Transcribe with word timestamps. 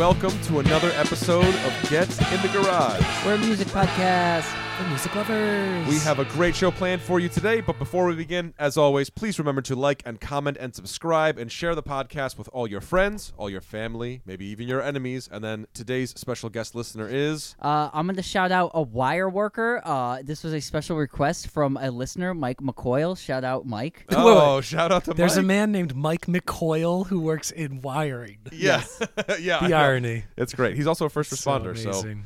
Welcome 0.00 0.40
to 0.44 0.60
another 0.60 0.90
episode 0.94 1.44
of 1.44 1.90
Get 1.90 2.08
in 2.32 2.40
the 2.40 2.48
Garage. 2.54 3.04
We're 3.22 3.34
a 3.34 3.38
music 3.38 3.68
podcast 3.68 4.50
for 4.80 4.88
music 4.88 5.14
lovers. 5.14 5.86
We 5.88 5.98
have 5.98 6.18
a 6.18 6.24
great 6.24 6.56
show 6.56 6.70
planned 6.70 7.02
for 7.02 7.20
you 7.20 7.28
today, 7.28 7.60
but 7.60 7.78
before 7.78 8.06
we 8.06 8.14
begin, 8.14 8.54
as 8.58 8.76
always, 8.76 9.10
please 9.10 9.38
remember 9.38 9.60
to 9.62 9.74
like 9.76 10.02
and 10.06 10.20
comment 10.20 10.56
and 10.58 10.74
subscribe 10.74 11.38
and 11.38 11.50
share 11.52 11.74
the 11.74 11.82
podcast 11.82 12.38
with 12.38 12.48
all 12.52 12.66
your 12.66 12.80
friends, 12.80 13.32
all 13.36 13.50
your 13.50 13.60
family, 13.60 14.22
maybe 14.24 14.46
even 14.46 14.68
your 14.68 14.80
enemies. 14.82 15.28
And 15.30 15.44
then 15.44 15.66
today's 15.74 16.10
special 16.18 16.48
guest 16.48 16.74
listener 16.74 17.08
is 17.10 17.56
Uh, 17.60 17.90
I'm 17.92 18.06
going 18.06 18.16
to 18.16 18.22
shout 18.22 18.52
out 18.52 18.70
a 18.74 18.82
wire 18.82 19.28
worker. 19.28 19.82
Uh, 19.84 20.22
this 20.22 20.42
was 20.42 20.54
a 20.54 20.60
special 20.60 20.96
request 20.96 21.48
from 21.48 21.76
a 21.76 21.90
listener, 21.90 22.32
Mike 22.32 22.58
McCoyle. 22.58 23.18
Shout 23.18 23.44
out, 23.44 23.66
Mike. 23.66 24.06
Oh, 24.22 24.60
shout 24.60 24.92
out 24.92 25.04
to 25.04 25.14
There's 25.14 25.36
a 25.36 25.42
man 25.42 25.72
named 25.72 25.96
Mike 25.96 26.26
McCoyle 26.26 27.06
who 27.06 27.20
works 27.20 27.50
in 27.50 27.80
wiring. 27.80 28.38
Yeah. 28.52 28.84
yeah. 29.40 29.66
The 29.66 29.74
irony. 29.74 30.24
It's 30.36 30.54
great. 30.54 30.76
He's 30.76 30.86
also 30.86 31.06
a 31.06 31.10
first 31.10 31.32
responder, 31.32 31.76
so 31.76 31.92
so 31.92 32.00
amazing. 32.00 32.24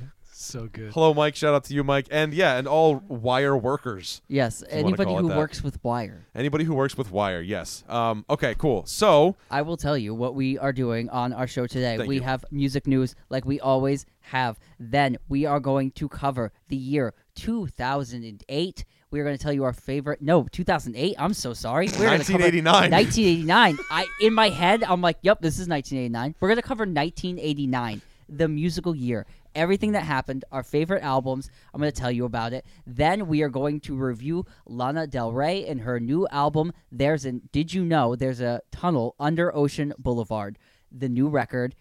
So 0.54 0.68
good. 0.70 0.92
hello 0.92 1.12
Mike, 1.12 1.34
shout 1.34 1.52
out 1.52 1.64
to 1.64 1.74
you 1.74 1.82
Mike. 1.82 2.06
And 2.12 2.32
yeah, 2.32 2.58
and 2.58 2.68
all 2.68 3.02
wire 3.08 3.56
workers. 3.56 4.22
Yes, 4.28 4.62
anybody 4.70 5.12
who 5.12 5.28
that. 5.30 5.36
works 5.36 5.64
with 5.64 5.82
wire. 5.82 6.28
Anybody 6.32 6.62
who 6.62 6.74
works 6.74 6.96
with 6.96 7.10
wire, 7.10 7.40
yes. 7.40 7.82
Um, 7.88 8.24
okay, 8.30 8.54
cool. 8.56 8.86
So, 8.86 9.34
I 9.50 9.62
will 9.62 9.76
tell 9.76 9.98
you 9.98 10.14
what 10.14 10.36
we 10.36 10.56
are 10.58 10.72
doing 10.72 11.10
on 11.10 11.32
our 11.32 11.48
show 11.48 11.66
today. 11.66 11.96
Thank 11.96 12.08
we 12.08 12.16
you. 12.16 12.22
have 12.22 12.44
music 12.52 12.86
news 12.86 13.16
like 13.30 13.44
we 13.44 13.58
always 13.58 14.06
have. 14.20 14.60
Then 14.78 15.16
we 15.28 15.44
are 15.44 15.58
going 15.58 15.90
to 15.90 16.08
cover 16.08 16.52
the 16.68 16.76
year 16.76 17.14
2008. 17.34 18.84
We 19.10 19.18
are 19.18 19.24
going 19.24 19.36
to 19.36 19.42
tell 19.42 19.52
you 19.52 19.64
our 19.64 19.72
favorite. 19.72 20.22
No, 20.22 20.44
2008. 20.52 21.16
I'm 21.18 21.34
so 21.34 21.52
sorry. 21.52 21.86
We're 21.98 22.10
gonna 22.10 22.22
cover 22.22 22.38
1989. 22.38 22.92
1989. 22.92 23.78
I 23.90 24.06
in 24.20 24.32
my 24.32 24.50
head, 24.50 24.84
I'm 24.84 25.00
like, 25.00 25.18
"Yep, 25.22 25.40
this 25.40 25.58
is 25.58 25.66
1989." 25.66 26.36
We're 26.38 26.48
going 26.48 26.62
to 26.62 26.62
cover 26.62 26.84
1989, 26.84 28.02
the 28.28 28.46
musical 28.46 28.94
year. 28.94 29.26
Everything 29.54 29.92
that 29.92 30.02
happened, 30.02 30.44
our 30.50 30.62
favorite 30.62 31.02
albums, 31.02 31.48
I'm 31.72 31.80
going 31.80 31.92
to 31.92 31.96
tell 32.00 32.10
you 32.10 32.24
about 32.24 32.52
it. 32.52 32.66
Then 32.86 33.28
we 33.28 33.42
are 33.42 33.48
going 33.48 33.80
to 33.80 33.94
review 33.94 34.46
Lana 34.66 35.06
Del 35.06 35.32
Rey 35.32 35.66
and 35.66 35.80
her 35.82 36.00
new 36.00 36.26
album. 36.28 36.72
There's 36.90 37.24
an 37.24 37.42
Did 37.52 37.72
you 37.72 37.84
know 37.84 38.16
there's 38.16 38.40
a 38.40 38.62
tunnel 38.72 39.14
under 39.20 39.54
Ocean 39.54 39.92
Boulevard, 39.98 40.58
the 40.90 41.08
new 41.08 41.28
record. 41.28 41.74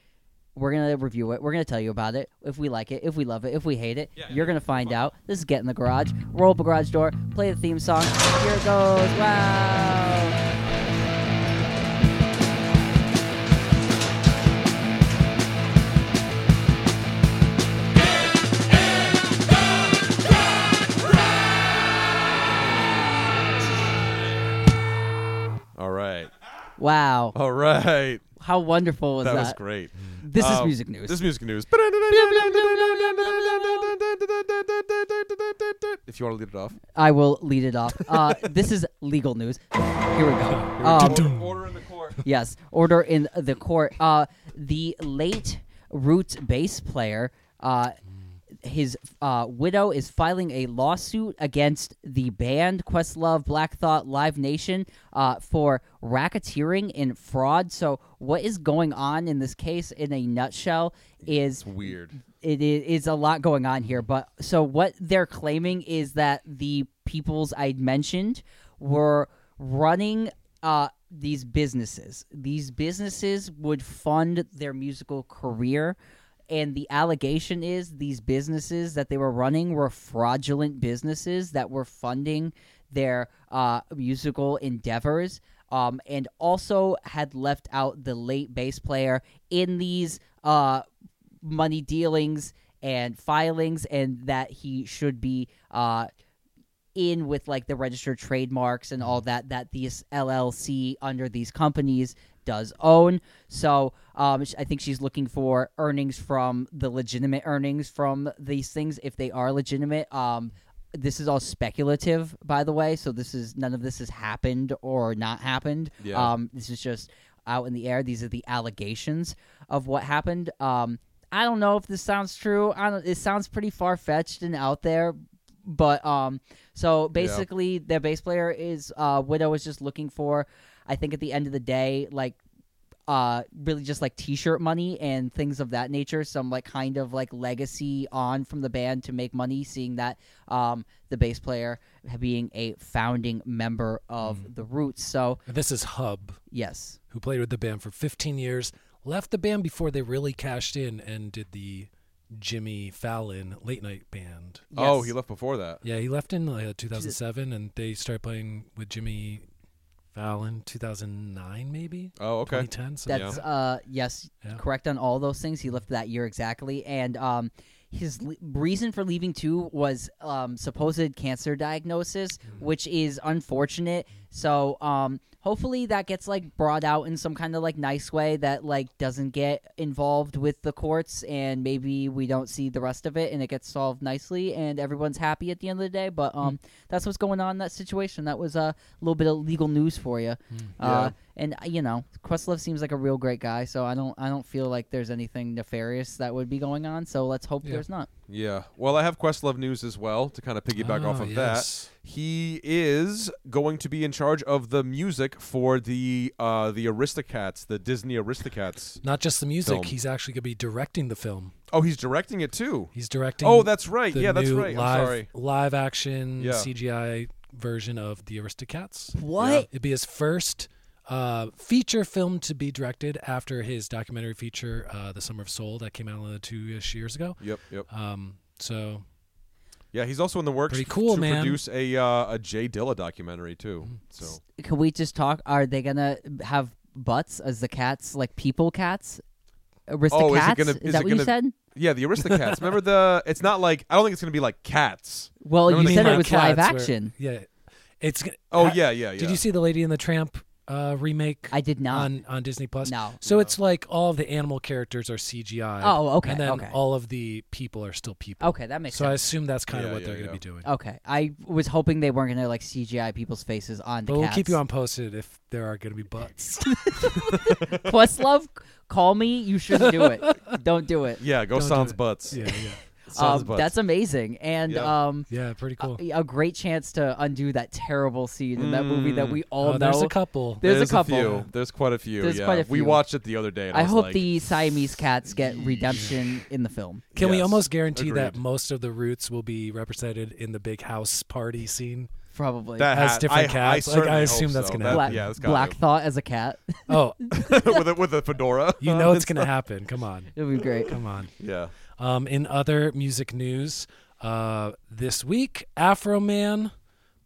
We're 0.55 0.71
going 0.71 0.87
to 0.87 1.03
review 1.03 1.31
it. 1.31 1.41
We're 1.41 1.51
going 1.51 1.65
to 1.65 1.69
tell 1.69 1.79
you 1.79 1.89
about 1.89 2.13
it. 2.13 2.29
If 2.43 2.59
we 2.59 2.69
like 2.69 2.91
it, 2.91 3.01
if 3.03 3.15
we 3.15 3.25
love 3.25 3.43
it, 3.43 3.55
if 3.55 3.65
we 3.65 3.75
hate 3.75 3.97
it, 3.97 4.11
you're 4.29 4.45
going 4.45 4.59
to 4.59 4.63
find 4.63 4.93
out. 4.93 5.15
This 5.25 5.39
is 5.39 5.45
Get 5.45 5.61
in 5.61 5.65
the 5.65 5.73
Garage. 5.73 6.11
Roll 6.31 6.51
up 6.51 6.59
a 6.59 6.63
garage 6.63 6.91
door, 6.91 7.11
play 7.31 7.51
the 7.51 7.59
theme 7.59 7.79
song. 7.79 8.03
Here 8.03 8.53
it 8.53 8.63
goes. 8.63 9.09
Wow. 9.17 10.52
Wow. 26.87 27.31
All 27.37 27.49
right. 27.53 28.19
How 28.41 28.59
wonderful 28.59 29.15
was 29.15 29.23
That 29.23 29.35
that? 29.35 29.39
was 29.39 29.53
great. 29.53 29.89
This 30.21 30.43
is 30.43 30.51
Um, 30.51 30.65
music 30.67 30.89
news. 30.89 31.03
This 31.07 31.11
is 31.11 31.21
music 31.21 31.43
news. 31.43 31.65
If 36.05 36.19
you 36.19 36.25
want 36.25 36.37
to 36.39 36.45
lead 36.45 36.49
it 36.49 36.55
off. 36.55 36.73
I 36.95 37.11
will 37.11 37.39
lead 37.41 37.63
it 37.63 37.75
off. 37.77 37.93
Uh, 38.09 38.33
this 38.49 38.69
is 38.71 38.85
legal 38.99 39.33
news. 39.35 39.59
Here 39.73 40.25
we 40.25 40.31
go. 40.33 40.49
Um, 40.83 41.41
Order 41.41 41.67
in 41.67 41.73
the 41.73 41.79
court. 41.81 42.13
yes, 42.25 42.57
order 42.71 42.99
in 43.01 43.29
the 43.37 43.55
court. 43.55 43.93
Uh, 43.99 44.25
the 44.55 44.97
late 45.01 45.59
Roots 45.89 46.35
bass 46.35 46.81
player, 46.81 47.31
uh, 47.61 47.91
his 48.63 48.97
uh, 49.21 49.45
widow 49.47 49.91
is 49.91 50.09
filing 50.09 50.51
a 50.51 50.65
lawsuit 50.67 51.35
against 51.39 51.95
the 52.03 52.29
band 52.29 52.85
Questlove, 52.85 53.45
Black 53.45 53.77
Thought, 53.77 54.07
Live 54.07 54.37
Nation 54.37 54.85
uh, 55.11 55.39
for 55.39 55.81
racketeering 56.01 56.91
and 56.95 57.17
fraud. 57.17 57.71
So, 57.71 57.99
what 58.19 58.41
is 58.41 58.57
going 58.57 58.93
on 58.93 59.27
in 59.27 59.39
this 59.39 59.53
case, 59.53 59.91
in 59.91 60.13
a 60.13 60.25
nutshell, 60.25 60.93
is 61.25 61.65
Weird. 61.65 62.11
it 62.41 62.61
is, 62.61 62.83
is 62.83 63.07
a 63.07 63.13
lot 63.13 63.41
going 63.41 63.65
on 63.65 63.83
here. 63.83 64.01
But 64.01 64.29
so 64.39 64.63
what 64.63 64.93
they're 64.99 65.25
claiming 65.25 65.81
is 65.83 66.13
that 66.13 66.41
the 66.45 66.85
peoples 67.05 67.53
I 67.57 67.73
mentioned 67.77 68.43
were 68.79 69.29
running 69.57 70.29
uh, 70.61 70.87
these 71.11 71.43
businesses. 71.43 72.25
These 72.31 72.71
businesses 72.71 73.51
would 73.51 73.83
fund 73.83 74.45
their 74.53 74.73
musical 74.73 75.23
career. 75.23 75.95
And 76.53 76.75
the 76.75 76.85
allegation 76.91 77.63
is 77.63 77.97
these 77.97 78.21
businesses 78.21 78.93
that 78.93 79.09
they 79.09 79.17
were 79.17 79.31
running 79.31 79.73
were 79.73 79.89
fraudulent 79.89 80.79
businesses 80.79 81.53
that 81.53 81.71
were 81.71 81.83
funding 81.83 82.53
their 82.91 83.29
uh, 83.51 83.81
musical 83.95 84.57
endeavors. 84.57 85.41
Um, 85.71 85.99
and 86.05 86.27
also 86.37 86.95
had 87.01 87.33
left 87.33 87.67
out 87.71 88.03
the 88.03 88.13
late 88.13 88.53
bass 88.53 88.77
player 88.77 89.23
in 89.49 89.79
these 89.79 90.19
uh, 90.43 90.83
money 91.41 91.81
dealings 91.81 92.53
and 92.83 93.17
filings 93.17 93.85
and 93.85 94.19
that 94.27 94.51
he 94.51 94.85
should 94.85 95.19
be 95.19 95.47
uh 95.71 96.05
in 96.95 97.27
with 97.27 97.47
like 97.47 97.65
the 97.65 97.75
registered 97.75 98.19
trademarks 98.19 98.91
and 98.91 99.01
all 99.01 99.21
that 99.21 99.49
that 99.49 99.71
these 99.71 100.03
LLC 100.11 100.95
under 101.01 101.27
these 101.27 101.49
companies 101.49 102.13
does 102.45 102.73
own. 102.79 103.21
So 103.47 103.93
um, 104.15 104.43
I 104.57 104.63
think 104.63 104.81
she's 104.81 105.01
looking 105.01 105.27
for 105.27 105.69
earnings 105.77 106.19
from 106.19 106.67
the 106.71 106.89
legitimate 106.89 107.43
earnings 107.45 107.89
from 107.89 108.31
these 108.37 108.71
things 108.71 108.99
if 109.03 109.15
they 109.15 109.31
are 109.31 109.51
legitimate. 109.51 110.13
Um, 110.13 110.51
this 110.93 111.19
is 111.19 111.27
all 111.27 111.39
speculative, 111.39 112.35
by 112.45 112.63
the 112.63 112.71
way. 112.71 112.95
So 112.95 113.11
this 113.11 113.33
is 113.33 113.55
none 113.55 113.73
of 113.73 113.81
this 113.81 113.99
has 113.99 114.09
happened 114.09 114.73
or 114.81 115.15
not 115.15 115.39
happened. 115.39 115.89
Yeah. 116.03 116.33
Um, 116.33 116.49
this 116.53 116.69
is 116.69 116.79
just 116.79 117.11
out 117.47 117.65
in 117.65 117.73
the 117.73 117.87
air. 117.87 118.03
These 118.03 118.23
are 118.23 118.27
the 118.27 118.43
allegations 118.47 119.35
of 119.69 119.87
what 119.87 120.03
happened. 120.03 120.51
Um, 120.59 120.99
I 121.31 121.45
don't 121.45 121.59
know 121.59 121.77
if 121.77 121.87
this 121.87 122.01
sounds 122.01 122.37
true. 122.37 122.71
I 122.75 122.91
don't. 122.91 123.05
It 123.05 123.17
sounds 123.17 123.47
pretty 123.47 123.71
far 123.71 123.97
fetched 123.97 124.43
and 124.43 124.55
out 124.55 124.83
there, 124.83 125.15
but 125.65 126.05
um. 126.05 126.39
So 126.75 127.09
basically, 127.09 127.79
their 127.79 127.99
bass 127.99 128.21
player 128.21 128.51
is 128.51 128.93
uh 128.95 129.21
widow 129.25 129.53
is 129.53 129.63
just 129.63 129.81
looking 129.81 130.09
for. 130.09 130.45
I 130.87 130.95
think 130.95 131.13
at 131.13 131.19
the 131.19 131.33
end 131.33 131.47
of 131.47 131.53
the 131.53 131.59
day, 131.59 132.07
like 132.11 132.35
uh 133.05 133.43
really 133.65 133.83
just 133.83 134.01
like 134.01 134.15
t-shirt 134.15 134.61
money 134.61 134.97
and 135.01 135.33
things 135.33 135.59
of 135.59 135.71
that 135.71 135.91
nature. 135.91 136.23
Some 136.23 136.49
like 136.49 136.65
kind 136.65 136.97
of 136.97 137.13
like 137.13 137.33
legacy 137.33 138.07
on 138.11 138.45
from 138.45 138.61
the 138.61 138.69
band 138.69 139.03
to 139.05 139.13
make 139.13 139.33
money 139.33 139.63
seeing 139.63 139.97
that 139.97 140.17
um 140.47 140.85
the 141.09 141.17
bass 141.17 141.39
player 141.39 141.79
being 142.19 142.49
a 142.53 142.73
founding 142.75 143.41
member 143.45 144.01
of 144.07 144.55
the 144.55 144.63
roots. 144.63 145.03
So 145.03 145.39
This 145.47 145.71
is 145.71 145.83
Hub, 145.83 146.31
yes. 146.49 146.99
Who 147.09 147.19
played 147.19 147.39
with 147.39 147.49
the 147.49 147.57
band 147.57 147.81
for 147.81 147.91
15 147.91 148.37
years, 148.37 148.71
left 149.03 149.31
the 149.31 149.37
band 149.37 149.63
before 149.63 149.91
they 149.91 150.01
really 150.01 150.33
cashed 150.33 150.75
in 150.75 150.99
and 151.01 151.31
did 151.31 151.47
the 151.51 151.87
Jimmy 152.39 152.89
Fallon 152.89 153.55
late 153.61 153.83
night 153.83 154.09
band. 154.11 154.61
Oh, 154.75 155.01
he 155.01 155.11
left 155.11 155.27
before 155.27 155.57
that. 155.57 155.79
Yeah, 155.83 155.97
he 155.97 156.09
left 156.09 156.33
in 156.33 156.47
uh, 156.49 156.73
2007 156.77 157.53
and 157.53 157.71
they 157.75 157.93
started 157.93 158.21
playing 158.23 158.65
with 158.75 158.89
Jimmy 158.89 159.41
Fallon 160.13 160.61
2009 160.65 161.71
maybe? 161.71 162.11
Oh, 162.19 162.39
okay. 162.41 162.61
2010 162.61 162.97
so 162.97 163.09
That's 163.09 163.37
uh 163.39 163.79
yes, 163.87 164.29
Yeah. 164.45 164.55
correct 164.57 164.87
on 164.87 164.97
all 164.97 165.19
those 165.19 165.41
things. 165.41 165.61
He 165.61 165.69
left 165.69 165.89
that 165.89 166.09
year 166.09 166.25
exactly, 166.25 166.85
and 166.85 167.17
um, 167.17 167.51
his 167.91 168.21
le- 168.21 168.35
reason 168.41 168.91
for 168.91 169.03
leaving 169.03 169.33
too 169.33 169.69
was 169.71 170.09
um 170.21 170.57
supposed 170.57 171.15
cancer 171.15 171.55
diagnosis, 171.55 172.37
which 172.59 172.87
is 172.87 173.19
unfortunate. 173.23 174.07
So 174.29 174.77
um, 174.81 175.19
hopefully 175.43 175.85
that 175.87 176.07
gets 176.07 176.25
like 176.25 176.55
brought 176.55 176.85
out 176.85 177.03
in 177.03 177.17
some 177.17 177.35
kind 177.35 177.53
of 177.53 177.61
like 177.61 177.77
nice 177.77 178.13
way 178.13 178.37
that 178.37 178.63
like 178.63 178.97
doesn't 178.97 179.31
get 179.31 179.73
involved 179.77 180.37
with 180.37 180.61
the 180.61 180.71
courts, 180.71 181.23
and 181.23 181.63
maybe 181.63 182.07
we 182.09 182.25
don't 182.27 182.49
see 182.49 182.69
the 182.69 182.79
rest 182.79 183.05
of 183.05 183.17
it, 183.17 183.33
and 183.33 183.43
it 183.43 183.47
gets 183.47 183.69
solved 183.69 184.01
nicely, 184.01 184.53
and 184.55 184.79
everyone's 184.79 185.17
happy 185.17 185.51
at 185.51 185.59
the 185.59 185.67
end 185.69 185.79
of 185.79 185.83
the 185.83 185.89
day. 185.89 186.07
But 186.09 186.33
um, 186.33 186.59
that's 186.87 187.05
what's 187.05 187.17
going 187.17 187.41
on 187.41 187.51
in 187.51 187.57
that 187.59 187.73
situation. 187.73 188.25
That 188.25 188.39
was 188.39 188.55
a 188.55 188.73
little 189.01 189.15
bit 189.15 189.27
of 189.27 189.37
legal 189.45 189.67
news 189.67 189.97
for 189.97 190.19
you. 190.19 190.35
Uh, 190.79 191.11
and 191.35 191.53
uh, 191.53 191.65
you 191.65 191.81
know, 191.81 192.03
Questlove 192.23 192.59
seems 192.59 192.81
like 192.81 192.91
a 192.91 192.95
real 192.95 193.17
great 193.17 193.39
guy, 193.39 193.65
so 193.65 193.85
I 193.85 193.95
don't 193.95 194.13
I 194.17 194.29
don't 194.29 194.45
feel 194.45 194.67
like 194.67 194.89
there's 194.89 195.09
anything 195.09 195.55
nefarious 195.55 196.17
that 196.17 196.33
would 196.33 196.49
be 196.49 196.59
going 196.59 196.85
on. 196.85 197.05
So 197.05 197.25
let's 197.27 197.45
hope 197.45 197.63
Yeah. 197.65 197.73
there's 197.73 197.89
not. 197.89 198.09
Yeah. 198.29 198.63
Well, 198.77 198.95
I 198.95 199.03
have 199.03 199.17
Questlove 199.19 199.57
news 199.57 199.83
as 199.83 199.97
well 199.97 200.29
to 200.29 200.41
kind 200.41 200.57
of 200.57 200.63
piggyback 200.63 201.05
off 201.05 201.19
Oh, 201.19 201.23
of 201.23 201.31
yes. 201.31 201.85
that. 201.85 201.89
He 202.09 202.59
is 202.63 203.31
going 203.49 203.77
to 203.79 203.89
be 203.89 204.03
in 204.03 204.11
charge 204.11 204.43
of 204.43 204.69
the 204.69 204.83
music 204.83 205.39
for 205.39 205.79
the 205.79 206.33
uh, 206.39 206.71
the 206.71 206.85
Aristocats, 206.85 207.65
the 207.65 207.79
Disney 207.79 208.15
Aristocats. 208.15 209.03
Not 209.03 209.19
just 209.19 209.39
the 209.39 209.45
music, 209.45 209.73
Film. 209.73 209.83
he's 209.83 210.05
actually 210.05 210.33
going 210.33 210.41
to 210.43 210.49
be 210.49 210.55
directing 210.55 211.07
the 211.07 211.15
film. 211.15 211.53
Oh, 211.71 211.81
he's 211.81 211.97
directing 211.97 212.41
it 212.41 212.51
too. 212.51 212.89
He's 212.93 213.09
directing 213.09 213.47
Oh, 213.47 213.63
that's 213.63 213.87
right. 213.87 214.13
the 214.13 214.19
Yeah, 214.19 214.31
that's 214.31 214.49
new 214.49 214.59
right. 214.61 214.71
I'm 214.71 214.77
Live, 214.77 215.07
sorry. 215.07 215.29
live 215.33 215.73
action 215.73 216.43
Yeah. 216.43 216.51
CGI 216.51 217.27
version 217.53 217.97
of 217.97 218.25
the 218.25 218.37
Aristocats. 218.37 219.15
What? 219.19 219.67
It'd 219.71 219.81
be 219.81 219.91
his 219.91 220.05
first 220.05 220.67
uh, 221.09 221.47
feature 221.57 222.05
film 222.05 222.39
to 222.39 222.53
be 222.53 222.71
directed 222.71 223.17
after 223.27 223.61
his 223.61 223.87
documentary 223.89 224.33
feature, 224.33 224.87
uh, 224.91 225.11
"The 225.11 225.21
Summer 225.21 225.41
of 225.41 225.49
Soul," 225.49 225.77
that 225.79 225.91
came 225.93 226.07
out 226.07 226.41
two-ish 226.41 226.95
years 226.95 227.15
ago. 227.15 227.35
Yep, 227.41 227.59
yep. 227.71 227.93
Um, 227.93 228.37
so 228.59 229.03
Yeah, 229.91 230.05
he's 230.05 230.19
also 230.19 230.39
in 230.39 230.45
the 230.45 230.51
works 230.51 230.73
Pretty 230.73 230.89
cool, 230.89 231.15
to 231.15 231.21
man. 231.21 231.41
produce 231.43 231.67
a 231.67 231.95
uh, 231.97 232.33
a 232.33 232.39
J 232.39 232.67
Dilla 232.69 232.95
documentary 232.95 233.55
too. 233.55 233.81
Mm-hmm. 233.85 233.95
So 234.09 234.25
Can 234.63 234.77
we 234.77 234.91
just 234.91 235.15
talk? 235.15 235.41
Are 235.45 235.65
they 235.65 235.81
gonna 235.81 236.17
have 236.43 236.75
butts 236.95 237.39
as 237.39 237.59
the 237.59 237.67
cats, 237.67 238.15
like 238.15 238.35
people 238.35 238.71
cats? 238.71 239.19
Aristocats? 239.89 240.09
Oh, 240.13 240.33
is 240.35 240.47
it 240.47 240.57
gonna- 240.57 240.69
Is, 240.71 240.75
is 240.77 240.91
that 240.93 241.01
it 241.01 241.03
what 241.03 241.09
you 241.09 241.15
gonna- 241.15 241.25
said? 241.25 241.53
yeah, 241.75 241.91
the 241.91 242.03
Aristocats. 242.03 242.61
Remember 242.61 242.79
the? 242.79 243.21
It's 243.27 243.41
not 243.43 243.59
like 243.59 243.83
I 243.89 243.95
don't 243.95 244.05
think 244.05 244.13
it's 244.13 244.21
gonna 244.21 244.31
be 244.31 244.39
like 244.39 244.63
cats. 244.63 245.31
Well, 245.41 245.67
Remember 245.67 245.89
you 245.89 245.95
said 245.97 246.05
it 246.05 246.15
was 246.17 246.31
live 246.31 246.55
Cats 246.55 246.71
where- 246.71 246.79
action. 246.81 247.13
yeah, 247.19 247.39
it's. 247.99 248.23
Oh 248.53 248.67
ha- 248.69 248.71
yeah, 248.73 248.89
yeah, 248.91 249.11
yeah. 249.11 249.19
Did 249.19 249.29
you 249.29 249.35
see 249.35 249.51
the 249.51 249.59
Lady 249.59 249.83
and 249.83 249.91
the 249.91 249.97
Tramp 249.97 250.37
uh, 250.67 250.95
remake 250.99 251.49
I 251.51 251.61
did 251.61 251.79
not. 251.81 252.05
on 252.05 252.25
on 252.27 252.43
Disney 252.43 252.67
Plus? 252.67 252.89
no. 252.89 253.13
So 253.19 253.39
it's 253.39 253.59
like 253.59 253.85
all 253.89 254.13
the 254.13 254.29
animal 254.29 254.59
characters 254.59 255.09
are 255.09 255.17
CGI. 255.17 255.81
Oh, 255.83 256.09
okay, 256.17 256.31
And 256.31 256.39
then 256.39 256.49
okay. 256.51 256.69
all 256.71 256.93
of 256.93 257.09
the 257.09 257.43
people 257.51 257.85
are 257.85 257.93
still 257.93 258.15
people. 258.15 258.47
Okay, 258.49 258.65
that 258.67 258.81
makes 258.81 258.95
So 258.95 259.05
I 259.05 259.13
assume 259.13 259.45
that's 259.45 259.65
kind 259.65 259.83
Yeah, 259.83 259.87
of 259.89 259.93
what 259.93 260.01
yeah, 260.01 260.07
they're 260.07 260.17
yeah. 260.17 260.25
going 260.27 260.39
to 260.39 260.47
be 260.47 260.51
doing. 260.51 260.63
Okay, 260.65 260.99
I 261.05 261.33
was 261.45 261.67
hoping 261.67 261.99
they 261.99 262.11
weren't 262.11 262.33
gonna 262.35 262.47
like 262.47 262.61
CGI 262.61 263.13
people's 263.13 263.43
faces 263.43 263.81
on 263.81 264.05
the 264.05 264.11
but 264.13 264.17
we'll 264.19 264.23
cats. 264.27 264.35
keep 264.35 264.47
you 264.49 264.55
on 264.55 264.67
posted 264.67 265.13
if 265.15 265.39
there 265.49 265.65
are 265.67 265.77
going 265.77 265.91
to 265.91 265.97
be 265.97 266.03
butts. 266.03 266.57
Questlove, 267.85 268.47
call 268.87 269.15
me. 269.15 269.39
You 269.41 269.57
shouldn't 269.57 269.91
do 269.91 270.03
it. 270.05 270.21
Don't 270.63 270.87
do 270.87 271.05
it. 271.05 271.19
Yeah, 271.21 271.45
go 271.45 271.59
Don't 271.59 271.67
sans 271.67 271.93
butts. 271.93 272.33
yeah, 272.33 272.45
yeah, 272.45 272.51
Sans 272.51 272.73
Um, 273.19 273.45
that's 273.57 273.77
amazing, 273.77 274.37
and 274.37 274.71
Yeah. 274.73 275.07
um, 275.07 275.25
yeah. 275.29 275.53
Pretty 275.53 275.75
cool. 275.75 275.97
a, 275.99 276.11
a 276.11 276.23
great 276.23 276.55
chance 276.55 276.91
to 276.93 277.15
undo 277.21 277.51
that 277.53 277.71
terrible 277.71 278.27
scene 278.27 278.61
in 278.61 278.71
that 278.71 278.85
movie 278.85 279.11
that 279.13 279.27
Mm. 279.27 279.31
we 279.31 279.43
all 279.49 279.69
oh, 279.69 279.71
know. 279.73 279.77
there's 279.77 280.01
a 280.01 280.07
couple. 280.07 280.57
There's 280.61 280.81
a 280.81 280.91
couple. 280.91 281.15
few. 281.15 281.45
There's 281.51 281.71
quite 281.71 281.93
a 281.93 281.99
few. 281.99 282.21
There's 282.21 282.37
yeah. 282.39 282.45
quite 282.45 282.59
a 282.67 282.69
We 282.69 282.81
watched 282.81 283.13
it 283.13 283.23
the 283.23 283.35
other 283.35 283.51
day. 283.51 283.69
And 283.69 283.77
I, 283.77 283.81
I 283.81 283.83
hope 283.83 284.05
like, 284.05 284.13
the 284.13 284.39
Siamese 284.39 284.95
cats 284.95 285.33
get 285.33 285.55
redemption 285.57 286.41
in 286.49 286.63
the 286.63 286.69
film. 286.69 287.03
Can 287.15 287.29
we 287.29 287.41
almost 287.41 287.69
guarantee 287.69 288.11
that 288.11 288.35
most 288.35 288.71
of 288.71 288.81
the 288.81 288.91
roots 288.91 289.29
will 289.31 289.43
be 289.43 289.71
represented 289.71 290.31
in 290.33 290.51
the 290.51 290.59
big 290.59 290.81
house 290.81 291.23
party 291.23 291.65
scene? 291.67 292.09
Probably. 292.35 292.79
that 292.79 292.97
has 292.97 293.11
ha- 293.11 293.17
different 293.19 293.49
I, 293.51 293.53
cats? 293.53 293.87
I, 293.87 293.99
Like, 293.99 294.09
I 294.09 294.19
assume 294.21 294.47
hope 294.47 294.53
that's 294.55 294.67
so. 294.69 294.73
gonna 294.73 294.85
happen. 294.85 294.95
Black, 294.97 295.13
Yeah, 295.13 295.33
Black 295.47 295.69
got 295.69 295.77
Thought 295.77 296.01
as 296.03 296.17
a 296.17 296.21
cat. 296.23 296.57
Oh, 296.89 297.13
with 297.19 297.87
a, 297.87 297.95
with 297.95 298.11
a 298.15 298.23
fedora. 298.23 298.73
you 298.79 298.95
know 298.95 299.11
it's 299.11 299.25
going 299.31 299.35
to 299.35 299.45
happen. 299.45 299.85
Come 299.85 300.03
on, 300.03 300.25
it'll 300.35 300.49
be 300.49 300.57
great. 300.57 300.87
come 300.89 301.05
on. 301.05 301.27
Yeah. 301.39 301.67
Um, 301.99 302.27
in 302.27 302.47
other 302.47 302.91
music 302.93 303.33
news, 303.33 303.87
uh, 304.21 304.71
this 304.89 305.23
week, 305.23 305.65
Afro 305.75 306.19
Man 306.19 306.71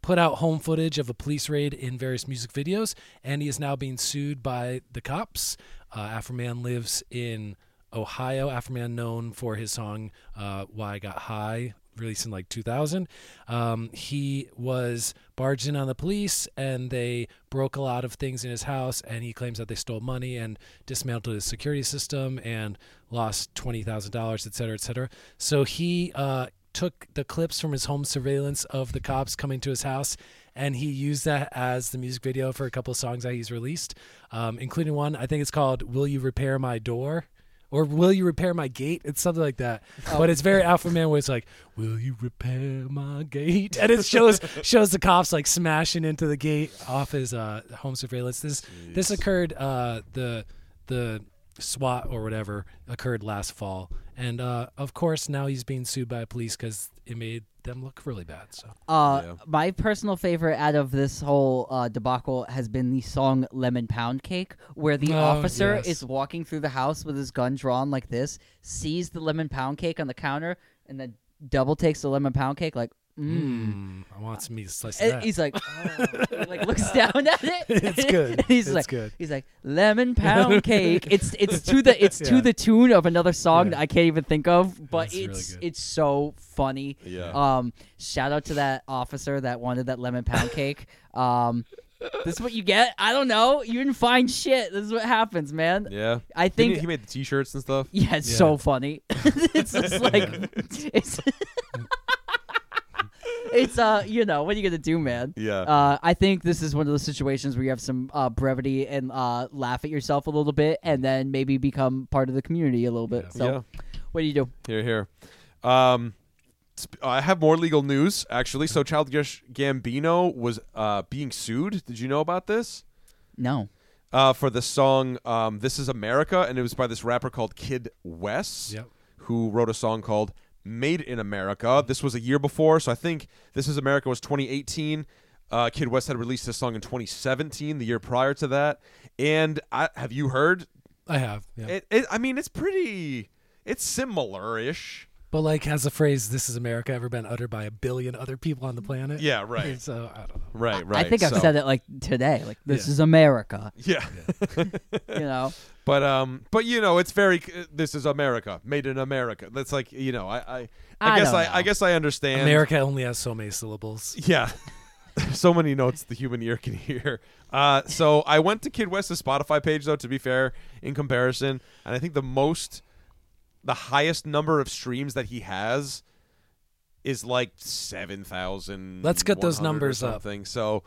put 0.02 0.18
out 0.18 0.36
home 0.36 0.58
footage 0.58 0.98
of 0.98 1.08
a 1.08 1.14
police 1.14 1.48
raid 1.48 1.74
in 1.74 1.98
various 1.98 2.26
music 2.26 2.52
videos, 2.52 2.94
and 3.22 3.42
he 3.42 3.48
is 3.48 3.60
now 3.60 3.76
being 3.76 3.98
sued 3.98 4.42
by 4.42 4.80
the 4.92 5.00
cops. 5.00 5.56
Uh, 5.94 6.00
Afro 6.00 6.34
Man 6.34 6.62
lives 6.62 7.02
in 7.10 7.56
Ohio. 7.92 8.50
Afro 8.50 8.74
Man, 8.74 8.94
known 8.94 9.32
for 9.32 9.56
his 9.56 9.72
song 9.72 10.10
uh, 10.36 10.64
"Why 10.64 10.94
I 10.94 10.98
Got 10.98 11.18
High," 11.18 11.74
released 12.00 12.24
in 12.24 12.30
like 12.30 12.48
2000. 12.48 13.08
Um, 13.46 13.90
he 13.92 14.48
was 14.56 15.14
barged 15.36 15.68
in 15.68 15.76
on 15.76 15.86
the 15.86 15.94
police, 15.94 16.48
and 16.56 16.90
they 16.90 17.28
broke 17.50 17.76
a 17.76 17.80
lot 17.80 18.04
of 18.04 18.14
things 18.14 18.44
in 18.44 18.50
his 18.50 18.64
house. 18.64 19.00
And 19.02 19.22
he 19.22 19.32
claims 19.32 19.58
that 19.58 19.68
they 19.68 19.74
stole 19.74 20.00
money 20.00 20.36
and 20.36 20.58
dismantled 20.86 21.34
his 21.34 21.44
security 21.44 21.82
system 21.82 22.40
and 22.44 22.78
lost 23.10 23.54
twenty 23.54 23.82
thousand 23.82 24.12
dollars, 24.12 24.46
et 24.46 24.54
cetera, 24.54 24.74
et 24.74 24.80
cetera. 24.80 25.08
So 25.36 25.64
he 25.64 26.12
uh, 26.14 26.46
took 26.72 27.06
the 27.14 27.24
clips 27.24 27.60
from 27.60 27.72
his 27.72 27.86
home 27.86 28.04
surveillance 28.04 28.64
of 28.66 28.92
the 28.92 29.00
cops 29.00 29.34
coming 29.34 29.60
to 29.60 29.70
his 29.70 29.82
house. 29.82 30.16
And 30.54 30.76
he 30.76 30.86
used 30.90 31.24
that 31.24 31.48
as 31.52 31.90
the 31.90 31.98
music 31.98 32.22
video 32.22 32.52
for 32.52 32.66
a 32.66 32.70
couple 32.70 32.90
of 32.90 32.96
songs 32.96 33.22
that 33.22 33.32
he's 33.32 33.50
released, 33.50 33.94
um, 34.32 34.58
including 34.58 34.94
one 34.94 35.14
I 35.14 35.26
think 35.26 35.40
it's 35.40 35.50
called 35.50 35.82
"Will 35.82 36.06
You 36.06 36.20
Repair 36.20 36.58
My 36.58 36.78
Door." 36.78 37.26
Or 37.70 37.84
will 37.84 38.12
you 38.12 38.24
repair 38.24 38.54
my 38.54 38.68
gate? 38.68 39.02
It's 39.04 39.20
something 39.20 39.42
like 39.42 39.58
that. 39.58 39.82
But 40.10 40.30
it's 40.30 40.40
very 40.40 40.62
Afro 40.62 40.90
Man 40.90 41.10
where 41.10 41.18
it's 41.18 41.28
like, 41.28 41.46
will 41.76 41.98
you 41.98 42.16
repair 42.20 42.86
my 42.88 43.24
gate? 43.24 43.76
And 43.76 43.90
it 43.90 44.06
shows 44.06 44.40
shows 44.62 44.90
the 44.90 44.98
cops 44.98 45.32
like 45.32 45.46
smashing 45.46 46.04
into 46.04 46.26
the 46.26 46.36
gate 46.36 46.72
off 46.88 47.12
his 47.12 47.34
uh, 47.34 47.60
home 47.76 47.94
surveillance. 47.94 48.40
This 48.40 48.62
this 48.88 49.10
occurred 49.10 49.52
uh, 49.52 50.00
the 50.14 50.46
the 50.86 51.22
SWAT 51.58 52.06
or 52.08 52.22
whatever 52.22 52.64
occurred 52.88 53.22
last 53.22 53.52
fall, 53.52 53.90
and 54.18 54.40
uh, 54.40 54.66
of 54.76 54.92
course 54.92 55.28
now 55.28 55.46
he's 55.46 55.64
being 55.64 55.84
sued 55.86 56.08
by 56.08 56.24
police 56.26 56.56
because 56.56 56.90
it 57.06 57.16
made 57.16 57.44
them 57.62 57.82
look 57.84 58.02
really 58.04 58.24
bad. 58.24 58.48
So 58.52 58.68
Uh, 58.88 59.22
Yeah. 59.24 59.34
My 59.46 59.70
personal 59.70 60.16
favorite 60.16 60.56
out 60.56 60.74
of 60.74 60.90
this 60.90 61.20
whole 61.20 61.66
uh, 61.70 61.88
debacle 61.88 62.44
has 62.48 62.68
been 62.68 62.90
the 62.90 63.00
song 63.00 63.46
"Lemon 63.52 63.86
Pound 63.86 64.22
Cake," 64.22 64.56
where 64.74 64.96
the 64.96 65.14
Oh, 65.14 65.18
officer 65.18 65.76
yes. 65.76 65.86
is 65.86 66.04
walking 66.04 66.44
through 66.44 66.60
the 66.60 66.68
house 66.70 67.04
with 67.04 67.16
his 67.16 67.30
gun 67.30 67.54
drawn 67.54 67.90
like 67.90 68.08
this, 68.08 68.38
sees 68.62 69.10
the 69.10 69.20
lemon 69.20 69.48
pound 69.48 69.78
cake 69.78 70.00
on 70.00 70.06
the 70.08 70.14
counter, 70.14 70.56
and 70.86 70.98
then 71.00 71.14
double 71.48 71.76
takes 71.76 72.02
the 72.02 72.10
lemon 72.10 72.32
pound 72.32 72.56
cake 72.58 72.74
like. 72.76 72.90
Mm, 73.18 74.04
I 74.16 74.20
want 74.20 74.42
some 74.42 74.56
meat 74.56 74.68
to 74.68 74.72
slice 74.72 75.00
And 75.00 75.12
that. 75.12 75.24
he's 75.24 75.38
like, 75.38 75.56
oh. 75.98 76.14
He, 76.30 76.36
like 76.46 76.66
looks 76.66 76.90
down 76.92 77.10
at 77.26 77.42
it. 77.42 77.64
It's 77.68 78.04
good. 78.10 78.44
He's 78.48 78.68
It's 78.68 78.74
like, 78.74 78.86
good. 78.88 79.12
he's 79.18 79.30
like 79.30 79.44
lemon 79.64 80.14
pound 80.14 80.62
cake. 80.62 81.08
It's 81.10 81.34
it's 81.38 81.60
to 81.62 81.82
the 81.82 82.02
it's 82.04 82.18
to 82.20 82.40
the 82.40 82.52
tune 82.52 82.92
of 82.92 83.06
another 83.06 83.32
song 83.32 83.66
Yeah. 83.66 83.70
that 83.72 83.78
I 83.80 83.86
can't 83.86 84.06
even 84.06 84.24
think 84.24 84.46
of, 84.48 84.90
but 84.90 85.10
That's 85.10 85.14
it's 85.16 85.52
good. 85.54 85.64
it's 85.64 85.82
so 85.82 86.34
funny. 86.38 86.96
Yeah. 87.04 87.30
Um, 87.34 87.72
shout 87.98 88.32
out 88.32 88.44
to 88.46 88.54
that 88.54 88.84
officer 88.88 89.40
that 89.40 89.60
wanted 89.60 89.86
that 89.86 89.98
lemon 89.98 90.24
pound 90.24 90.50
cake. 90.52 90.86
Um, 91.14 91.64
this 92.24 92.36
is 92.36 92.40
what 92.40 92.52
you 92.52 92.62
get. 92.62 92.94
I 92.96 93.12
don't 93.12 93.26
know. 93.26 93.62
You 93.62 93.72
didn't 93.72 93.94
find 93.94 94.30
shit. 94.30 94.72
This 94.72 94.84
is 94.84 94.92
what 94.92 95.02
happens, 95.02 95.52
man. 95.52 95.88
yeah. 95.90 96.20
I 96.36 96.48
think 96.48 96.74
he, 96.74 96.80
he 96.80 96.86
made 96.86 97.02
the 97.02 97.08
T-shirts 97.08 97.52
and 97.54 97.60
stuff. 97.62 97.88
yeah, 97.90 98.14
it's 98.14 98.30
Yeah. 98.30 98.36
so 98.36 98.56
funny. 98.56 99.02
it's 99.10 99.72
just 99.72 100.00
like 100.00 100.28
it's 100.94 101.18
it's 103.52 103.78
uh 103.78 104.02
you 104.06 104.24
know 104.24 104.42
what 104.44 104.56
are 104.56 104.58
you 104.60 104.68
gonna 104.68 104.78
do, 104.78 104.98
man? 104.98 105.34
Yeah. 105.36 105.60
Uh, 105.60 105.98
I 106.02 106.14
think 106.14 106.42
this 106.42 106.62
is 106.62 106.74
one 106.74 106.86
of 106.86 106.92
those 106.92 107.02
situations 107.02 107.56
where 107.56 107.64
you 107.64 107.70
have 107.70 107.80
some 107.80 108.10
uh, 108.12 108.28
brevity 108.30 108.86
and 108.86 109.10
uh, 109.12 109.48
laugh 109.50 109.84
at 109.84 109.90
yourself 109.90 110.26
a 110.26 110.30
little 110.30 110.52
bit, 110.52 110.78
and 110.82 111.02
then 111.04 111.30
maybe 111.30 111.58
become 111.58 112.08
part 112.10 112.28
of 112.28 112.34
the 112.34 112.42
community 112.42 112.84
a 112.84 112.90
little 112.90 113.08
bit. 113.08 113.24
Yeah. 113.24 113.30
So, 113.30 113.52
yeah. 113.74 113.80
what 114.12 114.20
do 114.22 114.26
you 114.26 114.32
do? 114.34 114.48
Here, 114.66 114.82
here. 114.82 115.08
Um, 115.62 116.14
sp- 116.78 116.98
I 117.02 117.20
have 117.20 117.40
more 117.40 117.56
legal 117.56 117.82
news 117.82 118.26
actually. 118.30 118.66
So, 118.66 118.82
Childish 118.82 119.42
Gambino 119.52 120.34
was 120.34 120.60
uh, 120.74 121.02
being 121.10 121.30
sued. 121.30 121.84
Did 121.86 121.98
you 121.98 122.08
know 122.08 122.20
about 122.20 122.46
this? 122.46 122.84
No. 123.36 123.68
Uh, 124.12 124.32
for 124.32 124.48
the 124.48 124.62
song 124.62 125.18
um, 125.26 125.58
"This 125.58 125.78
Is 125.78 125.88
America," 125.88 126.46
and 126.48 126.58
it 126.58 126.62
was 126.62 126.72
by 126.74 126.86
this 126.86 127.04
rapper 127.04 127.28
called 127.28 127.54
Kid 127.56 127.90
West, 128.02 128.72
Yep. 128.72 128.86
who 129.18 129.50
wrote 129.50 129.68
a 129.68 129.74
song 129.74 130.00
called 130.00 130.32
"Made 130.68 131.00
in 131.00 131.18
America." 131.18 131.84
This 131.86 132.02
was 132.02 132.14
a 132.14 132.20
year 132.20 132.38
before, 132.38 132.80
so 132.80 132.92
I 132.92 132.94
think 132.94 133.26
"This 133.54 133.68
Is 133.68 133.76
America" 133.76 134.08
was 134.08 134.20
2018. 134.20 135.06
Uh, 135.50 135.70
Kid 135.70 135.88
West 135.88 136.08
had 136.08 136.16
released 136.18 136.44
this 136.44 136.56
song 136.58 136.74
in 136.74 136.80
2017, 136.80 137.78
the 137.78 137.86
year 137.86 137.98
prior 137.98 138.34
to 138.34 138.46
that. 138.48 138.80
And 139.18 139.60
I, 139.72 139.88
have 139.96 140.12
you 140.12 140.28
heard? 140.28 140.66
I 141.06 141.18
have. 141.18 141.46
Yeah. 141.56 141.66
It, 141.68 141.86
it, 141.90 142.06
I 142.10 142.18
mean, 142.18 142.36
it's 142.36 142.48
pretty. 142.48 143.30
It's 143.64 143.82
similar-ish. 143.84 145.07
But 145.30 145.42
like, 145.42 145.64
has 145.64 145.82
the 145.82 145.90
phrase 145.90 146.30
"This 146.30 146.48
is 146.48 146.56
America" 146.56 146.92
ever 146.92 147.08
been 147.10 147.26
uttered 147.26 147.50
by 147.50 147.64
a 147.64 147.70
billion 147.70 148.14
other 148.14 148.36
people 148.38 148.66
on 148.66 148.76
the 148.76 148.82
planet? 148.82 149.20
Yeah, 149.20 149.44
right. 149.46 149.78
So 149.80 150.10
I 150.14 150.18
don't 150.20 150.36
know. 150.36 150.42
Right, 150.54 150.86
right. 150.86 151.04
I 151.04 151.08
think 151.08 151.22
I've 151.22 151.30
so- 151.34 151.38
said 151.38 151.56
it 151.56 151.66
like 151.66 151.82
today. 152.00 152.42
Like 152.46 152.58
this 152.64 152.86
Yeah. 152.86 152.92
is 152.92 153.00
America. 153.00 153.72
Yeah, 153.76 154.06
You 154.56 155.20
know. 155.20 155.52
but 155.84 156.02
um, 156.02 156.44
but 156.50 156.64
you 156.64 156.80
know, 156.80 156.96
it's 156.98 157.12
very. 157.12 157.42
This 157.72 157.94
is 157.94 158.06
America, 158.06 158.60
made 158.64 158.86
in 158.86 158.96
America. 158.98 159.48
That's 159.52 159.72
like 159.72 159.92
you 159.92 160.12
know, 160.12 160.28
I 160.28 160.38
I, 160.38 160.58
I, 160.58 160.68
I 161.00 161.18
guess 161.18 161.26
don't 161.30 161.40
I, 161.40 161.44
know. 161.44 161.50
I 161.52 161.62
guess 161.62 161.82
I 161.82 161.92
understand. 161.92 162.40
America 162.42 162.78
only 162.78 163.02
has 163.02 163.18
so 163.18 163.34
many 163.34 163.50
syllables. 163.50 164.16
Yeah. 164.26 164.50
so 165.32 165.52
many 165.52 165.74
notes 165.74 166.04
the 166.04 166.14
human 166.14 166.40
ear 166.42 166.56
can 166.56 166.72
hear. 166.74 167.20
Uh, 167.52 167.82
so 167.86 168.22
I 168.22 168.38
went 168.38 168.62
to 168.62 168.70
Kid 168.70 168.88
West's 168.88 169.20
Spotify 169.20 169.62
page 169.62 169.84
though. 169.84 169.96
To 169.96 170.08
be 170.08 170.16
fair, 170.18 170.52
in 170.80 170.94
comparison, 170.94 171.60
and 171.84 171.94
I 171.94 171.98
think 171.98 172.14
the 172.14 172.22
most, 172.22 172.82
the 173.64 173.74
highest 173.74 174.26
number 174.26 174.60
of 174.60 174.68
streams 174.68 175.14
that 175.14 175.26
he 175.26 175.40
has 175.40 176.02
is 177.04 177.24
like 177.24 177.52
seven 177.56 178.24
thousand. 178.24 179.02
Let's 179.02 179.22
get 179.22 179.40
those 179.40 179.60
numbers 179.60 180.02
up. 180.02 180.24
So, 180.44 180.82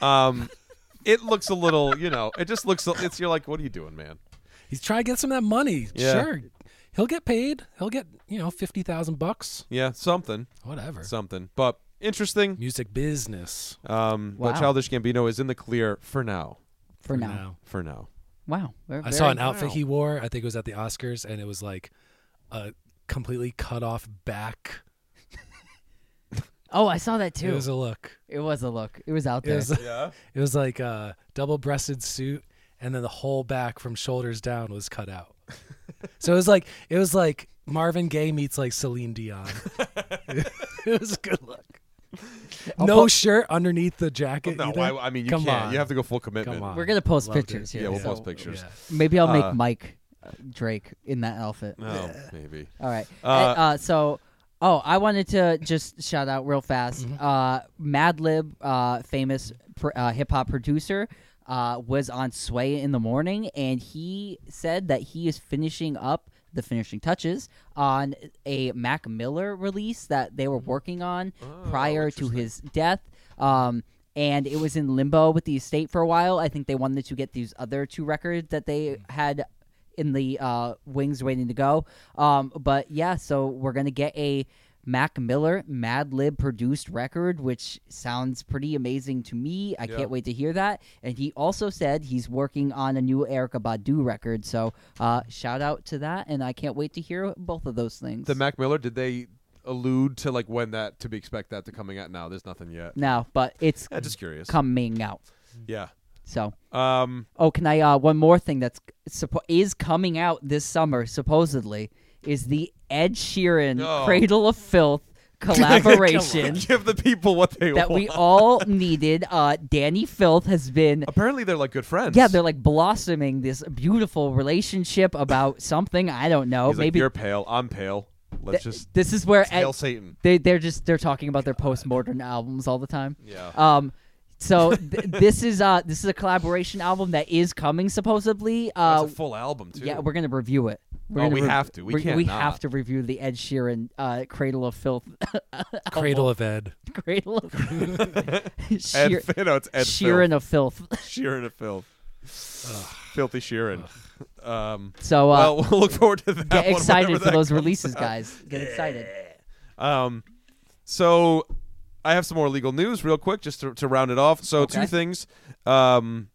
um, 0.00 0.48
it 1.04 1.22
looks 1.22 1.48
a 1.48 1.54
little, 1.54 1.98
you 1.98 2.10
know, 2.10 2.30
it 2.38 2.46
just 2.46 2.66
looks. 2.66 2.86
It's 2.86 3.18
you're 3.20 3.28
like, 3.28 3.48
what 3.48 3.60
are 3.60 3.62
you 3.62 3.68
doing, 3.68 3.96
man? 3.96 4.18
He's 4.68 4.80
trying 4.80 5.00
to 5.00 5.04
get 5.04 5.18
some 5.18 5.30
of 5.32 5.36
that 5.36 5.46
money. 5.46 5.88
Yeah. 5.94 6.22
Sure, 6.22 6.42
he'll 6.94 7.06
get 7.06 7.24
paid. 7.24 7.64
He'll 7.78 7.90
get 7.90 8.06
you 8.28 8.38
know 8.38 8.50
fifty 8.50 8.82
thousand 8.82 9.18
bucks. 9.18 9.64
Yeah, 9.68 9.92
something, 9.92 10.46
Whatever. 10.64 11.02
something. 11.04 11.50
But 11.56 11.78
interesting. 12.00 12.56
Music 12.58 12.92
business 12.92 13.78
Um, 13.86 14.34
Wow. 14.38 14.52
but 14.52 14.58
Childish 14.60 14.90
Gambino 14.90 15.28
is 15.28 15.38
in 15.40 15.46
the 15.46 15.54
clear 15.54 15.98
for 16.02 16.22
now. 16.24 16.58
For, 17.00 17.16
now. 17.16 17.56
For 17.62 17.82
now. 17.82 18.08
Wow. 18.46 18.72
Very- 18.88 19.02
I 19.04 19.10
saw 19.10 19.24
very- 19.24 19.32
an 19.32 19.38
outfit 19.38 19.68
wow. 19.68 19.74
he 19.74 19.84
wore. 19.84 20.16
I 20.18 20.28
think 20.28 20.42
it 20.42 20.44
was 20.44 20.56
at 20.56 20.64
the 20.64 20.72
Oscars, 20.72 21.24
and 21.24 21.40
it 21.40 21.46
was 21.46 21.62
like 21.62 21.90
a 22.54 22.72
completely 23.08 23.52
cut 23.56 23.82
off 23.82 24.08
back. 24.24 24.80
Oh, 26.76 26.88
I 26.88 26.96
saw 26.96 27.18
that 27.18 27.34
too. 27.34 27.50
It 27.50 27.54
was 27.54 27.68
a 27.68 27.74
look. 27.74 28.18
It 28.28 28.40
was 28.40 28.64
a 28.64 28.68
look. 28.68 29.00
It 29.06 29.12
was 29.12 29.28
out 29.28 29.44
It 29.44 29.46
there. 29.46 29.56
was 29.56 29.78
Yeah. 29.80 30.10
it 30.34 30.40
was 30.40 30.56
like 30.56 30.80
a 30.80 31.14
double-breasted 31.34 32.02
suit, 32.02 32.42
and 32.80 32.92
then 32.92 33.02
the 33.02 33.06
whole 33.08 33.44
back 33.44 33.78
from 33.78 33.94
shoulders 33.94 34.40
down 34.40 34.72
was 34.72 34.88
cut 34.88 35.08
out. 35.08 35.36
so 36.18 36.32
it 36.32 36.36
was 36.36 36.48
like 36.48 36.66
it 36.88 36.98
was 36.98 37.14
like 37.14 37.48
Marvin 37.66 38.08
Gaye 38.08 38.32
meets 38.32 38.58
like 38.58 38.72
Celine 38.72 39.12
Dion. 39.12 39.46
it 40.28 41.00
was 41.00 41.12
a 41.12 41.18
good 41.18 41.38
look. 41.42 41.64
I'll 42.76 42.86
no 42.88 42.96
po- 43.02 43.08
shirt 43.08 43.46
underneath 43.50 43.98
the 43.98 44.10
jacket. 44.10 44.56
No, 44.56 44.70
either. 44.70 44.80
I, 44.80 44.96
I 45.06 45.10
mean 45.10 45.26
you 45.26 45.30
Come 45.30 45.44
can't. 45.44 45.66
on. 45.66 45.72
You 45.72 45.78
have 45.78 45.88
to 45.88 45.94
go 45.94 46.02
full 46.02 46.18
commitment. 46.18 46.58
Come 46.58 46.68
on. 46.70 46.76
We're 46.76 46.86
gonna 46.86 47.02
post 47.02 47.28
Loved 47.28 47.38
it. 47.38 47.46
pictures 47.46 47.70
here. 47.70 47.82
Yeah, 47.82 47.88
we'll 47.90 48.00
so 48.00 48.08
post 48.10 48.24
pictures. 48.24 48.62
Yeah. 48.64 48.96
Maybe 48.96 49.20
I'll 49.20 49.32
make 49.32 49.44
Uh, 49.44 49.54
Mike 49.54 49.96
Drake 50.50 50.92
in 51.04 51.20
that 51.22 51.38
outfit. 51.38 51.76
Oh, 51.80 52.10
maybe. 52.32 52.66
All 52.80 52.88
right. 52.90 53.06
Uh, 53.22 53.26
Uh, 53.26 53.54
uh, 53.56 53.76
so, 53.76 54.20
oh, 54.60 54.80
I 54.84 54.98
wanted 54.98 55.28
to 55.28 55.58
just 55.58 56.02
shout 56.02 56.28
out 56.28 56.46
real 56.46 56.60
fast. 56.62 57.06
Mm-hmm. 57.06 57.16
Uh, 57.24 57.60
Madlib, 57.80 58.52
uh, 58.60 59.02
famous 59.02 59.52
pr- 59.76 59.90
uh, 59.94 60.12
hip 60.12 60.30
hop 60.30 60.48
producer, 60.48 61.08
uh, 61.46 61.80
was 61.86 62.08
on 62.08 62.32
Sway 62.32 62.80
in 62.80 62.90
the 62.92 63.00
morning, 63.00 63.50
and 63.54 63.78
he 63.80 64.38
said 64.48 64.88
that 64.88 65.00
he 65.02 65.28
is 65.28 65.38
finishing 65.38 65.96
up 65.96 66.30
the 66.54 66.62
finishing 66.62 67.00
touches 67.00 67.48
on 67.76 68.14
a 68.46 68.70
Mac 68.72 69.08
Miller 69.08 69.56
release 69.56 70.06
that 70.06 70.36
they 70.36 70.46
were 70.46 70.58
working 70.58 71.02
on 71.02 71.32
Oh, 71.42 71.68
prior 71.68 72.10
to 72.12 72.24
interesting. 72.26 72.38
his 72.38 72.60
death. 72.72 73.00
Um, 73.38 73.82
and 74.16 74.46
it 74.46 74.60
was 74.60 74.76
in 74.76 74.94
limbo 74.94 75.32
with 75.32 75.44
the 75.44 75.56
estate 75.56 75.90
for 75.90 76.00
a 76.00 76.06
while. 76.06 76.38
I 76.38 76.46
think 76.48 76.68
they 76.68 76.76
wanted 76.76 77.04
to 77.06 77.16
get 77.16 77.32
these 77.32 77.52
other 77.58 77.84
two 77.86 78.04
records 78.04 78.50
that 78.50 78.66
they 78.66 78.98
had 79.10 79.44
in 79.98 80.12
the 80.12 80.38
uh, 80.40 80.74
wings 80.86 81.22
waiting 81.22 81.48
to 81.48 81.54
go. 81.54 81.84
Um, 82.16 82.52
but 82.58 82.90
yeah, 82.90 83.16
so 83.16 83.46
we're 83.46 83.72
gonna 83.72 83.90
get 83.90 84.16
a 84.16 84.46
Mac 84.86 85.18
Miller 85.18 85.64
Madlib 85.66 86.36
produced 86.36 86.90
record, 86.90 87.40
which 87.40 87.80
sounds 87.88 88.42
pretty 88.42 88.74
amazing 88.74 89.22
to 89.24 89.34
me. 89.34 89.74
I 89.78 89.84
Yeah. 89.84 89.96
can't 89.96 90.10
wait 90.10 90.26
to 90.26 90.32
hear 90.32 90.52
that. 90.52 90.82
And 91.02 91.16
he 91.16 91.32
also 91.34 91.70
said 91.70 92.04
he's 92.04 92.28
working 92.28 92.70
on 92.70 92.98
a 92.98 93.00
new 93.00 93.26
Erykah 93.26 93.62
Badu 93.62 94.04
record. 94.04 94.44
So 94.44 94.74
uh, 95.00 95.22
shout 95.28 95.62
out 95.62 95.86
to 95.86 95.98
that, 96.00 96.26
and 96.28 96.44
I 96.44 96.52
can't 96.52 96.76
wait 96.76 96.92
to 96.94 97.00
hear 97.00 97.32
both 97.38 97.64
of 97.64 97.76
those 97.76 97.98
things. 97.98 98.26
The 98.26 98.34
Mac 98.34 98.58
Miller. 98.58 98.76
Did 98.76 98.94
they 98.94 99.28
allude 99.64 100.18
to 100.18 100.30
like 100.30 100.46
when 100.50 100.72
that 100.72 101.00
to 101.00 101.08
be 101.08 101.16
expect 101.16 101.48
that 101.48 101.64
to 101.64 101.72
coming 101.72 101.98
out? 101.98 102.10
Now 102.10 102.28
there's 102.28 102.44
nothing 102.44 102.70
yet. 102.70 102.94
now, 102.94 103.26
but 103.32 103.54
it's 103.60 103.88
Yeah, 103.90 104.00
just 104.00 104.18
curious. 104.18 104.48
coming 104.50 105.00
out. 105.00 105.22
yeah. 105.66 105.88
So 106.24 106.52
Um. 106.72 107.26
Oh, 107.38 107.50
can 107.50 107.66
I? 107.66 107.80
Uh, 107.80 107.98
one 107.98 108.16
more 108.16 108.38
thing 108.38 108.58
that's 108.60 108.80
suppo- 109.10 109.40
is 109.48 109.74
coming 109.74 110.18
out 110.18 110.38
this 110.42 110.64
summer, 110.64 111.06
supposedly, 111.06 111.90
is 112.22 112.46
the 112.46 112.72
Ed 112.90 113.14
Sheeran 113.14 113.80
Oh. 113.84 114.04
"Cradle 114.04 114.48
of 114.48 114.56
Filth" 114.56 115.02
collaboration 115.44 116.54
Give 116.54 116.84
the 116.84 116.94
people 116.94 117.34
what 117.36 117.50
they 117.52 117.66
want 117.72 117.76
that 117.76 117.90
want. 117.90 118.00
we 118.02 118.08
all 118.08 118.60
needed. 118.66 119.24
Uh, 119.30 119.56
Dani 119.58 120.08
Filth 120.08 120.46
has 120.46 120.70
been. 120.70 121.04
Apparently, 121.06 121.44
they're 121.44 121.56
like 121.56 121.72
good 121.72 121.84
friends. 121.86 122.16
Yeah, 122.16 122.28
they're 122.28 122.42
like 122.42 122.62
blossoming 122.62 123.42
this 123.42 123.62
beautiful 123.74 124.32
relationship 124.32 125.14
about 125.14 125.60
something 125.72 126.08
I 126.08 126.28
don't 126.28 126.48
know. 126.48 126.68
He's 126.68 126.78
like, 126.78 126.86
Maybe 126.86 126.98
you're 127.00 127.10
pale. 127.10 127.44
I'm 127.46 127.68
pale. 127.68 128.08
Let's 128.42 128.64
th- 128.64 128.74
just 128.74 128.94
this 128.94 129.12
is 129.12 129.24
where 129.26 129.46
Ed, 129.50 129.70
Satan. 129.72 130.16
they 130.22 130.38
they're 130.38 130.58
just 130.58 130.84
they're 130.86 130.98
talking 130.98 131.28
about 131.28 131.44
their 131.44 131.54
postmodern 131.54 132.22
albums 132.22 132.66
all 132.66 132.78
the 132.78 132.86
time. 132.86 133.16
Yeah. 133.24 133.50
Um, 133.54 133.92
so 134.44 134.74
th- 134.74 135.04
this 135.06 135.42
is 135.42 135.60
uh 135.60 135.82
this 135.84 135.98
is 136.00 136.04
a 136.06 136.12
collaboration 136.14 136.80
album 136.80 137.12
that 137.12 137.28
is 137.28 137.52
coming 137.52 137.88
supposedly. 137.88 138.70
Uh, 138.76 139.00
That's 139.02 139.12
a 139.12 139.16
full 139.16 139.34
album 139.34 139.72
too. 139.72 139.84
Yeah, 139.84 139.98
we're 140.00 140.12
gonna 140.12 140.28
review 140.28 140.68
it. 140.68 140.80
We're 141.08 141.22
Oh, 141.22 141.24
gonna 141.30 141.42
we 141.42 141.46
have 141.48 141.70
to. 141.72 141.82
We 141.84 141.92
we're- 141.94 142.02
can't 142.02 142.16
We 142.16 142.24
not. 142.24 142.40
have 142.40 142.60
to 142.60 142.68
review 142.68 143.02
the 143.02 143.20
Ed 143.20 143.34
Sheeran 143.36 143.90
uh, 143.98 144.24
"Cradle 144.28 144.64
of 144.66 144.74
Filth." 144.74 145.04
Cradle 145.92 146.28
of 146.28 146.40
Ed. 146.40 146.72
Cradle 146.94 147.38
of 147.38 147.54
Ed, 148.70 148.80
Sheer- 148.80 149.22
no, 149.36 149.56
it's 149.56 149.68
Ed 149.74 149.84
Sheeran 149.86 150.32
of 150.34 150.42
Filth. 150.44 150.80
Sheeran 150.92 151.44
of 151.44 151.54
filth. 151.54 151.84
Filthy 153.12 153.40
Sheeran. 153.40 153.84
Um, 154.42 154.94
So 155.00 155.30
uh, 155.30 155.36
well, 155.38 155.66
we'll 155.70 155.80
look 155.80 155.92
forward 155.92 156.20
to 156.20 156.32
that. 156.32 156.48
get 156.48 156.64
one 156.66 156.74
excited 156.74 157.06
whenever 157.08 157.18
for 157.18 157.24
that 157.26 157.32
those 157.34 157.52
releases, 157.52 157.94
out. 157.94 158.00
guys. 158.00 158.42
Get 158.48 158.62
excited. 158.62 159.06
Um, 159.76 160.24
so 160.84 161.46
I 162.04 162.14
have 162.14 162.26
some 162.26 162.36
more 162.36 162.48
legal 162.48 162.72
news, 162.72 163.04
real 163.04 163.18
quick, 163.18 163.40
just 163.40 163.60
to, 163.60 163.74
to 163.74 163.88
round 163.88 164.10
it 164.10 164.18
off. 164.18 164.44
So 164.44 164.66
two 164.66 164.86
things, 164.86 165.26
um, 165.66 166.28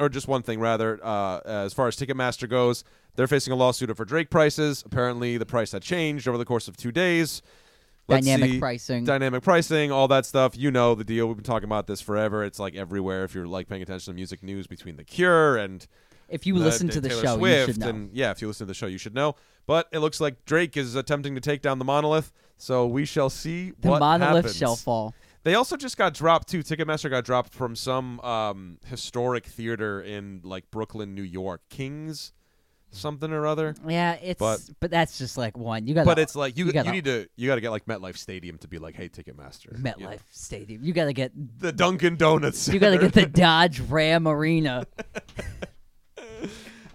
or 0.00 0.08
just 0.08 0.26
one 0.26 0.42
thing 0.42 0.60
rather. 0.60 0.98
Uh, 1.02 1.40
as 1.44 1.72
far 1.72 1.88
as 1.88 1.96
Ticketmaster 1.96 2.48
goes, 2.48 2.84
they're 3.14 3.28
facing 3.28 3.52
a 3.52 3.56
lawsuit 3.56 3.96
for 3.96 4.04
Drake 4.04 4.30
prices. 4.30 4.82
Apparently, 4.84 5.36
the 5.38 5.46
price 5.46 5.72
had 5.72 5.82
changed 5.82 6.26
over 6.26 6.38
the 6.38 6.44
course 6.44 6.68
of 6.68 6.76
two 6.76 6.92
days. 6.92 7.42
Let's 8.06 8.26
Dynamic 8.26 8.50
see. 8.52 8.58
pricing. 8.58 9.04
Dynamic 9.04 9.42
pricing, 9.42 9.90
all 9.90 10.08
that 10.08 10.26
stuff. 10.26 10.56
You 10.56 10.70
know 10.70 10.94
the 10.94 11.04
deal. 11.04 11.26
We've 11.26 11.36
been 11.36 11.44
talking 11.44 11.64
about 11.64 11.86
this 11.86 12.00
forever. 12.00 12.44
It's 12.44 12.58
like 12.58 12.74
everywhere. 12.74 13.24
If 13.24 13.34
you're 13.34 13.46
like 13.46 13.68
paying 13.68 13.80
attention 13.80 14.12
to 14.12 14.14
music 14.14 14.42
news 14.42 14.66
between 14.66 14.96
The 14.96 15.04
Cure 15.04 15.56
and 15.56 15.86
if 16.28 16.46
you 16.46 16.56
uh, 16.56 16.60
listen 16.60 16.88
to 16.88 17.00
the 17.00 17.08
Taylor 17.08 17.22
show, 17.22 17.36
Swift 17.38 17.68
you 17.68 17.72
should 17.74 17.80
know. 17.80 17.88
And 17.88 18.10
yeah, 18.12 18.30
if 18.30 18.42
you 18.42 18.48
listen 18.48 18.66
to 18.66 18.70
the 18.70 18.74
show, 18.74 18.86
you 18.86 18.98
should 18.98 19.14
know. 19.14 19.36
But 19.66 19.88
it 19.92 20.00
looks 20.00 20.20
like 20.20 20.44
Drake 20.44 20.76
is 20.76 20.94
attempting 20.94 21.34
to 21.34 21.40
take 21.40 21.62
down 21.62 21.78
the 21.78 21.84
monolith. 21.84 22.32
So 22.56 22.86
we 22.86 23.04
shall 23.04 23.30
see 23.30 23.72
the 23.80 23.90
what 23.90 24.00
monolith 24.00 24.36
happens. 24.44 24.56
shall 24.56 24.76
fall. 24.76 25.14
They 25.42 25.54
also 25.54 25.76
just 25.76 25.98
got 25.98 26.14
dropped 26.14 26.48
too. 26.48 26.60
Ticketmaster 26.62 27.10
got 27.10 27.24
dropped 27.24 27.52
from 27.52 27.76
some 27.76 28.18
um, 28.20 28.78
historic 28.86 29.44
theater 29.44 30.00
in 30.00 30.40
like 30.42 30.70
Brooklyn, 30.70 31.14
New 31.14 31.22
York, 31.22 31.60
Kings, 31.68 32.32
something 32.92 33.30
or 33.30 33.46
other. 33.46 33.74
Yeah, 33.86 34.14
it's 34.14 34.38
but, 34.38 34.60
But- 34.80 34.90
that's 34.90 35.18
just 35.18 35.36
like 35.36 35.58
one. 35.58 35.86
You 35.86 35.94
got 35.94 36.06
But 36.06 36.18
it's 36.18 36.34
like 36.34 36.56
you 36.56 36.64
you 36.64 36.68
you, 36.68 36.72
gotta- 36.72 36.90
need 36.92 37.04
to 37.04 37.28
you 37.36 37.46
got 37.48 37.56
to 37.56 37.60
get 37.60 37.70
like 37.70 37.84
MetLife 37.84 38.16
Stadium 38.16 38.56
to 38.58 38.68
be 38.68 38.78
like, 38.78 38.94
hey, 38.94 39.10
Ticketmaster, 39.10 39.78
MetLife 39.78 39.98
you 40.00 40.06
know. 40.06 40.16
Stadium. 40.30 40.82
You 40.82 40.92
got 40.94 41.06
to 41.06 41.12
get 41.12 41.32
the 41.60 41.72
Dunkin' 41.72 42.16
Donuts. 42.16 42.68
you 42.68 42.78
got 42.78 42.90
to 42.90 42.98
get 42.98 43.12
the 43.12 43.26
Dodge 43.40 43.80
Ram 43.80 44.26
Arena. 44.26 44.86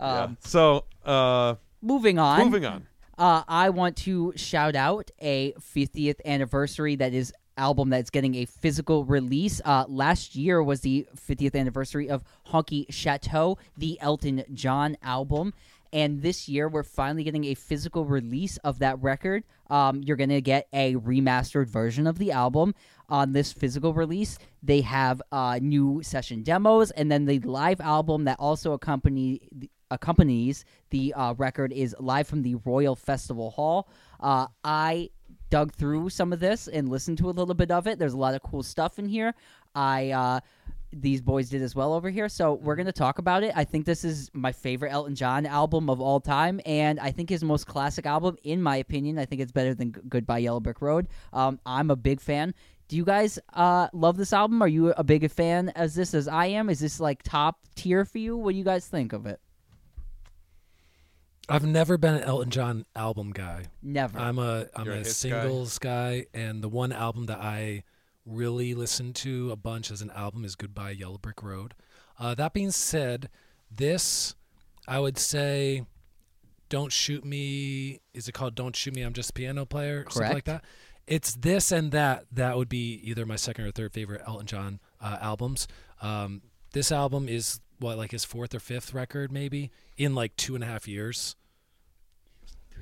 Yeah. 0.02 0.22
um, 0.24 0.38
So 0.42 0.86
uh, 1.04 1.56
moving 1.82 2.20
on. 2.20 2.40
moving 2.46 2.66
on. 2.66 2.88
Uh, 3.20 3.44
I 3.50 3.70
want 3.70 3.98
to 3.98 4.32
shout 4.38 4.78
out 4.78 5.12
a 5.20 5.52
50th 5.60 6.22
anniversary 6.24 6.96
that 6.96 7.14
is 7.14 7.34
album 7.58 7.90
that's 7.90 8.10
getting 8.10 8.36
a 8.36 8.46
physical 8.46 9.04
release. 9.04 9.60
Uh, 9.66 9.84
last 9.90 10.38
year 10.38 10.64
was 10.64 10.80
the 10.80 11.06
50th 11.18 11.54
anniversary 11.54 12.10
of 12.10 12.24
Honky 12.48 12.86
Chateau, 12.90 13.58
the 13.76 14.00
Elton 14.00 14.46
John 14.54 14.96
album. 15.04 15.54
And 15.92 16.22
this 16.22 16.48
year, 16.48 16.70
we're 16.70 16.84
finally 16.84 17.26
getting 17.26 17.44
a 17.44 17.56
physical 17.56 18.06
release 18.06 18.56
of 18.58 18.80
that 18.80 19.02
record. 19.02 19.44
Um, 19.70 20.02
you're 20.02 20.16
going 20.16 20.30
to 20.30 20.40
get 20.40 20.70
a 20.72 20.96
remastered 20.96 21.68
version 21.68 22.08
of 22.08 22.20
the 22.20 22.32
album 22.32 22.74
on 23.10 23.34
this 23.34 23.52
physical 23.52 23.94
release. 23.94 24.38
They 24.64 24.80
have 24.82 25.22
uh, 25.34 25.60
new 25.62 26.02
session 26.04 26.44
demos, 26.44 26.92
and 26.92 27.12
then 27.12 27.26
the 27.26 27.40
live 27.40 27.82
album 27.82 28.24
that 28.26 28.40
also 28.40 28.72
accompany 28.72 29.42
accompanies 29.92 30.66
the 30.90 31.14
uh, 31.14 31.34
record 31.38 31.72
is 31.72 31.96
live 32.00 32.28
from 32.28 32.42
the 32.42 32.56
Royal 32.66 32.96
Festival 32.96 33.52
Hall. 33.52 33.90
Uh, 34.20 34.48
I 34.64 35.10
dug 35.50 35.74
through 35.74 36.10
some 36.10 36.32
of 36.32 36.40
this 36.40 36.68
and 36.68 36.90
listened 36.90 37.18
to 37.20 37.30
a 37.30 37.32
little 37.32 37.56
bit 37.56 37.72
of 37.72 37.88
it. 37.88 38.00
There's 38.00 38.14
a 38.14 38.18
lot 38.18 38.36
of 38.36 38.42
cool 38.44 38.64
stuff 38.64 39.00
in 39.00 39.08
here. 39.08 39.34
I 39.76 40.12
uh, 40.12 40.40
these 40.92 41.22
boys 41.22 41.50
did 41.50 41.62
as 41.62 41.76
well 41.76 41.94
over 41.94 42.10
here, 42.10 42.30
so 42.30 42.54
we're 42.54 42.76
gonna 42.76 42.92
talk 42.92 43.20
about 43.20 43.44
it. 43.44 43.54
I 43.56 43.64
think 43.64 43.86
this 43.86 44.04
is 44.04 44.30
my 44.34 44.52
favorite 44.52 44.92
Elton 44.92 45.16
John 45.16 45.46
album 45.46 45.90
of 45.90 46.02
all 46.02 46.20
time, 46.20 46.60
and 46.66 47.00
I 47.00 47.12
think 47.12 47.30
his 47.30 47.44
most 47.44 47.68
classic 47.68 48.06
album, 48.06 48.38
in 48.44 48.62
my 48.62 48.78
opinion. 48.78 49.20
I 49.20 49.26
think 49.26 49.42
it's 49.42 49.52
better 49.52 49.74
than 49.74 49.92
Goodbye 49.92 50.40
Yellow 50.40 50.60
Brick 50.60 50.82
Road. 50.82 51.08
Um, 51.34 51.60
I'm 51.66 51.92
a 51.92 51.96
big 51.96 52.22
fan. 52.22 52.54
Do 52.88 52.96
you 52.96 53.06
guys 53.06 53.38
uh, 53.54 53.88
love 53.94 54.18
this 54.18 54.34
album? 54.34 54.64
Are 54.64 54.68
you 54.68 54.92
a 54.94 55.04
big 55.04 55.30
fan 55.30 55.70
as 55.70 55.94
this 55.94 56.16
as 56.16 56.28
I 56.28 56.48
am? 56.48 56.70
Is 56.70 56.80
this 56.80 57.00
like 57.00 57.22
top 57.22 57.60
tier 57.76 58.04
for 58.04 58.18
you? 58.18 58.36
What 58.36 58.54
do 58.54 58.58
you 58.58 58.64
guys 58.64 58.88
think 58.88 59.14
of 59.14 59.28
it? 59.28 59.40
I've 61.50 61.66
never 61.66 61.98
been 61.98 62.16
an 62.16 62.24
Elton 62.24 62.50
John 62.50 62.86
album 62.96 63.32
guy. 63.32 63.66
Never. 63.82 64.18
I'm 64.20 64.38
a 64.40 64.68
I'm 64.76 64.86
You're 64.86 64.94
a 64.96 64.98
a 64.98 65.00
hits 65.00 65.24
guy? 65.24 65.30
singles 65.42 65.80
guy. 65.80 66.26
and 66.34 66.62
the 66.64 66.70
one 66.70 66.92
album 66.92 67.26
that 67.28 67.40
I 67.40 67.84
really 68.26 68.74
listen 68.76 69.14
to 69.14 69.52
a 69.52 69.56
bunch 69.56 69.90
as 69.92 70.02
an 70.02 70.12
album 70.12 70.46
is 70.46 70.56
Goodbye 70.56 70.92
Yellow 70.92 71.18
Brick 71.18 71.42
Road. 71.42 71.74
Uh, 72.20 72.36
that 72.36 72.54
being 72.54 72.72
said, 72.72 73.30
this 73.72 74.36
I 74.88 75.00
would 75.00 75.18
say, 75.18 75.86
Don't 76.70 76.92
Shoot 76.92 77.24
Me. 77.26 78.00
Is 78.14 78.28
it 78.28 78.34
called 78.34 78.56
Don't 78.56 78.76
Shoot 78.76 78.96
Me? 78.96 79.02
I'm 79.02 79.14
Just 79.14 79.32
a 79.32 79.34
Piano 79.34 79.66
Player, 79.66 80.06
something 80.10 80.34
like 80.34 80.46
that. 80.46 80.64
It's 81.08 81.34
this 81.36 81.72
and 81.72 81.92
that. 81.92 82.26
That 82.32 82.58
would 82.58 82.70
be 82.70 83.00
either 83.04 83.26
my 83.26 83.36
second 83.36 83.66
or 83.66 83.72
third 83.72 83.94
favorite 83.94 84.22
Elton 84.28 84.46
John 84.46 84.80
uh, 85.02 85.18
albums. 85.22 85.68
Um, 86.02 86.42
this 86.74 86.92
album 86.92 87.28
is 87.28 87.60
what 87.80 87.98
like 87.98 88.12
his 88.12 88.26
fourth 88.26 88.54
or 88.54 88.60
fifth 88.60 88.94
record, 88.94 89.32
maybe 89.32 89.72
in 89.98 90.14
like 90.16 90.36
two 90.36 90.56
and 90.56 90.64
a 90.64 90.68
half 90.68 90.88
years. 90.88 91.36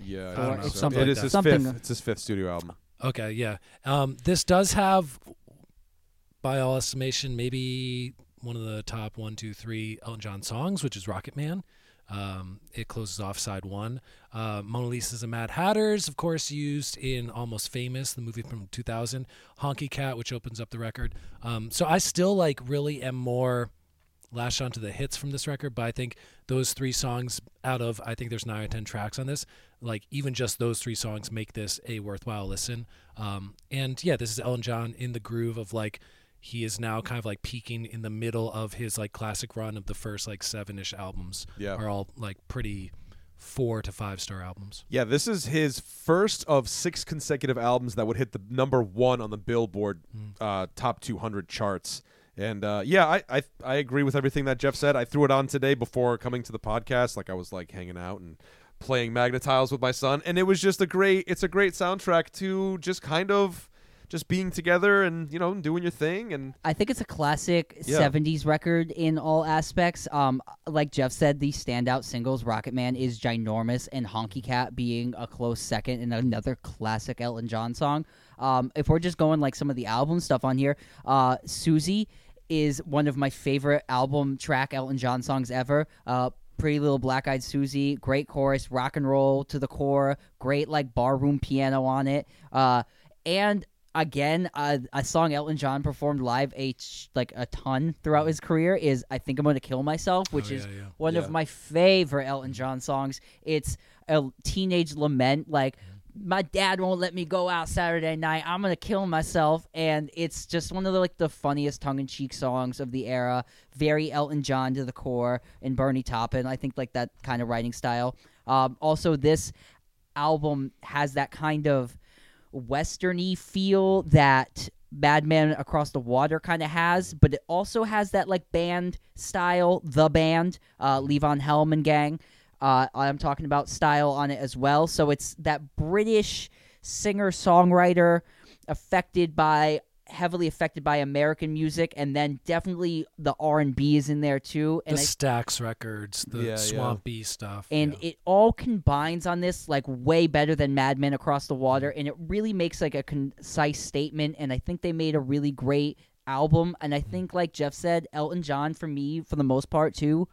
Yeah, 0.03 0.31
I 0.31 0.35
don't 0.35 0.59
know. 0.59 0.65
it's 0.67 0.79
something 0.79 0.99
it 1.01 1.03
like 1.03 1.11
is 1.11 1.17
that. 1.17 1.23
his 1.23 1.31
Something- 1.31 1.63
fifth. 1.63 1.75
It's 1.77 1.87
his 1.89 2.01
fifth 2.01 2.19
studio 2.19 2.51
album. 2.51 2.73
Okay, 3.03 3.31
yeah. 3.31 3.57
Um, 3.85 4.17
this 4.23 4.43
does 4.43 4.73
have, 4.73 5.19
by 6.41 6.59
all 6.59 6.77
estimation, 6.77 7.35
maybe 7.35 8.13
one 8.41 8.55
of 8.55 8.63
the 8.63 8.81
top 8.83 9.17
one, 9.17 9.35
two, 9.35 9.53
three 9.53 9.99
Elton 10.03 10.19
John 10.19 10.41
songs, 10.41 10.83
which 10.83 10.95
is 10.95 11.07
Rocket 11.07 11.35
Man. 11.35 11.63
Um, 12.09 12.61
it 12.73 12.87
closes 12.87 13.19
off 13.19 13.37
side 13.37 13.65
one. 13.65 14.01
Uh, 14.33 14.61
Mona 14.63 14.87
Lisa's 14.87 15.23
and 15.23 15.31
Mad 15.31 15.51
Hatters, 15.51 16.07
of 16.07 16.15
course, 16.15 16.49
used 16.51 16.97
in 16.97 17.29
Almost 17.29 17.69
Famous, 17.71 18.13
the 18.13 18.21
movie 18.21 18.41
from 18.43 18.67
2000. 18.71 19.27
Honky 19.61 19.89
Cat, 19.89 20.17
which 20.17 20.31
opens 20.31 20.61
up 20.61 20.69
the 20.69 20.79
record. 20.79 21.13
Um, 21.43 21.69
so 21.69 21.85
I 21.85 21.97
still 21.97 22.35
like 22.35 22.61
really 22.65 23.03
am 23.03 23.15
more 23.15 23.71
latched 24.31 24.61
onto 24.61 24.79
the 24.79 24.91
hits 24.91 25.15
from 25.15 25.31
this 25.31 25.47
record, 25.47 25.73
but 25.75 25.83
I 25.83 25.91
think 25.91 26.15
those 26.47 26.73
three 26.73 26.91
songs 26.91 27.41
out 27.63 27.81
of 27.81 28.01
I 28.05 28.15
think 28.15 28.29
there's 28.29 28.45
nine 28.45 28.63
or 28.63 28.67
ten 28.67 28.83
tracks 28.83 29.19
on 29.19 29.27
this, 29.27 29.45
like 29.81 30.03
even 30.11 30.33
just 30.33 30.59
those 30.59 30.79
three 30.79 30.95
songs 30.95 31.31
make 31.31 31.53
this 31.53 31.79
a 31.87 31.99
worthwhile 31.99 32.47
listen. 32.47 32.85
Um, 33.15 33.55
and 33.71 34.01
yeah, 34.03 34.17
this 34.17 34.31
is 34.31 34.39
Elton 34.39 34.61
John 34.61 34.95
in 34.97 35.13
the 35.13 35.19
groove 35.19 35.57
of 35.57 35.73
like 35.73 35.99
he 36.39 36.63
is 36.63 36.79
now 36.79 37.01
kind 37.01 37.19
of 37.19 37.25
like 37.25 37.41
peaking 37.41 37.85
in 37.85 38.01
the 38.03 38.09
middle 38.09 38.51
of 38.51 38.73
his 38.73 38.97
like 38.97 39.11
classic 39.11 39.55
run 39.55 39.75
of 39.75 39.85
the 39.85 39.93
first 39.93 40.27
like 40.27 40.43
seven 40.43 40.77
ish 40.79 40.93
albums. 40.93 41.47
Yeah. 41.57 41.75
are 41.75 41.89
all 41.89 42.07
like 42.15 42.37
pretty 42.47 42.91
four 43.37 43.81
to 43.81 43.91
five 43.91 44.19
star 44.21 44.41
albums. 44.41 44.83
Yeah, 44.89 45.03
this 45.03 45.27
is 45.27 45.45
his 45.47 45.79
first 45.79 46.43
of 46.47 46.67
six 46.69 47.03
consecutive 47.03 47.57
albums 47.57 47.95
that 47.95 48.05
would 48.07 48.17
hit 48.17 48.31
the 48.31 48.41
number 48.49 48.81
one 48.81 49.21
on 49.21 49.29
the 49.29 49.37
Billboard 49.37 50.01
uh, 50.41 50.67
top 50.75 50.99
200 50.99 51.47
charts. 51.47 52.01
And 52.37 52.63
uh, 52.63 52.81
yeah, 52.85 53.05
I, 53.07 53.23
I 53.29 53.43
I 53.63 53.75
agree 53.75 54.03
with 54.03 54.15
everything 54.15 54.45
that 54.45 54.59
Jeff 54.59 54.75
said. 54.75 54.95
I 54.95 55.05
threw 55.05 55.25
it 55.25 55.31
on 55.31 55.47
today 55.47 55.73
before 55.73 56.17
coming 56.17 56.43
to 56.43 56.51
the 56.51 56.59
podcast. 56.59 57.17
Like 57.17 57.29
I 57.29 57.33
was 57.33 57.51
like 57.51 57.71
hanging 57.71 57.97
out 57.97 58.19
and 58.21 58.37
playing 58.79 59.11
Magnetiles 59.11 59.71
with 59.71 59.81
my 59.81 59.91
son, 59.91 60.21
and 60.25 60.37
it 60.37 60.43
was 60.43 60.61
just 60.61 60.79
a 60.81 60.85
great. 60.85 61.23
It's 61.27 61.41
a 61.43 61.47
great 61.47 61.73
soundtrack 61.73 62.29
to 62.33 62.77
just 62.77 63.01
kind 63.01 63.31
of 63.31 63.69
just 64.09 64.29
being 64.29 64.49
together 64.51 65.03
and 65.03 65.29
you 65.33 65.37
know 65.39 65.53
doing 65.55 65.83
your 65.83 65.91
thing 65.91 66.31
and 66.31 66.53
I 66.63 66.71
think 66.71 66.89
it's 66.89 67.01
a 67.01 67.05
classic 67.05 67.83
Yeah. 67.85 67.99
70s 67.99 68.45
record 68.45 68.91
in 68.91 69.17
all 69.17 69.43
aspects. 69.43 70.07
Um, 70.13 70.41
like 70.65 70.91
Jeff 70.91 71.11
said, 71.11 71.41
the 71.41 71.51
standout 71.51 72.05
singles, 72.05 72.45
Rocket 72.45 72.73
Man 72.73 72.95
is 72.95 73.19
ginormous, 73.19 73.89
and 73.91 74.07
Honky 74.07 74.41
Cat 74.41 74.77
being 74.77 75.13
a 75.17 75.27
close 75.27 75.59
second 75.59 75.99
and 76.01 76.13
another 76.13 76.55
classic 76.61 77.19
Elton 77.19 77.49
John 77.49 77.73
song. 77.73 78.05
Um, 78.39 78.71
if 78.77 78.87
we're 78.87 78.99
just 78.99 79.17
going 79.17 79.41
like 79.41 79.55
some 79.55 79.69
of 79.69 79.75
the 79.75 79.87
album 79.87 80.21
stuff 80.21 80.45
on 80.45 80.57
here, 80.57 80.77
uh, 81.03 81.35
Susie 81.45 82.07
is 82.49 82.79
one 82.85 83.07
of 83.07 83.17
my 83.17 83.29
favorite 83.29 83.83
album 83.89 84.37
track 84.37 84.73
Elton 84.73 84.97
John 84.97 85.21
songs 85.21 85.51
ever. 85.51 85.87
Uh, 86.05 86.29
Pretty 86.57 86.79
Little 86.79 86.97
Black 86.99 87.27
Eyed 87.27 87.43
Susie, 87.43 87.95
great 87.97 88.27
chorus, 88.27 88.71
rock 88.71 88.97
and 88.97 89.07
roll 89.07 89.43
to 89.45 89.59
the 89.59 89.67
core, 89.67 90.17
great 90.39 90.67
like 90.67 90.95
barroom 90.95 91.37
piano 91.39 91.83
on 91.83 92.07
it. 92.07 92.27
Uh, 92.51 92.81
and 93.27 93.63
again, 93.93 94.49
uh, 94.55 94.79
a 94.91 95.03
song 95.03 95.33
Elton 95.33 95.57
John 95.57 95.83
performed 95.83 96.19
live 96.21 96.51
a 96.57 96.73
like 97.13 97.31
a 97.35 97.45
ton 97.47 97.93
throughout 98.03 98.25
his 98.25 98.39
career 98.39 98.75
is 98.75 99.05
"I 99.11 99.19
Think 99.19 99.37
I'm 99.37 99.43
Going 99.43 99.53
to 99.55 99.59
Kill 99.59 99.83
Myself," 99.83 100.33
which 100.33 100.51
Oh, 100.51 100.55
is 100.55 100.65
yeah, 100.65 100.71
yeah. 100.71 100.81
one 100.97 101.13
Yeah. 101.13 101.19
of 101.21 101.29
my 101.29 101.45
favorite 101.45 102.25
Elton 102.25 102.53
John 102.53 102.79
songs. 102.79 103.21
It's 103.43 103.77
a 104.07 104.23
teenage 104.43 104.95
lament, 104.95 105.51
like 105.51 105.77
my 106.23 106.41
dad 106.41 106.79
won't 106.79 106.99
let 106.99 107.13
me 107.13 107.25
go 107.25 107.49
out 107.49 107.69
Saturday 107.69 108.15
night. 108.15 108.43
I'm 108.45 108.61
gonna 108.61 108.75
kill 108.75 109.05
myself, 109.05 109.67
and 109.73 110.09
it's 110.13 110.45
just 110.45 110.71
one 110.71 110.85
of 110.85 110.93
the 110.93 110.99
like 110.99 111.17
the 111.17 111.29
funniest 111.29 111.81
tongue-in-cheek 111.81 112.33
songs 112.33 112.79
of 112.79 112.91
the 112.91 113.07
era. 113.07 113.45
Very 113.75 114.11
Elton 114.11 114.43
John 114.43 114.73
to 114.75 114.85
the 114.85 114.91
core, 114.91 115.41
and 115.61 115.75
Bernie 115.75 116.03
Taupin. 116.03 116.45
I 116.45 116.55
think 116.55 116.73
like 116.77 116.93
that 116.93 117.11
kind 117.23 117.41
of 117.41 117.47
writing 117.47 117.73
style. 117.73 118.15
Um, 118.45 118.77
also, 118.79 119.15
this 119.15 119.51
album 120.15 120.71
has 120.83 121.13
that 121.13 121.31
kind 121.31 121.67
of 121.67 121.97
westerny 122.53 123.37
feel 123.37 124.03
that 124.03 124.69
Madman 124.91 125.51
Across 125.51 125.91
the 125.91 125.99
Water 125.99 126.39
kind 126.39 126.63
of 126.63 126.69
has, 126.69 127.13
but 127.13 127.33
it 127.33 127.41
also 127.47 127.83
has 127.83 128.11
that 128.11 128.27
like 128.27 128.49
band 128.51 128.97
style, 129.15 129.81
the 129.83 130.09
band, 130.09 130.59
uh, 130.79 130.99
Levon 131.01 131.39
Helm 131.39 131.73
and 131.73 131.83
gang. 131.83 132.19
Uh, 132.61 132.87
I'm 132.93 133.17
talking 133.17 133.45
about 133.45 133.69
style 133.69 134.11
on 134.11 134.31
it 134.31 134.39
as 134.39 134.57
well. 134.57 134.87
So 134.87 135.09
it's 135.09 135.35
that 135.39 135.75
British 135.75 136.49
singer 136.81 137.31
songwriter 137.31 138.21
affected 138.67 139.35
by 139.35 139.81
heavily 140.09 140.47
affected 140.47 140.83
by 140.83 140.97
American 140.97 141.53
music, 141.53 141.93
and 141.97 142.15
then 142.15 142.39
definitely 142.45 143.05
the 143.19 143.35
R 143.39 143.59
and 143.59 143.75
B 143.75 143.97
is 143.97 144.09
in 144.09 144.21
there 144.21 144.39
too. 144.39 144.81
And 144.85 144.97
the 144.97 145.01
I 145.01 145.03
Stax 145.03 145.59
records, 145.61 146.25
the 146.25 146.39
Yeah, 146.39 146.43
yeah. 146.51 146.55
swampy 146.55 147.23
stuff, 147.23 147.67
and 147.71 147.93
yeah. 147.93 148.09
it 148.09 148.19
all 148.25 148.53
combines 148.53 149.27
on 149.27 149.41
this 149.41 149.67
like 149.67 149.83
way 149.87 150.27
better 150.27 150.55
than 150.55 150.73
Madman 150.73 151.13
Across 151.13 151.47
the 151.47 151.55
Water, 151.55 151.89
and 151.89 152.07
it 152.07 152.15
really 152.17 152.53
makes 152.53 152.81
like 152.81 152.95
a 152.95 153.03
concise 153.03 153.79
statement. 153.79 154.35
And 154.39 154.53
I 154.53 154.59
think 154.59 154.81
they 154.81 154.93
made 154.93 155.15
a 155.15 155.19
really 155.19 155.51
great 155.51 155.97
album. 156.25 156.75
And 156.81 156.93
I 156.93 157.01
think, 157.01 157.33
like 157.33 157.53
Jeff 157.53 157.73
said, 157.73 158.07
Elton 158.13 158.41
John 158.41 158.73
for 158.73 158.87
me, 158.87 159.21
for 159.21 159.35
the 159.35 159.43
most 159.43 159.69
part 159.69 159.93
too. 159.93 160.27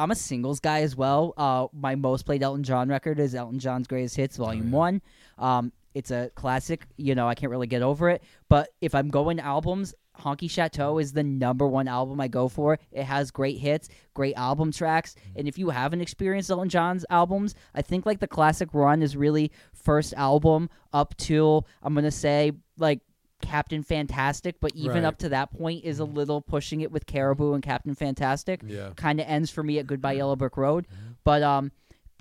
I'm 0.00 0.10
a 0.10 0.14
singles 0.14 0.60
guy 0.60 0.80
as 0.80 0.96
well. 0.96 1.34
Uh, 1.36 1.66
my 1.72 1.94
most 1.94 2.24
played 2.24 2.42
Elton 2.42 2.62
John 2.62 2.88
record 2.88 3.20
is 3.20 3.34
Elton 3.34 3.58
John's 3.58 3.86
Greatest 3.86 4.16
Hits 4.16 4.38
Volume 4.38 4.70
One. 4.70 5.02
Um, 5.38 5.72
it's 5.94 6.10
a 6.10 6.30
classic. 6.34 6.86
You 6.96 7.14
know, 7.14 7.28
I 7.28 7.34
can't 7.34 7.50
really 7.50 7.66
get 7.66 7.82
over 7.82 8.08
it. 8.08 8.22
But 8.48 8.70
if 8.80 8.94
I'm 8.94 9.10
going 9.10 9.36
to 9.36 9.44
albums, 9.44 9.94
Honky 10.18 10.50
Chateau 10.50 10.98
is 10.98 11.12
the 11.12 11.22
number 11.22 11.66
one 11.66 11.86
album 11.86 12.18
I 12.18 12.28
go 12.28 12.48
for. 12.48 12.78
It 12.92 13.04
has 13.04 13.30
great 13.30 13.58
hits, 13.58 13.90
great 14.14 14.34
album 14.36 14.72
tracks, 14.72 15.16
and 15.36 15.46
if 15.46 15.58
you 15.58 15.70
haven't 15.70 16.00
experienced 16.00 16.50
Elton 16.50 16.68
John's 16.68 17.04
albums, 17.10 17.54
I 17.74 17.82
think 17.82 18.06
like 18.06 18.20
the 18.20 18.28
classic 18.28 18.70
run 18.72 19.02
is 19.02 19.16
really 19.16 19.50
first 19.74 20.14
album 20.14 20.70
up 20.92 21.14
till 21.16 21.66
I'm 21.82 21.94
gonna 21.94 22.10
say 22.10 22.52
like 22.78 23.00
Captain 23.40 23.82
Fantastic, 23.82 24.60
but 24.60 24.74
even 24.74 24.96
Right. 24.96 25.04
up 25.04 25.18
to 25.18 25.28
that 25.30 25.50
point 25.52 25.84
is 25.84 25.98
a 25.98 26.04
little 26.04 26.40
pushing 26.40 26.80
it 26.80 26.90
with 26.92 27.06
Caribou 27.06 27.54
and 27.54 27.62
Captain 27.62 27.94
Fantastic. 27.94 28.62
Yeah. 28.66 28.90
kind 28.96 29.20
of 29.20 29.26
ends 29.26 29.50
for 29.50 29.62
me 29.62 29.78
at 29.78 29.86
Goodbye 29.86 30.12
Yellow 30.14 30.36
Brick 30.36 30.56
Road, 30.56 30.86
but 31.24 31.42
um, 31.42 31.72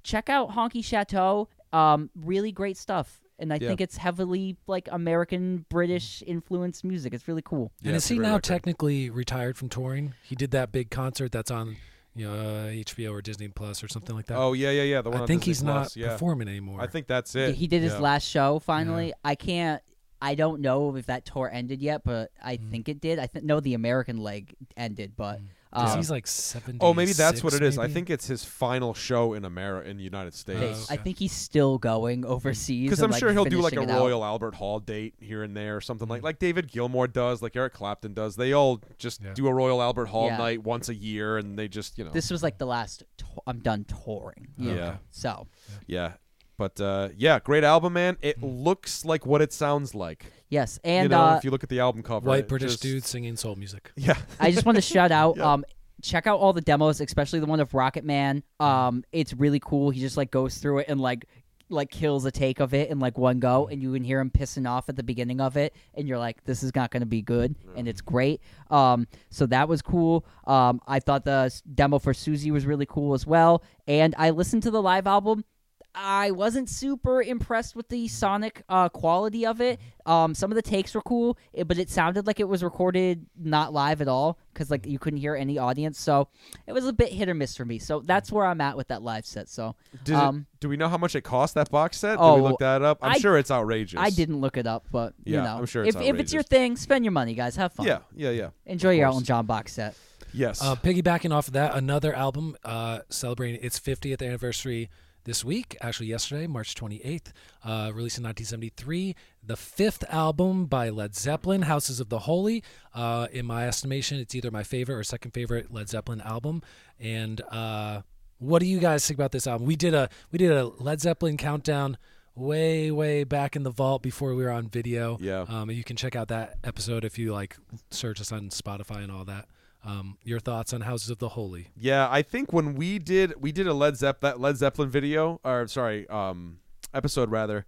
check 0.04 0.30
out 0.30 0.52
Honky 0.52 0.84
Chateau. 0.84 1.48
Um, 1.74 2.10
really 2.16 2.52
great 2.52 2.78
stuff. 2.78 3.22
And 3.38 3.54
I 3.54 3.58
Yeah. 3.62 3.70
think 3.70 3.80
it's 3.82 3.96
heavily 3.98 4.58
like 4.68 4.90
American 4.92 5.66
British 5.70 6.22
influenced 6.28 6.84
music. 6.84 7.14
It's 7.14 7.28
really 7.28 7.42
cool. 7.44 7.72
Yeah, 7.82 7.90
and 7.90 7.96
it's 7.96 8.06
is 8.06 8.10
he 8.10 8.20
now 8.20 8.32
record. 8.34 8.44
technically 8.44 9.10
retired 9.10 9.58
from 9.58 9.70
touring? 9.70 10.14
He 10.24 10.36
did 10.36 10.52
that 10.52 10.72
big 10.74 10.90
concert 10.90 11.32
that's 11.32 11.50
on, 11.50 11.78
you 12.16 12.28
know, 12.28 12.34
uh, 12.34 12.68
HBO 12.70 13.12
or 13.14 13.22
Disney 13.22 13.48
Plus 13.48 13.82
or 13.82 13.88
something 13.88 14.14
like 14.14 14.26
that. 14.26 14.36
Oh 14.38 14.52
yeah, 14.52 14.72
yeah, 14.72 14.84
yeah. 14.84 15.02
The 15.02 15.10
one 15.10 15.20
I 15.20 15.22
on 15.22 15.28
think 15.28 15.42
Disney 15.44 15.52
he's 15.52 15.62
Plus, 15.64 15.96
not 15.96 16.02
yeah. 16.02 16.12
performing 16.14 16.50
anymore. 16.50 16.82
I 16.82 16.88
think 16.88 17.08
that's 17.08 17.34
Yeah, 17.34 17.48
it. 17.48 17.56
He 17.56 17.68
did 17.68 17.82
his 17.82 17.98
last 18.00 18.28
show 18.28 18.60
finally. 18.60 19.14
I 19.24 19.36
can't. 19.36 19.82
I 20.22 20.36
don't 20.36 20.62
know 20.62 20.96
if 20.96 21.06
that 21.06 21.26
tour 21.26 21.50
ended 21.52 21.82
yet, 21.82 22.04
but 22.04 22.32
I 22.44 22.58
Mm. 22.58 22.72
think 22.72 22.90
it 22.90 23.00
did. 23.00 23.20
I 23.20 23.28
th- 23.28 23.44
know 23.46 23.60
the 23.60 23.74
American 23.74 24.18
leg 24.18 24.56
ended, 24.76 25.14
but 25.16 25.40
um, 25.72 25.96
he's 25.98 26.10
like 26.10 26.26
seventy. 26.28 26.80
Oh, 26.82 26.94
maybe 26.94 27.14
that's 27.14 27.44
what 27.44 27.54
it 27.54 27.62
is. 27.62 27.78
I 27.78 27.88
think 27.88 28.10
it's 28.10 28.26
his 28.28 28.44
final 28.44 28.94
show 28.96 29.34
in 29.34 29.46
America, 29.46 29.88
in 29.90 29.98
the 29.98 30.04
United 30.04 30.34
States. 30.34 30.90
I 30.90 30.96
okay. 30.96 31.04
think 31.04 31.20
he's 31.20 31.32
still 31.32 31.78
going 31.78 32.26
overseas. 32.26 32.90
Because 32.90 33.02
I'm 33.02 33.12
like, 33.12 33.20
sure 33.20 33.32
he'll 33.32 33.46
do 33.46 33.62
like 33.62 33.74
a 33.74 33.76
finishing 33.78 33.96
it 33.96 33.98
out. 33.98 34.02
Royal 34.02 34.26
Albert 34.26 34.56
Hall 34.56 34.80
date 34.80 35.14
here 35.20 35.44
and 35.44 35.56
there, 35.56 35.78
or 35.78 35.82
something 35.82 36.08
Mm. 36.08 36.12
like 36.12 36.24
like 36.24 36.40
David 36.40 36.70
Gilmour 36.72 37.08
does, 37.08 37.42
like 37.42 37.56
Eric 37.56 37.74
Clapton 37.74 38.14
does. 38.14 38.36
They 38.36 38.52
all 38.52 38.82
just 38.98 39.22
Yeah. 39.24 39.34
do 39.34 39.48
a 39.48 39.54
Royal 39.54 39.82
Albert 39.82 40.08
Hall 40.08 40.26
Yeah. 40.28 40.38
night 40.38 40.64
once 40.64 40.90
a 40.90 40.96
year, 40.96 41.38
and 41.38 41.58
they 41.58 41.68
just 41.68 41.98
you 41.98 42.04
know 42.04 42.12
This 42.12 42.30
was 42.32 42.42
like 42.44 42.58
the 42.58 42.66
last. 42.68 43.04
To- 43.20 43.26
I'm 43.48 43.60
done 43.60 43.86
touring. 43.86 44.48
Yeah. 44.58 44.74
know? 44.74 44.98
So 45.12 45.48
yeah. 45.88 46.14
But 46.60 46.80
uh, 46.82 47.10
yeah, 47.16 47.40
great 47.40 47.64
album, 47.64 47.94
man. 47.94 48.16
Mm. 48.16 48.18
It 48.22 48.44
looks 48.44 49.06
like 49.06 49.26
what 49.26 49.42
it 49.42 49.54
sounds 49.54 49.96
like. 49.96 50.26
yes, 50.50 50.78
and 50.84 51.06
you 51.06 51.10
know, 51.10 51.22
uh, 51.24 51.38
if 51.38 51.46
you 51.46 51.52
look 51.52 51.64
at 51.64 51.70
the 51.70 51.80
album 51.80 52.04
cover, 52.04 52.28
white 52.28 52.50
British 52.50 52.72
just- 52.74 52.84
dude 52.84 53.06
singing 53.06 53.38
soul 53.38 53.56
music. 53.56 53.92
Yeah, 53.98 54.18
I 54.42 54.52
just 54.52 54.66
want 54.66 54.76
to 54.76 54.82
shout 54.82 55.12
out. 55.12 55.38
Yeah. 55.40 55.54
Um, 55.54 55.64
check 56.02 56.28
out 56.28 56.40
all 56.40 56.52
the 56.54 56.62
demos, 56.62 57.00
especially 57.02 57.40
the 57.40 57.46
one 57.46 57.60
of 57.62 57.74
Rocket 57.74 58.04
Man. 58.04 58.44
Um, 58.60 59.04
it's 59.14 59.34
really 59.34 59.60
cool. 59.60 59.90
He 59.90 60.00
just 60.02 60.18
like 60.18 60.32
goes 60.32 60.58
through 60.58 60.80
it 60.80 60.88
and 60.90 61.00
like 61.00 61.26
like 61.70 61.92
kills 61.92 62.26
a 62.26 62.32
take 62.32 62.60
of 62.60 62.74
it 62.74 62.90
in 62.90 63.00
like 63.00 63.18
one 63.18 63.40
go, 63.40 63.68
and 63.68 63.82
you 63.82 63.94
can 63.94 64.04
hear 64.04 64.20
him 64.20 64.32
pissing 64.32 64.68
off 64.68 64.90
at 64.90 64.98
the 64.98 65.04
beginning 65.04 65.40
of 65.40 65.56
it, 65.56 65.74
and 65.94 66.10
you're 66.10 66.18
like, 66.18 66.44
this 66.44 66.62
is 66.64 66.76
not 66.76 66.92
going 66.92 67.02
to 67.02 67.06
be 67.08 67.22
good, 67.22 67.56
and 67.78 67.88
it's 67.88 68.02
great. 68.02 68.42
Um, 68.70 69.08
so 69.30 69.46
that 69.46 69.70
was 69.70 69.82
cool. 69.82 70.26
Um, 70.46 70.82
I 70.88 71.00
thought 71.00 71.24
the 71.24 71.54
demo 71.76 72.00
for 72.00 72.14
Susie 72.14 72.52
was 72.52 72.66
really 72.66 72.88
cool 72.88 73.14
as 73.14 73.26
well, 73.26 73.64
and 73.88 74.14
I 74.18 74.32
listened 74.32 74.64
to 74.64 74.72
the 74.72 74.82
live 74.82 75.08
album. 75.08 75.46
I 76.02 76.32
wasn't 76.32 76.70
super 76.70 77.22
impressed 77.22 77.76
with 77.76 77.90
the 77.90 78.08
sonic 78.08 78.64
uh, 78.70 78.88
quality 78.88 79.46
of 79.46 79.60
it. 79.60 79.82
Um, 80.06 80.34
some 80.34 80.50
of 80.50 80.56
the 80.56 80.62
takes 80.62 80.96
were 80.96 81.02
cool, 81.02 81.38
but 81.68 81.78
it 81.78 81.90
sounded 81.90 82.26
like 82.26 82.40
it 82.40 82.48
was 82.48 82.64
recorded 82.64 83.26
not 83.38 83.74
live 83.74 84.00
at 84.02 84.08
all 84.08 84.40
because 84.54 84.72
like 84.72 84.86
you 84.86 84.98
couldn't 84.98 85.20
hear 85.20 85.36
any 85.36 85.58
audience. 85.58 86.00
So 86.00 86.30
it 86.68 86.72
was 86.72 86.86
a 86.88 86.94
bit 86.94 87.10
hit 87.12 87.28
or 87.28 87.34
miss 87.34 87.58
for 87.58 87.66
me. 87.66 87.80
So 87.80 88.00
that's 88.00 88.32
where 88.32 88.46
I'm 88.46 88.62
at 88.62 88.78
with 88.78 88.88
that 88.88 89.02
live 89.02 89.26
set. 89.26 89.50
So 89.50 89.76
Did 90.06 90.16
Um, 90.16 90.48
it, 90.54 90.60
do 90.62 90.70
we 90.70 90.78
know 90.78 90.88
how 90.88 90.98
much 90.98 91.16
it 91.16 91.22
cost 91.22 91.54
that 91.56 91.70
box 91.70 91.98
set? 91.98 92.12
Did 92.12 92.20
oh, 92.22 92.36
we 92.36 92.42
look 92.44 92.60
that 92.60 92.82
up? 92.82 93.00
I'm 93.02 93.12
I- 93.12 93.18
sure 93.18 93.38
it's 93.38 93.52
outrageous. 93.52 94.00
I 94.00 94.10
didn't 94.10 94.40
look 94.40 94.56
it 94.56 94.68
up, 94.68 94.86
but 94.94 95.16
you 95.26 95.36
Yeah, 95.36 95.44
know, 95.44 95.58
I'm 95.58 95.66
sure 95.66 95.84
it's 95.84 95.98
if, 95.98 96.02
if 96.02 96.16
it's 96.18 96.32
your 96.32 96.44
thing, 96.44 96.78
spend 96.78 97.04
your 97.04 97.12
money, 97.12 97.34
guys. 97.36 97.58
Have 97.58 97.74
fun. 97.74 97.86
Yeah, 97.88 98.00
yeah, 98.16 98.30
yeah. 98.30 98.50
enjoy 98.66 98.92
your 98.92 99.08
course. 99.08 99.16
Elton 99.16 99.26
John 99.26 99.46
box 99.46 99.74
set. 99.74 99.96
Yes. 100.34 100.62
Uh, 100.64 100.76
piggybacking 100.78 101.34
off 101.34 101.48
of 101.48 101.54
that, 101.56 101.76
another 101.76 102.14
album 102.14 102.56
uh, 102.64 103.00
celebrating 103.10 103.60
its 103.62 103.80
50th 103.80 104.26
anniversary 104.26 104.90
this 105.24 105.44
week, 105.44 105.78
actually 105.82 106.08
yesterday, 106.08 106.48
March 106.48 106.76
28th, 106.76 107.32
uh, 107.64 107.92
released 107.94 108.18
in 108.18 108.24
1973. 108.24 109.16
The 109.44 109.56
fifth 109.56 110.04
album 110.10 110.66
by 110.66 110.90
Led 110.90 111.16
Zeppelin, 111.16 111.64
Houses 111.64 112.00
of 112.00 112.10
the 112.10 112.20
Holy. 112.20 112.64
Uh, 112.94 113.28
in 113.32 113.46
my 113.46 113.68
estimation, 113.68 114.20
it's 114.20 114.36
either 114.36 114.52
my 114.52 114.64
favorite 114.64 114.96
or 114.96 115.04
second 115.04 115.32
favorite 115.32 115.72
Led 115.72 115.90
Zeppelin 115.90 116.22
album. 116.22 116.62
And 117.00 117.42
uh, 117.52 118.02
what 118.40 118.60
do 118.60 118.66
you 118.66 118.80
guys 118.80 119.06
think 119.06 119.18
about 119.18 119.32
this 119.32 119.48
album? 119.48 119.68
We 119.68 119.76
did 119.76 119.94
a 119.94 120.10
we 120.32 120.38
did 120.38 120.52
a 120.52 120.66
Led 120.66 121.02
Zeppelin 121.02 121.38
countdown 121.38 121.98
way 122.36 122.90
way 122.90 123.24
back 123.24 123.56
in 123.56 123.64
the 123.64 123.72
vault 123.72 124.02
before 124.02 124.34
we 124.34 124.44
were 124.44 124.52
on 124.52 124.68
video. 124.68 125.18
Yeah. 125.22 125.46
Um, 125.48 125.70
you 125.70 125.84
can 125.84 125.96
check 125.96 126.16
out 126.16 126.30
that 126.30 126.58
episode 126.64 127.04
if 127.04 127.20
you 127.20 127.34
like 127.34 127.58
search 127.92 128.22
us 128.22 128.32
on 128.32 128.50
Spotify 128.50 129.04
and 129.04 129.12
all 129.12 129.26
that. 129.26 129.48
Um, 129.84 130.18
your 130.24 130.40
thoughts 130.40 130.74
on 130.74 130.82
Houses 130.82 131.10
of 131.10 131.20
the 131.20 131.30
Holy? 131.30 131.68
Yeah, 131.78 132.08
I 132.12 132.22
think 132.22 132.52
when 132.52 132.76
we 132.76 133.00
did 133.00 133.34
we 133.42 133.52
did 133.54 133.66
a 133.66 133.74
Led 133.74 133.96
Zepp 133.98 134.20
that 134.22 134.40
Led 134.40 134.58
Zeppelin 134.58 134.90
video 134.90 135.40
or 135.44 135.68
sorry, 135.68 136.08
um 136.10 136.60
episode 136.94 137.32
rather. 137.32 137.66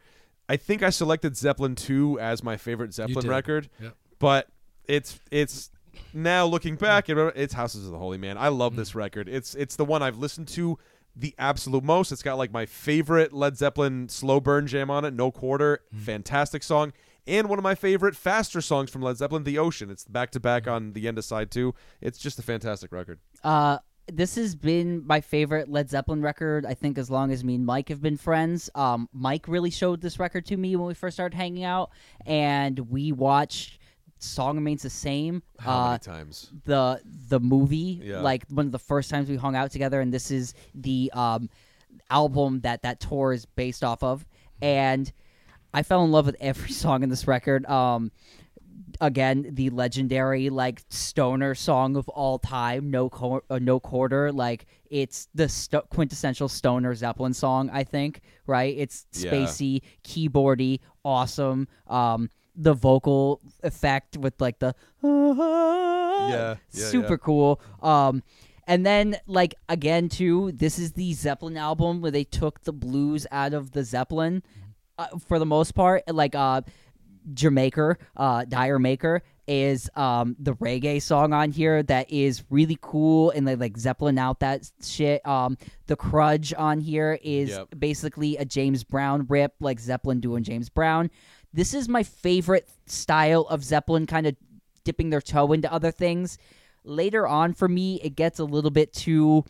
I 0.50 0.58
think 0.58 0.84
I 0.84 0.90
selected 0.90 1.38
Zeppelin 1.38 1.76
2 1.76 2.20
as 2.20 2.44
my 2.44 2.58
favorite 2.58 2.94
Zeppelin 2.94 3.28
record. 3.30 3.70
Yep. 3.80 3.96
But 4.20 4.48
it's 4.86 5.20
it's 5.32 5.72
now 6.14 6.46
looking 6.46 6.76
back, 6.76 7.08
it's 7.08 7.54
Houses 7.54 7.86
of 7.86 7.92
the 7.94 7.98
Holy 7.98 8.18
Man. 8.18 8.38
I 8.38 8.48
Mm. 8.50 8.58
love 8.58 8.76
this 8.76 8.94
record. 8.94 9.30
It's 9.30 9.56
it's 9.56 9.78
the 9.78 9.86
one 9.86 10.02
I've 10.04 10.18
listened 10.18 10.50
to 10.50 10.78
the 11.16 11.34
absolute 11.40 11.84
most. 11.84 12.12
It's 12.12 12.24
got 12.24 12.38
like 12.38 12.52
my 12.52 12.66
favorite 12.66 13.32
Led 13.32 13.58
Zeppelin 13.58 14.10
slow 14.10 14.40
burn 14.42 14.68
jam 14.68 14.90
on 14.90 15.06
it, 15.06 15.14
No 15.14 15.32
Quarter, 15.32 15.80
Mm. 15.96 16.00
fantastic 16.02 16.64
song, 16.64 16.92
and 17.28 17.50
one 17.50 17.60
of 17.60 17.64
my 17.64 17.76
favorite 17.76 18.16
faster 18.16 18.62
songs 18.62 18.90
from 18.90 19.02
Led 19.02 19.18
Zeppelin, 19.18 19.44
The 19.44 19.58
Ocean. 19.58 19.90
It's 19.90 20.06
back 20.06 20.32
to 20.32 20.40
back 20.40 20.68
on 20.68 20.94
the 20.94 21.08
end 21.08 21.18
of 21.18 21.26
side 21.26 21.52
2. 21.52 21.74
It's 22.02 22.18
just 22.18 22.40
a 22.40 22.42
fantastic 22.42 22.92
record. 22.92 23.20
Uh, 23.44 23.78
this 24.12 24.36
has 24.36 24.56
been 24.56 25.06
my 25.06 25.22
favorite 25.22 25.70
Led 25.70 25.90
Zeppelin 25.90 26.22
record. 26.22 26.66
I 26.66 26.74
think 26.74 26.98
as 26.98 27.10
long 27.10 27.32
as 27.32 27.44
me 27.44 27.56
and 27.56 27.66
Mike 27.66 27.90
have 27.90 28.02
been 28.02 28.18
friends. 28.18 28.70
Um, 28.76 29.08
Mike 29.14 29.48
really 29.48 29.70
showed 29.70 30.02
this 30.02 30.20
record 30.20 30.46
to 30.48 30.58
me 30.58 30.76
when 30.76 30.88
we 30.88 30.94
first 30.94 31.16
started 31.16 31.36
hanging 31.36 31.64
out, 31.64 31.92
and 32.26 32.78
we 32.80 33.12
watched 33.12 33.80
"Song 34.18 34.56
Remains 34.56 34.82
the 34.82 34.90
Same." 34.90 35.44
How 35.60 35.80
uh, 35.80 35.86
many 35.90 36.00
times? 36.00 36.52
the 36.66 37.02
the 37.06 37.40
movie 37.40 38.02
Yeah. 38.04 38.22
like 38.22 38.46
one 38.50 38.66
of 38.66 38.72
the 38.72 38.80
first 38.80 39.10
times 39.10 39.30
we 39.30 39.36
hung 39.36 39.56
out 39.56 39.72
together 39.72 40.02
and 40.02 40.12
this 40.14 40.32
is 40.32 40.54
the 40.76 41.12
um 41.14 41.50
album 42.10 42.62
that 42.62 42.82
that 42.82 43.00
tour 43.00 43.32
is 43.32 43.46
based 43.46 43.84
off 43.84 44.04
of 44.04 44.26
and 44.62 45.12
i 45.74 45.84
fell 45.84 46.04
in 46.04 46.12
love 46.12 46.26
with 46.26 46.36
every 46.40 46.70
song 46.84 47.04
in 47.04 47.10
this 47.10 47.28
record. 47.28 47.66
Um 47.66 48.12
again 49.00 49.48
the 49.54 49.70
legendary 49.70 50.50
like 50.50 50.82
stoner 50.90 51.56
song 51.56 51.96
of 51.96 52.08
all 52.10 52.38
time 52.38 52.92
no 52.92 53.10
uh, 53.50 53.58
no 53.60 53.80
quarter. 53.80 54.32
Like 54.32 54.66
it's 54.90 55.28
the 55.34 55.48
sto- 55.50 55.86
quintessential 55.90 56.50
stoner 56.50 56.94
zeppelin 56.94 57.34
song 57.34 57.70
i 57.72 57.84
think 57.84 58.22
right? 58.48 58.76
It's 58.78 59.06
Yeah. 59.14 59.32
spacey 59.32 59.82
keyboardy 60.04 60.80
awesome. 61.06 61.68
Um 61.88 62.30
the 62.56 62.74
vocal 62.74 63.40
effect 63.64 64.18
with 64.18 64.40
like 64.42 64.60
the 64.60 64.76
Yeah, 65.02 66.28
yeah, 66.30 66.56
super 66.72 67.14
yeah. 67.14 67.18
cool. 67.18 67.62
Um 67.82 68.24
and 68.68 68.86
then 68.86 69.18
like 69.26 69.56
again 69.70 70.10
too 70.10 70.52
this 70.52 70.78
is 70.78 70.92
the 70.94 71.14
zeppelin 71.14 71.58
album 71.58 72.02
where 72.02 72.12
they 72.12 72.24
took 72.24 72.64
the 72.64 72.74
blues 72.74 73.26
out 73.32 73.54
of 73.54 73.72
the 73.72 73.84
zeppelin 73.84 74.44
uh, 75.02 75.18
for 75.28 75.40
the 75.40 75.46
most 75.46 75.74
part 75.76 76.04
like 76.14 76.36
uh 76.36 76.62
Jamaica, 77.34 77.98
uh, 78.18 78.46
D'yer 78.46 78.80
Mak'er 78.80 79.22
is 79.48 79.90
um 79.96 80.36
the 80.40 80.54
reggae 80.56 81.02
song 81.02 81.34
on 81.34 81.52
here 81.52 81.84
that 81.84 82.10
is 82.12 82.44
really 82.50 82.78
cool 82.82 83.32
and 83.32 83.48
they 83.48 83.56
like 83.56 83.78
Zeppelin 83.78 84.18
out 84.18 84.40
that 84.40 84.70
shit. 84.84 85.26
Um, 85.28 85.58
the 85.88 85.96
Crunge 85.96 86.54
on 86.58 86.80
here 86.80 87.20
is 87.22 87.50
Yep. 87.50 87.68
basically 87.78 88.38
a 88.38 88.46
James 88.46 88.84
Brown 88.84 89.26
rip, 89.30 89.54
like 89.60 89.80
Zeppelin 89.80 90.20
doing 90.20 90.44
James 90.44 90.70
Brown. 90.70 91.10
This 91.54 91.74
is 91.74 91.90
my 91.90 92.04
favorite 92.04 92.70
style 92.86 93.42
of 93.50 93.64
Zeppelin, 93.64 94.06
kind 94.08 94.26
of 94.26 94.36
dipping 94.84 95.10
their 95.10 95.22
toe 95.22 95.52
into 95.54 95.72
other 95.72 95.92
things. 95.92 96.38
Later 96.84 97.28
on, 97.28 97.54
for 97.54 97.68
me, 97.68 98.00
it 98.02 98.16
gets 98.16 98.40
a 98.40 98.46
little 98.46 98.72
bit 98.72 98.94
too 98.94 99.44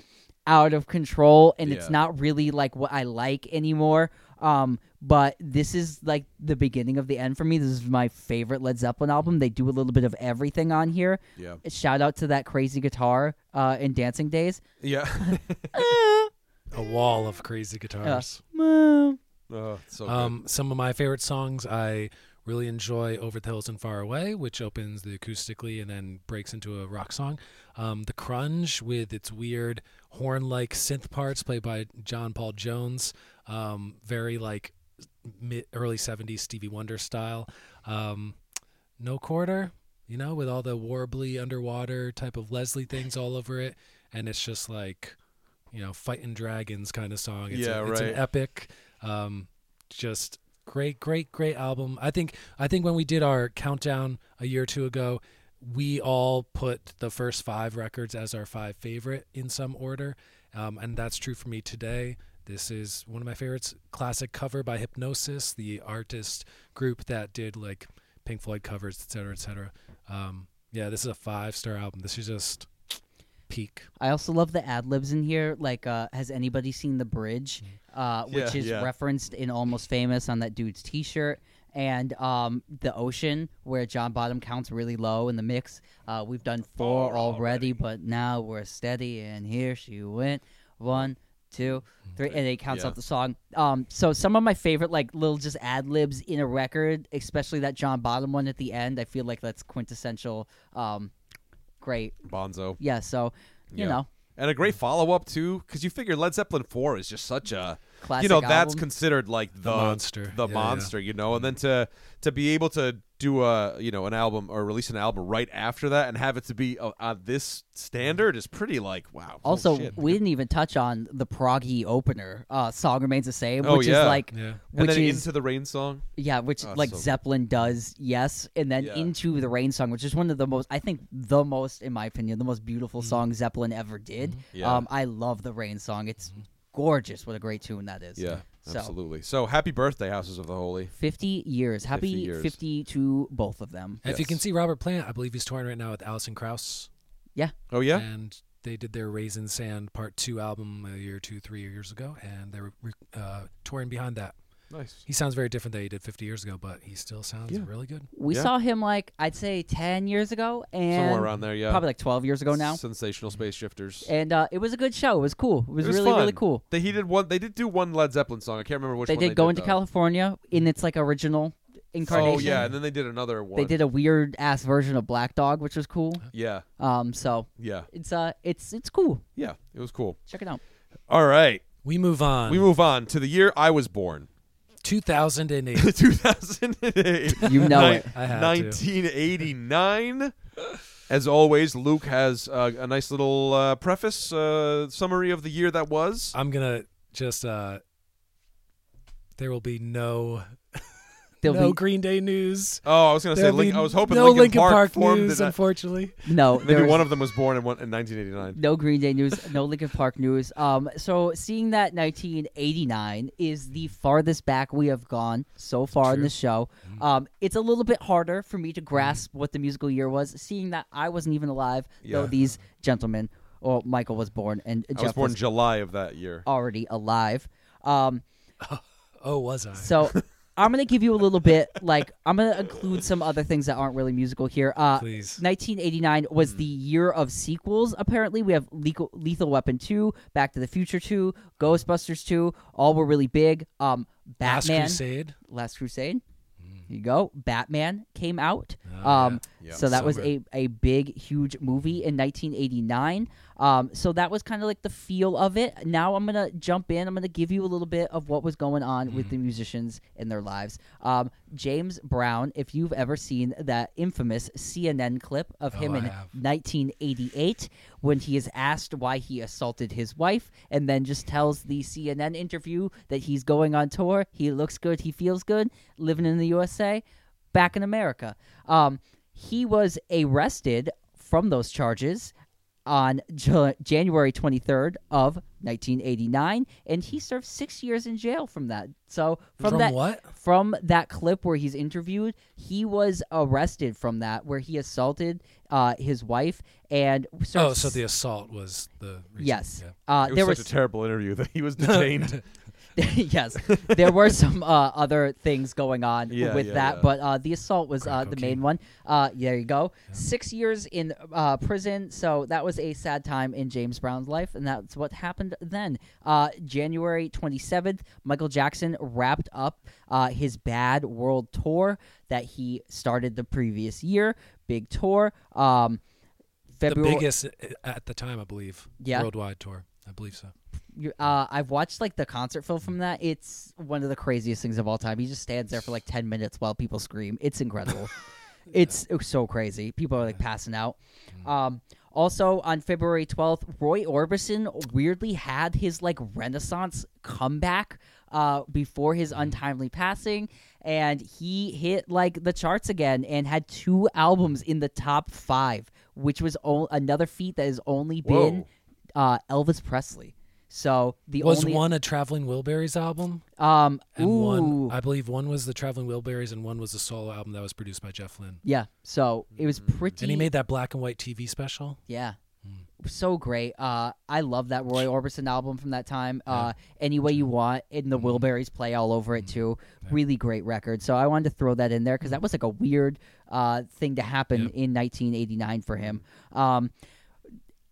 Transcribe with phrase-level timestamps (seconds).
[0.48, 4.10] out of control, and it's not really like what I like anymore.
[4.42, 7.58] Um, but this is like the beginning of the end for me.
[7.58, 9.40] This is my favorite Led Zeppelin album.
[9.40, 11.20] They do a little bit of everything on here.
[11.38, 11.56] Yeah.
[11.68, 14.62] Shout out to that crazy guitar uh, in Dancing Days.
[14.82, 15.08] Yeah.
[16.74, 18.42] A wall of crazy guitars.
[18.60, 19.18] oh,
[19.52, 20.12] it's so good.
[20.12, 22.10] Um, some of my favorite songs I
[22.46, 26.54] really enjoy Over the Hills and Far Away, which opens the acoustically and then breaks
[26.54, 27.38] into a rock song.
[27.78, 33.14] Um, the Crunge with its weird horn like synth parts played by John Paul Jones.
[33.48, 34.74] Um, very like
[35.40, 37.48] mid early 70s Stevie Wonder style.
[37.86, 38.36] Um,
[39.00, 39.72] no Quarter,
[40.08, 43.76] you know, with all the warbly underwater type of Leslie things all over it.
[44.14, 45.16] And it's just like,
[45.72, 47.50] you know, fighting dragons kind of song.
[47.52, 48.10] It's, Yeah, a, it's right.
[48.10, 48.70] an epic.
[49.02, 49.48] Um,
[49.90, 51.98] just great, great, great album.
[52.02, 55.22] I think I think when we did our countdown a year or two ago,
[55.74, 60.16] we all put the first five records as our five favorite in some order,
[60.56, 62.18] um, and that's true for me today.
[62.46, 63.76] This is one of my favorites.
[63.92, 67.88] Classic cover by Hipgnosis, the artist group that did like
[68.26, 69.72] Pink Floyd covers, etc., cetera, et
[70.10, 70.26] cetera.
[70.28, 72.02] Um, yeah, this is a five star album.
[72.02, 72.68] This is just
[73.50, 73.84] peak.
[74.00, 75.56] I also love the ad libs in here.
[75.60, 78.84] Like, uh, has anybody seen the bridge, uh, which Yeah, is yeah.
[78.84, 81.42] referenced in Almost Famous on that dude's T-shirt,
[81.76, 85.82] and um, the ocean where John Bonham counts really low in the mix.
[86.08, 90.42] Uh, we've done four, Four already, but now we're steady, and here she went.
[90.78, 91.18] One,
[91.52, 91.84] two,
[92.16, 92.90] three, and it counts Yeah.
[92.90, 93.36] out the song.
[93.56, 97.60] Um, so some of my favorite like little just ad libs in a record, especially
[97.60, 99.00] that John Bonham one at the end.
[99.00, 100.48] I feel like that's quintessential.
[100.76, 101.12] Um,
[101.80, 102.78] great, Bonzo.
[102.80, 103.00] yeah.
[103.00, 103.34] So
[103.72, 103.90] you Yeah.
[103.90, 104.08] know.
[104.38, 107.52] And a great follow up too, because you figure Led Zeppelin four is just such
[107.52, 108.80] a Classic you know that's album.
[108.80, 110.34] considered like the, monster.
[110.36, 110.54] the Yeah, yeah.
[110.54, 111.88] monster, you know, and then to
[112.22, 115.48] to be able to do a you know an album or release an album right
[115.54, 119.40] after that and have it to be uh, uh, this standard is pretty like wow.
[119.44, 119.96] Also, shit.
[119.96, 122.46] we didn't even touch on the proggy opener.
[122.50, 124.02] Uh, song remains the same, Oh, which yeah.
[124.02, 124.44] is like, Yeah.
[124.44, 126.02] and which then is into the rain song.
[126.18, 126.98] yeah, which Oh, like so.
[126.98, 128.96] Zeppelin does, yes, and then Yeah.
[128.96, 131.94] into the rain song, which is one of the most, I think, the most, in
[131.94, 134.32] my opinion, the most beautiful song Zeppelin ever did.
[134.32, 134.40] Mm-hmm.
[134.58, 134.66] Yeah.
[134.66, 134.76] Mm-hmm.
[134.78, 136.08] Um, I love the rain song.
[136.08, 136.32] It's
[136.74, 137.26] gorgeous.
[137.28, 138.18] What a great tune that is.
[138.18, 139.22] Yeah, So- absolutely.
[139.22, 140.88] So happy birthday, Houses of the Holy.
[140.88, 141.86] Fifty years.
[141.86, 142.42] Happy 50 years.
[142.42, 144.02] 50 to both of them.
[144.04, 146.36] And If you can see Robert Plant, I believe he's touring right now with Alison
[146.36, 146.90] Krauss.
[147.34, 147.52] Yeah.
[147.72, 151.62] Oh yeah, And they did their Raising Sand Part 2 album a year, two, three
[151.62, 152.74] years ago, and they're
[153.14, 154.36] uh, touring behind that.
[154.72, 155.04] Nice.
[155.06, 157.60] He sounds very different than he did 50 years ago, but he still sounds Yeah.
[157.66, 158.08] really good.
[158.18, 158.44] We Yeah.
[158.44, 161.72] saw him like I'd say ten years ago, and Somewhere around there, yeah.
[161.72, 162.76] probably like twelve years ago now.
[162.76, 164.04] Sensational space shifters.
[164.10, 165.18] And uh, it was a good show.
[165.20, 165.66] It was cool.
[165.68, 166.36] It was, It was really, really fun.
[166.36, 166.64] cool.
[166.70, 167.28] They he did one.
[167.28, 168.60] They did do one Led Zeppelin song.
[168.60, 169.66] I can't remember which they one did they go did, into though.
[169.68, 171.54] California in its like original
[171.94, 172.36] incarnation.
[172.36, 173.58] Oh yeah, and then they did another one.
[173.62, 176.14] they did a weird ass version of Black Dog, which was cool.
[176.32, 179.22] Yeah, Um, so yeah, it's uh, it's it's cool.
[179.36, 179.54] yeah.
[179.74, 180.18] It was cool.
[180.26, 180.60] Check it out.
[181.10, 181.62] All right.
[181.84, 182.52] We move on.
[182.52, 184.28] We move on to the year I was born.
[184.82, 185.78] 2008.
[185.96, 187.52] 2008.
[187.52, 188.06] You know Nin- it.
[188.16, 188.46] I had to.
[188.48, 190.34] 1989.
[191.10, 195.70] As always, Luke has uh, a nice little uh, preface uh, summary of the year
[195.72, 196.32] that was.
[196.36, 197.44] I'm gonna just.
[197.44, 197.80] uh
[199.38, 200.44] There will be no
[201.42, 202.82] There'll no be Green Day news.
[202.86, 203.42] Oh, I was gonna say.
[203.44, 206.12] There'll Link, I was hoping no Lincoln, Linkin Park, Park, formed news, unfortunately.
[206.30, 206.60] no.
[206.60, 208.62] maybe one of them was born in, one, in 1989.
[208.62, 210.54] No Green Day news, no Linkin Park news.
[210.56, 216.22] Um, so seeing that 1989 is the farthest back we have gone so far in
[216.22, 217.02] the show, Mm-hmm.
[217.04, 220.40] um, it's a little bit harder for me to grasp what the musical year was.
[220.42, 222.18] Seeing that I wasn't even alive, Yeah.
[222.22, 223.30] though these gentlemen,
[223.62, 226.44] or Michael was born and I Jeff was born July of that year.
[226.48, 227.48] already alive.
[227.84, 228.22] Um,
[229.24, 229.74] Oh, was I?
[229.74, 230.10] so
[230.58, 231.70] I'm gonna give you a little bit.
[231.82, 234.74] Like I'm gonna include some other things that aren't really musical here.
[234.76, 235.40] Uh, Please.
[235.42, 237.96] 1989 was the year of sequels.
[237.98, 242.54] Apparently, we have Lethal, Lethal Weapon 2, Back to the Future 2, Ghostbusters 2.
[242.74, 243.66] All were really big.
[243.80, 244.08] Um,
[244.40, 245.36] Last Crusade.
[245.50, 246.22] Last Crusade.
[246.88, 247.32] Here you go.
[247.34, 248.76] Batman came out.
[249.04, 249.40] Oh, um, yeah.
[249.64, 253.28] Yeah, so that so was a, a big, huge movie in 1989.
[253.58, 255.86] Um, so that was kind of like the feel of it.
[255.86, 257.08] Now I'm gonna jump in.
[257.08, 259.42] I'm gonna give you a little bit of what was going on with the Mm.
[259.42, 260.80] musicians in their lives.
[261.02, 265.98] Um, James Brown, if you've ever seen that infamous CNN clip of him Oh, I
[266.00, 266.30] in have.
[266.34, 267.70] 1988
[268.02, 272.36] when he is asked why he assaulted his wife and then just tells the CNN
[272.36, 276.48] interview that he's going on tour, he looks good, he feels good, living in the
[276.48, 277.04] USA,
[277.54, 278.36] back in America.
[278.68, 279.00] Um,
[279.50, 282.34] he was arrested from those charges
[282.86, 288.90] on Ju- January 23rd of 1989 and he served 6 years in jail from that.
[289.08, 290.22] So from, From that what?
[290.36, 295.94] from that clip where he's interviewed, he was arrested from that where he assaulted uh,
[296.00, 299.46] his wife and served Oh, so the assault was the reason.
[299.48, 299.84] yes.
[299.86, 299.92] Yeah.
[300.08, 302.42] Uh, It there was was a terrible interview that he was detained.
[303.16, 303.56] yes,
[303.88, 307.02] there were some uh, other things going on Yeah, with yeah, that, yeah.
[307.02, 308.50] but uh, the assault was Crack uh, the cocaine.
[308.50, 308.80] main one.
[309.06, 309.92] Uh, there you go.
[310.12, 314.56] Six years in uh, prison, so that was a sad time in James Brown's life,
[314.56, 315.98] and that's what happened then.
[316.26, 321.98] Uh, January 27th, Michael Jackson wrapped up uh, his Bad World Tour
[322.30, 324.36] that he started the previous year.
[324.68, 325.34] Big tour.
[325.56, 326.00] Um,
[326.80, 327.16] The February.
[327.16, 327.50] biggest uh,
[327.84, 328.88] at the time, I believe.
[329.04, 329.22] Yeah.
[329.22, 329.86] Worldwide tour.
[330.08, 330.50] I believe so.
[331.20, 333.20] Uh, I've watched like the concert film from that.
[333.22, 335.20] It's one of the craziest things of all time.
[335.20, 337.38] He just stands there for like ten minutes while people scream.
[337.42, 338.10] It's incredible.
[338.72, 339.92] it's, it's so crazy.
[339.92, 340.98] People are like passing out.
[341.46, 348.00] Um, also on February twelfth, Roy Orbison weirdly had his like Renaissance comeback
[348.32, 350.50] uh, before his untimely passing,
[350.82, 355.92] and he hit like the charts again and had two albums in the top five,
[356.16, 358.66] which was o- another feat that has only been
[359.16, 360.36] uh, Elvis Presley.
[360.74, 363.42] So the Was only one a Traveling Wilburys album?
[363.58, 367.00] um And ooh one, I believe one was the Traveling Wilburys, and one was a
[367.00, 368.60] solo album that was produced by Jeff Lynne.
[368.64, 368.86] yeah.
[369.04, 370.18] So it was pretty.
[370.18, 370.22] Mm.
[370.22, 371.98] And he made that black and white TV special.
[372.08, 372.34] yeah.
[373.08, 373.74] So great.
[373.80, 376.44] Uh, I love that Roy Orbison album from that time.
[376.46, 378.28] Uh, Any Way You Want, and the Mm-hmm.
[378.28, 379.80] Wilburys play all over it too.
[380.12, 381.02] Really great record.
[381.02, 383.18] So I wanted to throw that in there because that was like a weird
[383.50, 384.72] uh, thing to happen Yep.
[384.76, 386.22] in 1989 for him.
[386.52, 386.92] Um,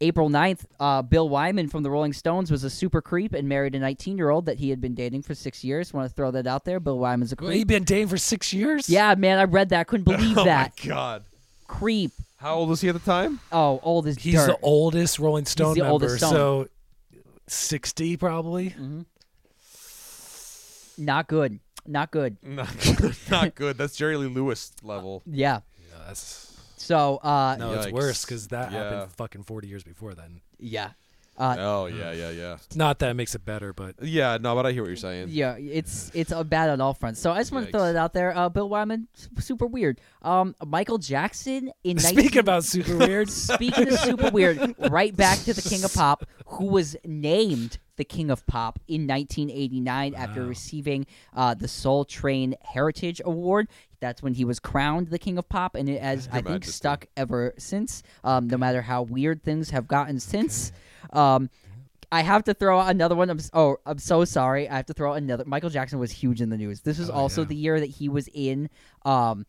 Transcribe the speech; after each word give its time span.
April 0.01 0.29
9th, 0.29 0.65
uh, 0.79 1.01
Bill 1.01 1.27
Wyman 1.27 1.67
from 1.67 1.83
the 1.83 1.91
Rolling 1.91 2.13
Stones 2.13 2.49
was 2.51 2.63
a 2.63 2.69
super 2.69 3.01
creep 3.01 3.33
and 3.33 3.49
married 3.49 3.75
a 3.75 3.79
19 3.79 4.17
year 4.17 4.29
old 4.29 4.45
that 4.45 4.57
he 4.57 4.69
had 4.69 4.79
been 4.79 4.95
dating 4.95 5.23
for 5.23 5.35
six 5.35 5.63
years. 5.63 5.93
Want 5.93 6.07
to 6.09 6.13
throw 6.15 6.31
that 6.31 6.47
out 6.47 6.63
there? 6.63 6.79
Bill 6.79 6.97
Wyman's 6.97 7.33
a 7.33 7.35
Well, 7.39 7.49
he 7.51 7.59
creep. 7.59 7.67
been 7.67 7.83
dating 7.83 8.07
for 8.07 8.17
six 8.17 8.53
years. 8.53 8.89
Yeah, 8.89 9.15
man, 9.15 9.39
I 9.39 9.43
read 9.43 9.69
that. 9.69 9.87
Couldn't 9.87 10.05
believe 10.17 10.37
oh 10.37 10.45
that. 10.45 10.73
Oh, 10.83 10.87
my 10.87 10.93
god. 10.95 11.23
Creep. 11.67 12.11
How 12.37 12.55
old 12.55 12.69
was 12.69 12.79
he 12.79 12.87
at 12.87 12.93
the 12.93 12.99
time? 12.99 13.41
Oh, 13.51 13.81
old 13.83 14.07
as 14.07 14.17
he's 14.17 14.35
dirt. 14.35 14.47
the 14.47 14.57
oldest 14.61 15.19
Rolling 15.19 15.45
Stone 15.45 15.73
the 15.73 15.81
member, 15.81 15.91
oldest 15.91 16.17
Stone. 16.19 16.31
so 16.31 16.67
sixty 17.47 18.15
probably. 18.15 18.73
Not 20.97 21.27
good. 21.27 21.59
Not 21.85 22.11
good. 22.11 22.37
Not 22.43 22.69
good. 22.79 23.15
Not 23.29 23.55
good. 23.55 23.77
That's 23.77 23.95
Jerry 23.95 24.15
Lee 24.17 24.27
Lewis 24.27 24.71
level. 24.83 25.23
Yeah. 25.25 25.59
Yeah, 25.91 25.97
that's 26.07 26.48
So, 26.79 27.17
uh, 27.17 27.55
no, 27.59 27.73
it's 27.73 27.87
Yikes. 27.87 27.91
worse 27.91 28.25
because 28.25 28.47
that 28.47 28.71
Yeah. 28.71 28.83
happened 28.91 29.11
fucking 29.13 29.43
forty 29.43 29.67
years 29.67 29.83
before 29.83 30.13
then. 30.15 30.41
yeah. 30.57 30.91
Uh, 31.37 31.55
Oh 31.57 31.85
yeah, 31.85 32.11
yeah, 32.11 32.31
yeah. 32.31 32.57
Not 32.75 32.99
that 32.99 33.11
it 33.11 33.13
makes 33.13 33.33
it 33.33 33.45
better, 33.45 33.71
but 33.71 33.95
Yeah, 34.03 34.37
no, 34.41 34.55
but 34.55 34.65
I 34.65 34.73
hear 34.73 34.81
what 34.81 34.89
you're 34.89 34.97
saying. 34.97 35.27
yeah, 35.29 35.55
it's 35.55 36.11
it's 36.13 36.33
uh, 36.33 36.43
bad 36.43 36.69
on 36.69 36.81
all 36.81 36.93
fronts. 36.93 37.21
So 37.21 37.31
I 37.31 37.37
just 37.37 37.53
want 37.53 37.65
to 37.67 37.71
throw 37.71 37.79
Yikes. 37.81 37.89
it 37.91 37.95
out 37.95 38.11
there. 38.11 38.35
Uh, 38.37 38.49
Bill 38.49 38.67
Wyman, 38.67 39.07
s- 39.15 39.29
super 39.45 39.65
weird. 39.65 40.01
Um, 40.21 40.53
Michael 40.65 40.97
Jackson 40.97 41.71
in 41.85 41.95
19- 41.95 42.01
speaking 42.09 42.39
about 42.39 42.65
super 42.65 42.97
weird, 42.97 43.29
Speaking 43.31 43.87
of 43.87 43.99
super 43.99 44.31
weird, 44.31 44.75
right 44.91 45.15
back 45.15 45.39
to 45.39 45.53
the 45.53 45.61
King 45.61 45.85
of 45.85 45.93
Pop, 45.93 46.25
who 46.45 46.65
was 46.65 46.97
named 47.05 47.77
the 47.99 48.05
King 48.05 48.31
of 48.31 48.43
Pop 48.47 48.79
in 48.87 49.05
1989 49.05 50.15
after 50.15 50.43
receiving 50.45 51.05
uh, 51.35 51.53
the 51.53 51.67
Soul 51.67 52.05
Train 52.05 52.55
Heritage 52.63 53.21
Award. 53.23 53.67
That's 53.99 54.23
when 54.23 54.33
he 54.33 54.45
was 54.45 54.59
crowned 54.59 55.09
the 55.09 55.19
King 55.19 55.37
of 55.37 55.47
Pop, 55.49 55.75
and 55.75 55.87
it 55.89 56.01
has, 56.01 56.25
Your 56.25 56.31
I 56.35 56.37
think, 56.37 56.47
Majesty. 56.49 56.71
stuck 56.71 57.05
ever 57.17 57.53
since. 57.57 58.01
Um, 58.23 58.47
no 58.47 58.57
matter 58.57 58.81
how 58.81 59.03
weird 59.03 59.43
things 59.43 59.69
have 59.69 59.87
gotten 59.87 60.19
since. 60.19 60.71
Um, 61.13 61.49
I 62.11 62.21
have 62.21 62.43
to 62.45 62.53
throw 62.55 62.79
out 62.79 62.89
another 62.89 63.15
one. 63.15 63.29
I'm, 63.29 63.39
oh, 63.53 63.77
I'm 63.85 63.99
so 63.99 64.25
sorry. 64.25 64.67
I 64.67 64.77
have 64.77 64.85
to 64.87 64.93
throw 64.93 65.11
out 65.11 65.17
another. 65.17 65.43
Michael 65.45 65.69
Jackson 65.69 65.99
was 65.99 66.11
huge 66.11 66.41
in 66.41 66.49
the 66.49 66.57
news. 66.57 66.81
This 66.81 66.97
is 66.97 67.09
Oh, 67.09 67.13
also 67.13 67.41
yeah. 67.41 67.47
the 67.49 67.55
year 67.55 67.79
that 67.79 67.85
he 67.89 68.09
was 68.09 68.27
in. 68.33 68.69
Um, 69.05 69.45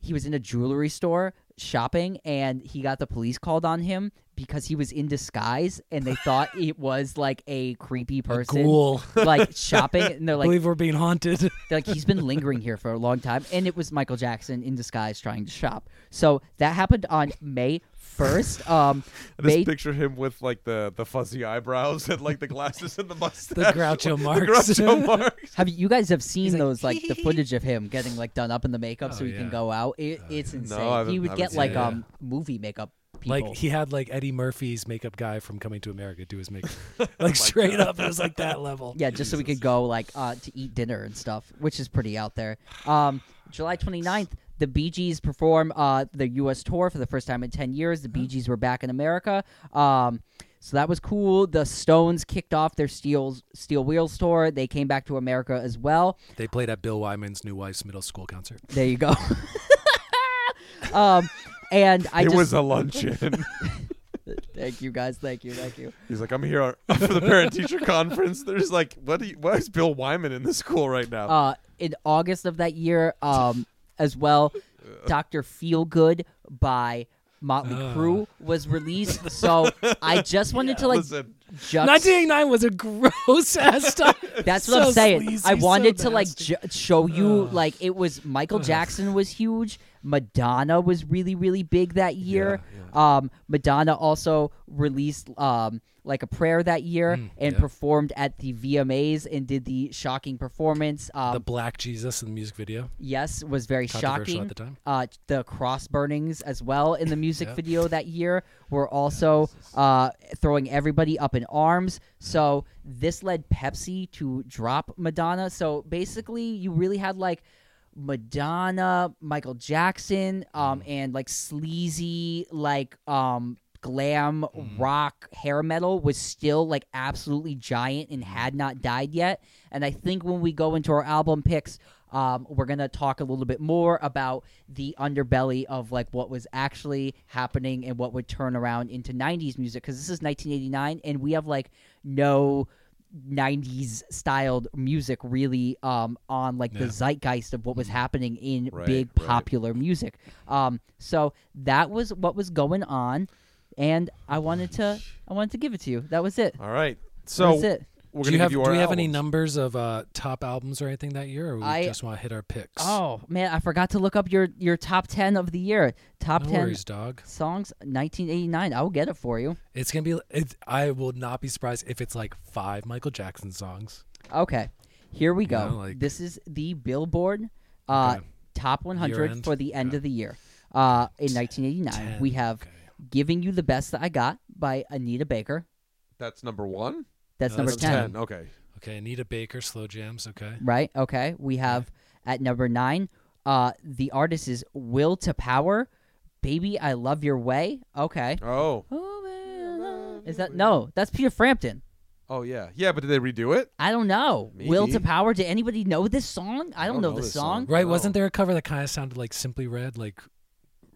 he 0.00 0.12
was 0.12 0.26
in 0.26 0.34
a 0.34 0.38
jewelry 0.40 0.88
store 0.88 1.32
shopping, 1.56 2.18
and 2.24 2.60
he 2.60 2.82
got 2.82 2.98
the 2.98 3.06
police 3.06 3.38
called 3.38 3.64
on 3.64 3.80
him 3.80 4.10
because 4.34 4.64
he 4.66 4.74
was 4.76 4.92
in 4.92 5.06
disguise 5.08 5.80
and 5.90 6.04
they 6.04 6.14
thought 6.16 6.48
it 6.58 6.78
was 6.78 7.16
like 7.18 7.42
a 7.46 7.74
creepy 7.74 8.20
A 8.20 8.22
person 8.22 8.62
ghoul. 8.64 9.02
like 9.14 9.50
shopping 9.54 10.02
and 10.02 10.28
they're 10.28 10.36
I 10.36 10.38
like 10.38 10.46
believe 10.46 10.64
we're 10.64 10.74
being 10.74 10.94
haunted. 10.94 11.38
they're 11.68 11.78
like 11.78 11.86
he's 11.86 12.04
been 12.04 12.26
lingering 12.26 12.60
here 12.60 12.76
for 12.76 12.92
a 12.92 12.98
long 12.98 13.20
time 13.20 13.44
and 13.52 13.66
it 13.66 13.76
was 13.76 13.92
Michael 13.92 14.16
Jackson 14.16 14.62
in 14.62 14.74
disguise 14.74 15.20
trying 15.20 15.44
to 15.44 15.50
shop. 15.50 15.88
So 16.10 16.42
that 16.58 16.74
happened 16.74 17.06
on 17.10 17.32
May 17.40 17.80
1st. 18.18 18.68
Um 18.70 19.02
I 19.38 19.42
just 19.42 19.56
May 19.58 19.64
picture 19.64 19.92
him 19.92 20.16
with 20.16 20.40
like 20.42 20.64
the 20.64 20.92
the 20.96 21.04
fuzzy 21.06 21.44
eyebrows 21.44 22.08
and 22.08 22.20
like 22.20 22.38
the 22.40 22.46
glasses 22.48 22.98
and 22.98 23.08
the 23.08 23.14
mustache. 23.14 23.74
Groucho 23.74 24.16
The 24.16 24.22
Marx. 24.22 24.46
Groucho 24.46 25.06
Marx. 25.06 25.54
have 25.54 25.68
you, 25.68 25.76
you 25.76 25.88
guys 25.88 26.08
have 26.08 26.22
seen 26.22 26.44
He's 26.44 26.52
like, 26.54 26.58
those 26.58 26.82
like 26.84 27.02
the 27.08 27.14
footage 27.16 27.52
of 27.52 27.62
him 27.62 27.88
getting 27.88 28.16
like 28.16 28.34
done 28.34 28.50
up 28.50 28.64
in 28.64 28.72
the 28.72 28.78
makeup 28.78 29.12
so 29.14 29.24
Oh, 29.24 29.26
he 29.26 29.32
can 29.34 29.50
go 29.50 29.70
out? 29.70 29.94
It, 29.98 30.20
Oh, 30.22 30.26
it's 30.30 30.52
yeah. 30.52 30.60
insane. 30.60 30.78
I 30.80 30.98
haven't- 30.98 31.12
he 31.12 31.18
would 31.20 31.36
get 31.36 31.54
like 31.54 31.70
it, 31.72 31.74
yeah. 31.74 31.86
um 31.86 32.04
movie 32.20 32.58
makeup 32.58 32.90
people. 33.22 33.48
like 33.48 33.56
he 33.56 33.68
had 33.68 33.92
like 33.92 34.08
Eddie 34.10 34.32
Murphy's 34.32 34.86
makeup 34.86 35.16
guy 35.16 35.40
from 35.40 35.58
Coming 35.58 35.80
to 35.82 35.90
America 35.90 36.24
do 36.24 36.38
his 36.38 36.50
makeup, 36.50 36.70
Oh 37.00 37.06
like 37.18 37.36
straight 37.36 37.80
up. 37.80 37.98
It 37.98 38.06
was 38.06 38.18
like 38.18 38.36
that 38.36 38.60
level. 38.60 38.94
Yeah, 38.96 39.10
just 39.10 39.30
so 39.30 39.36
we 39.36 39.44
could 39.44 39.60
go 39.60 39.84
like 39.84 40.08
uh, 40.14 40.34
to 40.34 40.58
eat 40.58 40.74
dinner 40.74 41.02
and 41.02 41.16
stuff, 41.16 41.52
which 41.58 41.80
is 41.80 41.88
pretty 41.88 42.18
out 42.18 42.34
there. 42.34 42.58
Um, 42.86 43.22
July 43.50 43.76
29th, 43.76 44.30
the 44.58 44.66
Bee 44.66 44.90
Gees 44.90 45.20
perform 45.20 45.72
uh, 45.76 46.06
their 46.12 46.26
U.S. 46.26 46.62
tour 46.62 46.90
for 46.90 46.98
the 46.98 47.06
first 47.06 47.26
time 47.26 47.42
in 47.42 47.50
10 47.50 47.72
years. 47.74 48.02
The 48.02 48.08
Bee 48.08 48.26
Gees 48.26 48.48
were 48.48 48.56
back 48.56 48.82
in 48.82 48.90
America. 48.90 49.44
Um, 49.72 50.22
so 50.60 50.76
that 50.76 50.88
was 50.88 51.00
cool. 51.00 51.48
The 51.48 51.66
Stones 51.66 52.24
kicked 52.24 52.54
off 52.54 52.76
their 52.76 52.86
Steel 52.86 53.36
Steel 53.52 53.82
Wheels 53.82 54.16
tour. 54.16 54.52
They 54.52 54.68
came 54.68 54.86
back 54.86 55.06
to 55.06 55.16
America 55.16 55.60
as 55.60 55.76
well. 55.76 56.18
They 56.36 56.46
played 56.46 56.70
at 56.70 56.80
Bill 56.82 57.00
Wyman's 57.00 57.44
new 57.44 57.56
wife's 57.56 57.84
middle 57.84 58.00
school 58.00 58.26
concert. 58.26 58.60
There 58.68 58.86
you 58.86 58.96
go. 58.96 59.12
um, 60.94 61.28
and 61.72 62.06
I 62.12 62.20
it 62.20 62.24
just 62.26 62.36
was 62.36 62.52
a 62.52 62.60
luncheon. 62.60 63.18
thank 64.54 64.80
you 64.80 64.90
guys, 64.90 65.18
thank 65.18 65.44
you, 65.44 65.52
thank 65.52 65.78
you. 65.78 65.92
He's 66.08 66.20
like, 66.20 66.30
I'm 66.32 66.42
here 66.42 66.76
for 66.96 67.06
the 67.08 67.20
parent 67.20 67.52
teacher 67.52 67.78
conference. 67.80 68.44
There's 68.44 68.70
like, 68.70 68.94
what? 69.04 69.20
Do 69.20 69.26
you, 69.26 69.38
why 69.38 69.54
is 69.54 69.68
Bill 69.68 69.92
Wyman 69.94 70.32
in 70.32 70.42
the 70.42 70.54
school 70.54 70.88
right 70.88 71.10
now? 71.10 71.28
uh, 71.28 71.54
in 71.78 71.94
August 72.04 72.46
of 72.46 72.58
that 72.58 72.74
year, 72.74 73.14
um, 73.22 73.66
as 73.98 74.16
well, 74.16 74.52
Doctor 75.06 75.42
Feelgood 75.42 76.24
by 76.48 77.06
Motley 77.40 77.74
Ah. 77.74 77.94
Crue 77.94 78.26
was 78.38 78.68
released. 78.68 79.28
So 79.30 79.70
I 80.00 80.22
just 80.22 80.54
wanted 80.54 80.78
to 80.78 80.86
like 80.88 80.98
Listen, 80.98 81.34
juxt- 81.56 81.86
1989 81.88 82.48
was 82.48 82.62
a 82.64 82.70
gross 82.70 83.56
ass 83.56 83.94
time. 83.94 84.14
That's 84.44 84.68
what 84.68 84.74
So 84.74 84.80
I'm 84.82 84.92
saying. 84.92 85.22
sleazy, 85.22 85.44
I 85.48 85.58
so 85.58 85.64
wanted 85.64 85.98
to 85.98 86.10
like 86.10 86.32
ju- 86.36 86.54
show 86.70 87.06
you 87.08 87.44
Ugh. 87.48 87.52
like 87.52 87.74
it 87.80 87.96
was 87.96 88.24
Michael 88.24 88.60
Jackson 88.60 89.12
was 89.14 89.28
huge. 89.28 89.80
Madonna 90.02 90.80
was 90.80 91.04
really 91.04 91.34
really 91.34 91.62
big 91.62 91.94
that 91.94 92.16
year. 92.16 92.60
Um, 92.92 93.30
Madonna 93.48 93.94
also 93.94 94.52
released 94.66 95.30
um 95.38 95.80
like 96.04 96.24
a 96.24 96.26
prayer 96.26 96.60
that 96.64 96.82
year 96.82 97.16
Mm, 97.16 97.30
and 97.38 97.52
yeah. 97.52 97.60
performed 97.60 98.12
at 98.16 98.36
the 98.38 98.52
VMAs 98.52 99.24
and 99.30 99.46
did 99.46 99.64
the 99.64 99.92
shocking 99.92 100.36
performance. 100.36 101.08
Um, 101.14 101.32
the 101.34 101.38
Black 101.38 101.78
Jesus 101.78 102.22
in 102.22 102.28
the 102.28 102.34
music 102.34 102.56
video. 102.56 102.90
yes, 102.98 103.44
was 103.44 103.66
very 103.66 103.86
shocking. 103.86 104.40
at 104.40 104.48
the 104.48 104.54
time. 104.54 104.76
uh, 104.84 105.06
the 105.28 105.44
cross 105.44 105.86
burnings 105.86 106.40
as 106.40 106.60
well 106.60 106.94
in 106.94 107.08
the 107.08 107.14
music 107.14 107.46
Yeah. 107.48 107.54
video 107.54 107.86
that 107.86 108.06
year 108.06 108.42
were 108.68 108.88
also 108.88 109.48
uh, 109.76 110.10
throwing 110.38 110.68
everybody 110.68 111.20
up 111.20 111.36
in 111.36 111.44
arms. 111.44 112.00
So 112.18 112.64
this 112.84 113.22
led 113.22 113.48
Pepsi 113.48 114.10
to 114.12 114.42
drop 114.48 114.94
Madonna. 114.96 115.50
So 115.50 115.82
basically, 115.88 116.42
you 116.46 116.72
really 116.72 116.98
had 116.98 117.16
like 117.16 117.44
Madonna, 117.94 119.14
Michael 119.20 119.54
Jackson, 119.54 120.44
um, 120.54 120.80
Mm. 120.80 120.84
and 120.88 121.14
like 121.14 121.28
sleazy, 121.28 122.46
like 122.50 122.96
um, 123.06 123.56
glam 123.80 124.46
Mm. 124.54 124.78
rock 124.78 125.28
hair 125.32 125.62
metal 125.62 125.98
was 125.98 126.16
still 126.16 126.66
like 126.68 126.84
absolutely 126.94 127.54
giant 127.56 128.10
and 128.10 128.22
had 128.22 128.54
not 128.54 128.80
died 128.80 129.12
yet. 129.12 129.42
And 129.72 129.84
I 129.84 129.90
think 129.90 130.22
when 130.24 130.40
we 130.40 130.52
go 130.52 130.74
into 130.76 130.92
our 130.92 131.02
album 131.02 131.42
picks, 131.42 131.78
um, 132.12 132.46
we're 132.48 132.66
gonna 132.66 132.88
talk 132.88 133.20
a 133.20 133.24
little 133.24 133.46
bit 133.46 133.58
more 133.58 133.98
about 134.02 134.44
the 134.68 134.94
underbelly 135.00 135.64
of 135.64 135.90
like 135.90 136.06
what 136.12 136.30
was 136.30 136.46
actually 136.52 137.14
happening 137.26 137.86
and 137.86 137.96
what 137.98 138.12
would 138.12 138.28
turn 138.28 138.54
around 138.54 138.90
into 138.90 139.12
'90s 139.14 139.58
music 139.58 139.82
because 139.82 139.96
this 139.96 140.10
is 140.10 140.20
1989 140.22 141.00
and 141.04 141.20
we 141.20 141.32
have 141.32 141.46
like 141.46 141.70
no 142.04 142.68
90s 143.28 144.02
styled 144.10 144.68
music 144.74 145.18
really 145.22 145.76
um, 145.82 146.16
on 146.28 146.58
like 146.58 146.72
the 146.72 146.88
zeitgeist 146.88 147.52
of 147.52 147.66
what 147.66 147.76
was 147.76 147.88
happening 147.88 148.36
in 148.36 148.70
Right, 148.72 148.86
big 148.86 149.10
right. 149.18 149.26
popular 149.26 149.74
music. 149.74 150.14
Um, 150.48 150.80
so 150.98 151.32
that 151.56 151.90
was 151.90 152.12
what 152.14 152.34
was 152.34 152.50
going 152.50 152.82
on, 152.84 153.28
and 153.76 154.08
I 154.28 154.38
wanted 154.38 154.72
to 154.72 154.98
I 155.28 155.34
wanted 155.34 155.50
to 155.52 155.58
give 155.58 155.74
it 155.74 155.80
to 155.82 155.90
you. 155.90 156.00
That 156.10 156.22
was 156.22 156.38
it. 156.38 156.54
all 156.60 156.70
right. 156.70 156.98
So 157.26 157.52
That's 157.52 157.62
it. 157.62 157.86
We're 158.12 158.24
do 158.24 158.30
gonna 158.30 158.36
you 158.36 158.42
have 158.42 158.50
give 158.50 158.58
you 158.58 158.64
do 158.64 158.70
we 158.72 158.76
have 158.78 158.92
any 158.92 159.06
numbers 159.08 159.56
of 159.56 159.74
uh, 159.74 160.04
top 160.12 160.44
albums 160.44 160.82
or 160.82 160.86
anything 160.88 161.10
that 161.14 161.28
year, 161.28 161.50
or 161.50 161.56
we 161.56 161.62
I- 161.62 161.84
just 161.84 162.02
want 162.02 162.16
to 162.18 162.22
hit 162.22 162.30
our 162.32 162.42
picks? 162.42 162.82
Oh 162.84 163.20
man, 163.28 163.52
I 163.52 163.58
forgot 163.60 163.90
to 163.90 163.98
look 163.98 164.16
up 164.16 164.30
your 164.30 164.48
your 164.58 164.76
top 164.76 165.06
ten 165.08 165.36
of 165.36 165.50
the 165.50 165.58
year. 165.58 165.94
Top 166.20 166.42
no 166.44 166.50
ten 166.50 166.60
worries, 166.60 166.84
dog. 166.84 167.22
songs, 167.24 167.72
1989. 167.80 168.72
I 168.72 168.82
will 168.82 168.90
get 168.90 169.08
it 169.08 169.16
for 169.16 169.38
you. 169.40 169.56
It's 169.74 169.90
gonna 169.90 170.02
be. 170.02 170.18
It, 170.30 170.56
I 170.66 170.90
will 170.90 171.12
not 171.12 171.40
be 171.40 171.48
surprised 171.48 171.84
if 171.88 172.00
it's 172.00 172.14
like 172.14 172.34
five 172.44 172.84
Michael 172.86 173.10
Jackson 173.10 173.50
songs. 173.52 174.04
Okay, 174.32 174.68
here 175.10 175.32
we 175.34 175.46
go. 175.46 175.68
know, 175.70 175.76
like- 175.76 175.98
this 175.98 176.20
is 176.20 176.38
the 176.46 176.74
Billboard 176.74 177.48
uh, 177.88 178.16
Okay. 178.18 178.26
top 178.54 178.84
100 178.84 179.14
Year-end? 179.16 179.44
for 179.44 179.56
the 179.56 179.74
end 179.74 179.92
Yeah. 179.92 179.96
of 179.96 180.02
the 180.02 180.10
year. 180.10 180.36
Uh, 180.74 181.08
in 181.18 181.34
1989, 181.34 181.92
10, 182.12 182.20
we 182.20 182.30
have 182.30 182.62
okay. 182.62 182.70
"Giving 183.10 183.42
You 183.42 183.52
the 183.52 183.62
Best 183.62 183.90
That 183.92 184.02
I 184.02 184.08
Got" 184.08 184.38
by 184.56 184.84
Anita 184.90 185.26
Baker. 185.26 185.66
That's 186.18 186.42
number 186.44 186.66
one. 186.66 187.04
That's 187.42 187.54
No, 187.54 187.64
number 187.64 187.72
that's 187.72 187.82
10, 187.82 188.16
Okay. 188.16 188.46
Okay, 188.78 188.96
Anita 188.98 189.24
Baker, 189.24 189.60
slow 189.60 189.86
jams. 189.86 190.26
Okay. 190.28 190.54
right? 190.62 190.90
Okay, 190.96 191.34
we 191.38 191.56
have 191.56 191.90
at 192.24 192.40
number 192.40 192.68
nine. 192.68 193.08
Uh, 193.44 193.72
the 193.82 194.10
artist 194.12 194.46
is 194.48 194.64
Will 194.72 195.16
to 195.18 195.34
Power. 195.34 195.88
Baby, 196.40 196.78
I 196.78 196.92
love 196.92 197.24
your 197.24 197.38
way. 197.38 197.80
Okay. 197.96 198.38
Oh. 198.42 198.84
Is 200.24 200.36
that 200.36 200.54
no? 200.54 200.88
That's 200.94 201.10
Peter 201.10 201.30
Frampton. 201.30 201.82
Oh 202.28 202.42
yeah. 202.42 202.68
Yeah, 202.74 202.92
but 202.92 203.02
did 203.02 203.08
they 203.08 203.18
redo 203.18 203.56
it? 203.56 203.72
I 203.78 203.90
don't 203.90 204.06
know. 204.06 204.52
Will 204.54 204.86
to 204.88 205.00
Power. 205.00 205.34
Did 205.34 205.46
anybody 205.46 205.84
know 205.84 206.06
this 206.06 206.24
song? 206.24 206.72
I 206.76 206.86
don't, 206.86 207.00
know, 207.00 207.12
this 207.12 207.32
song. 207.32 207.66
Right? 207.66 207.84
No. 207.84 207.90
Wasn't 207.90 208.14
there 208.14 208.26
a 208.26 208.30
cover 208.30 208.54
that 208.54 208.62
kind 208.62 208.82
of 208.82 208.90
sounded 208.90 209.18
like 209.18 209.32
Simply 209.32 209.66
Red, 209.66 209.98
like 209.98 210.20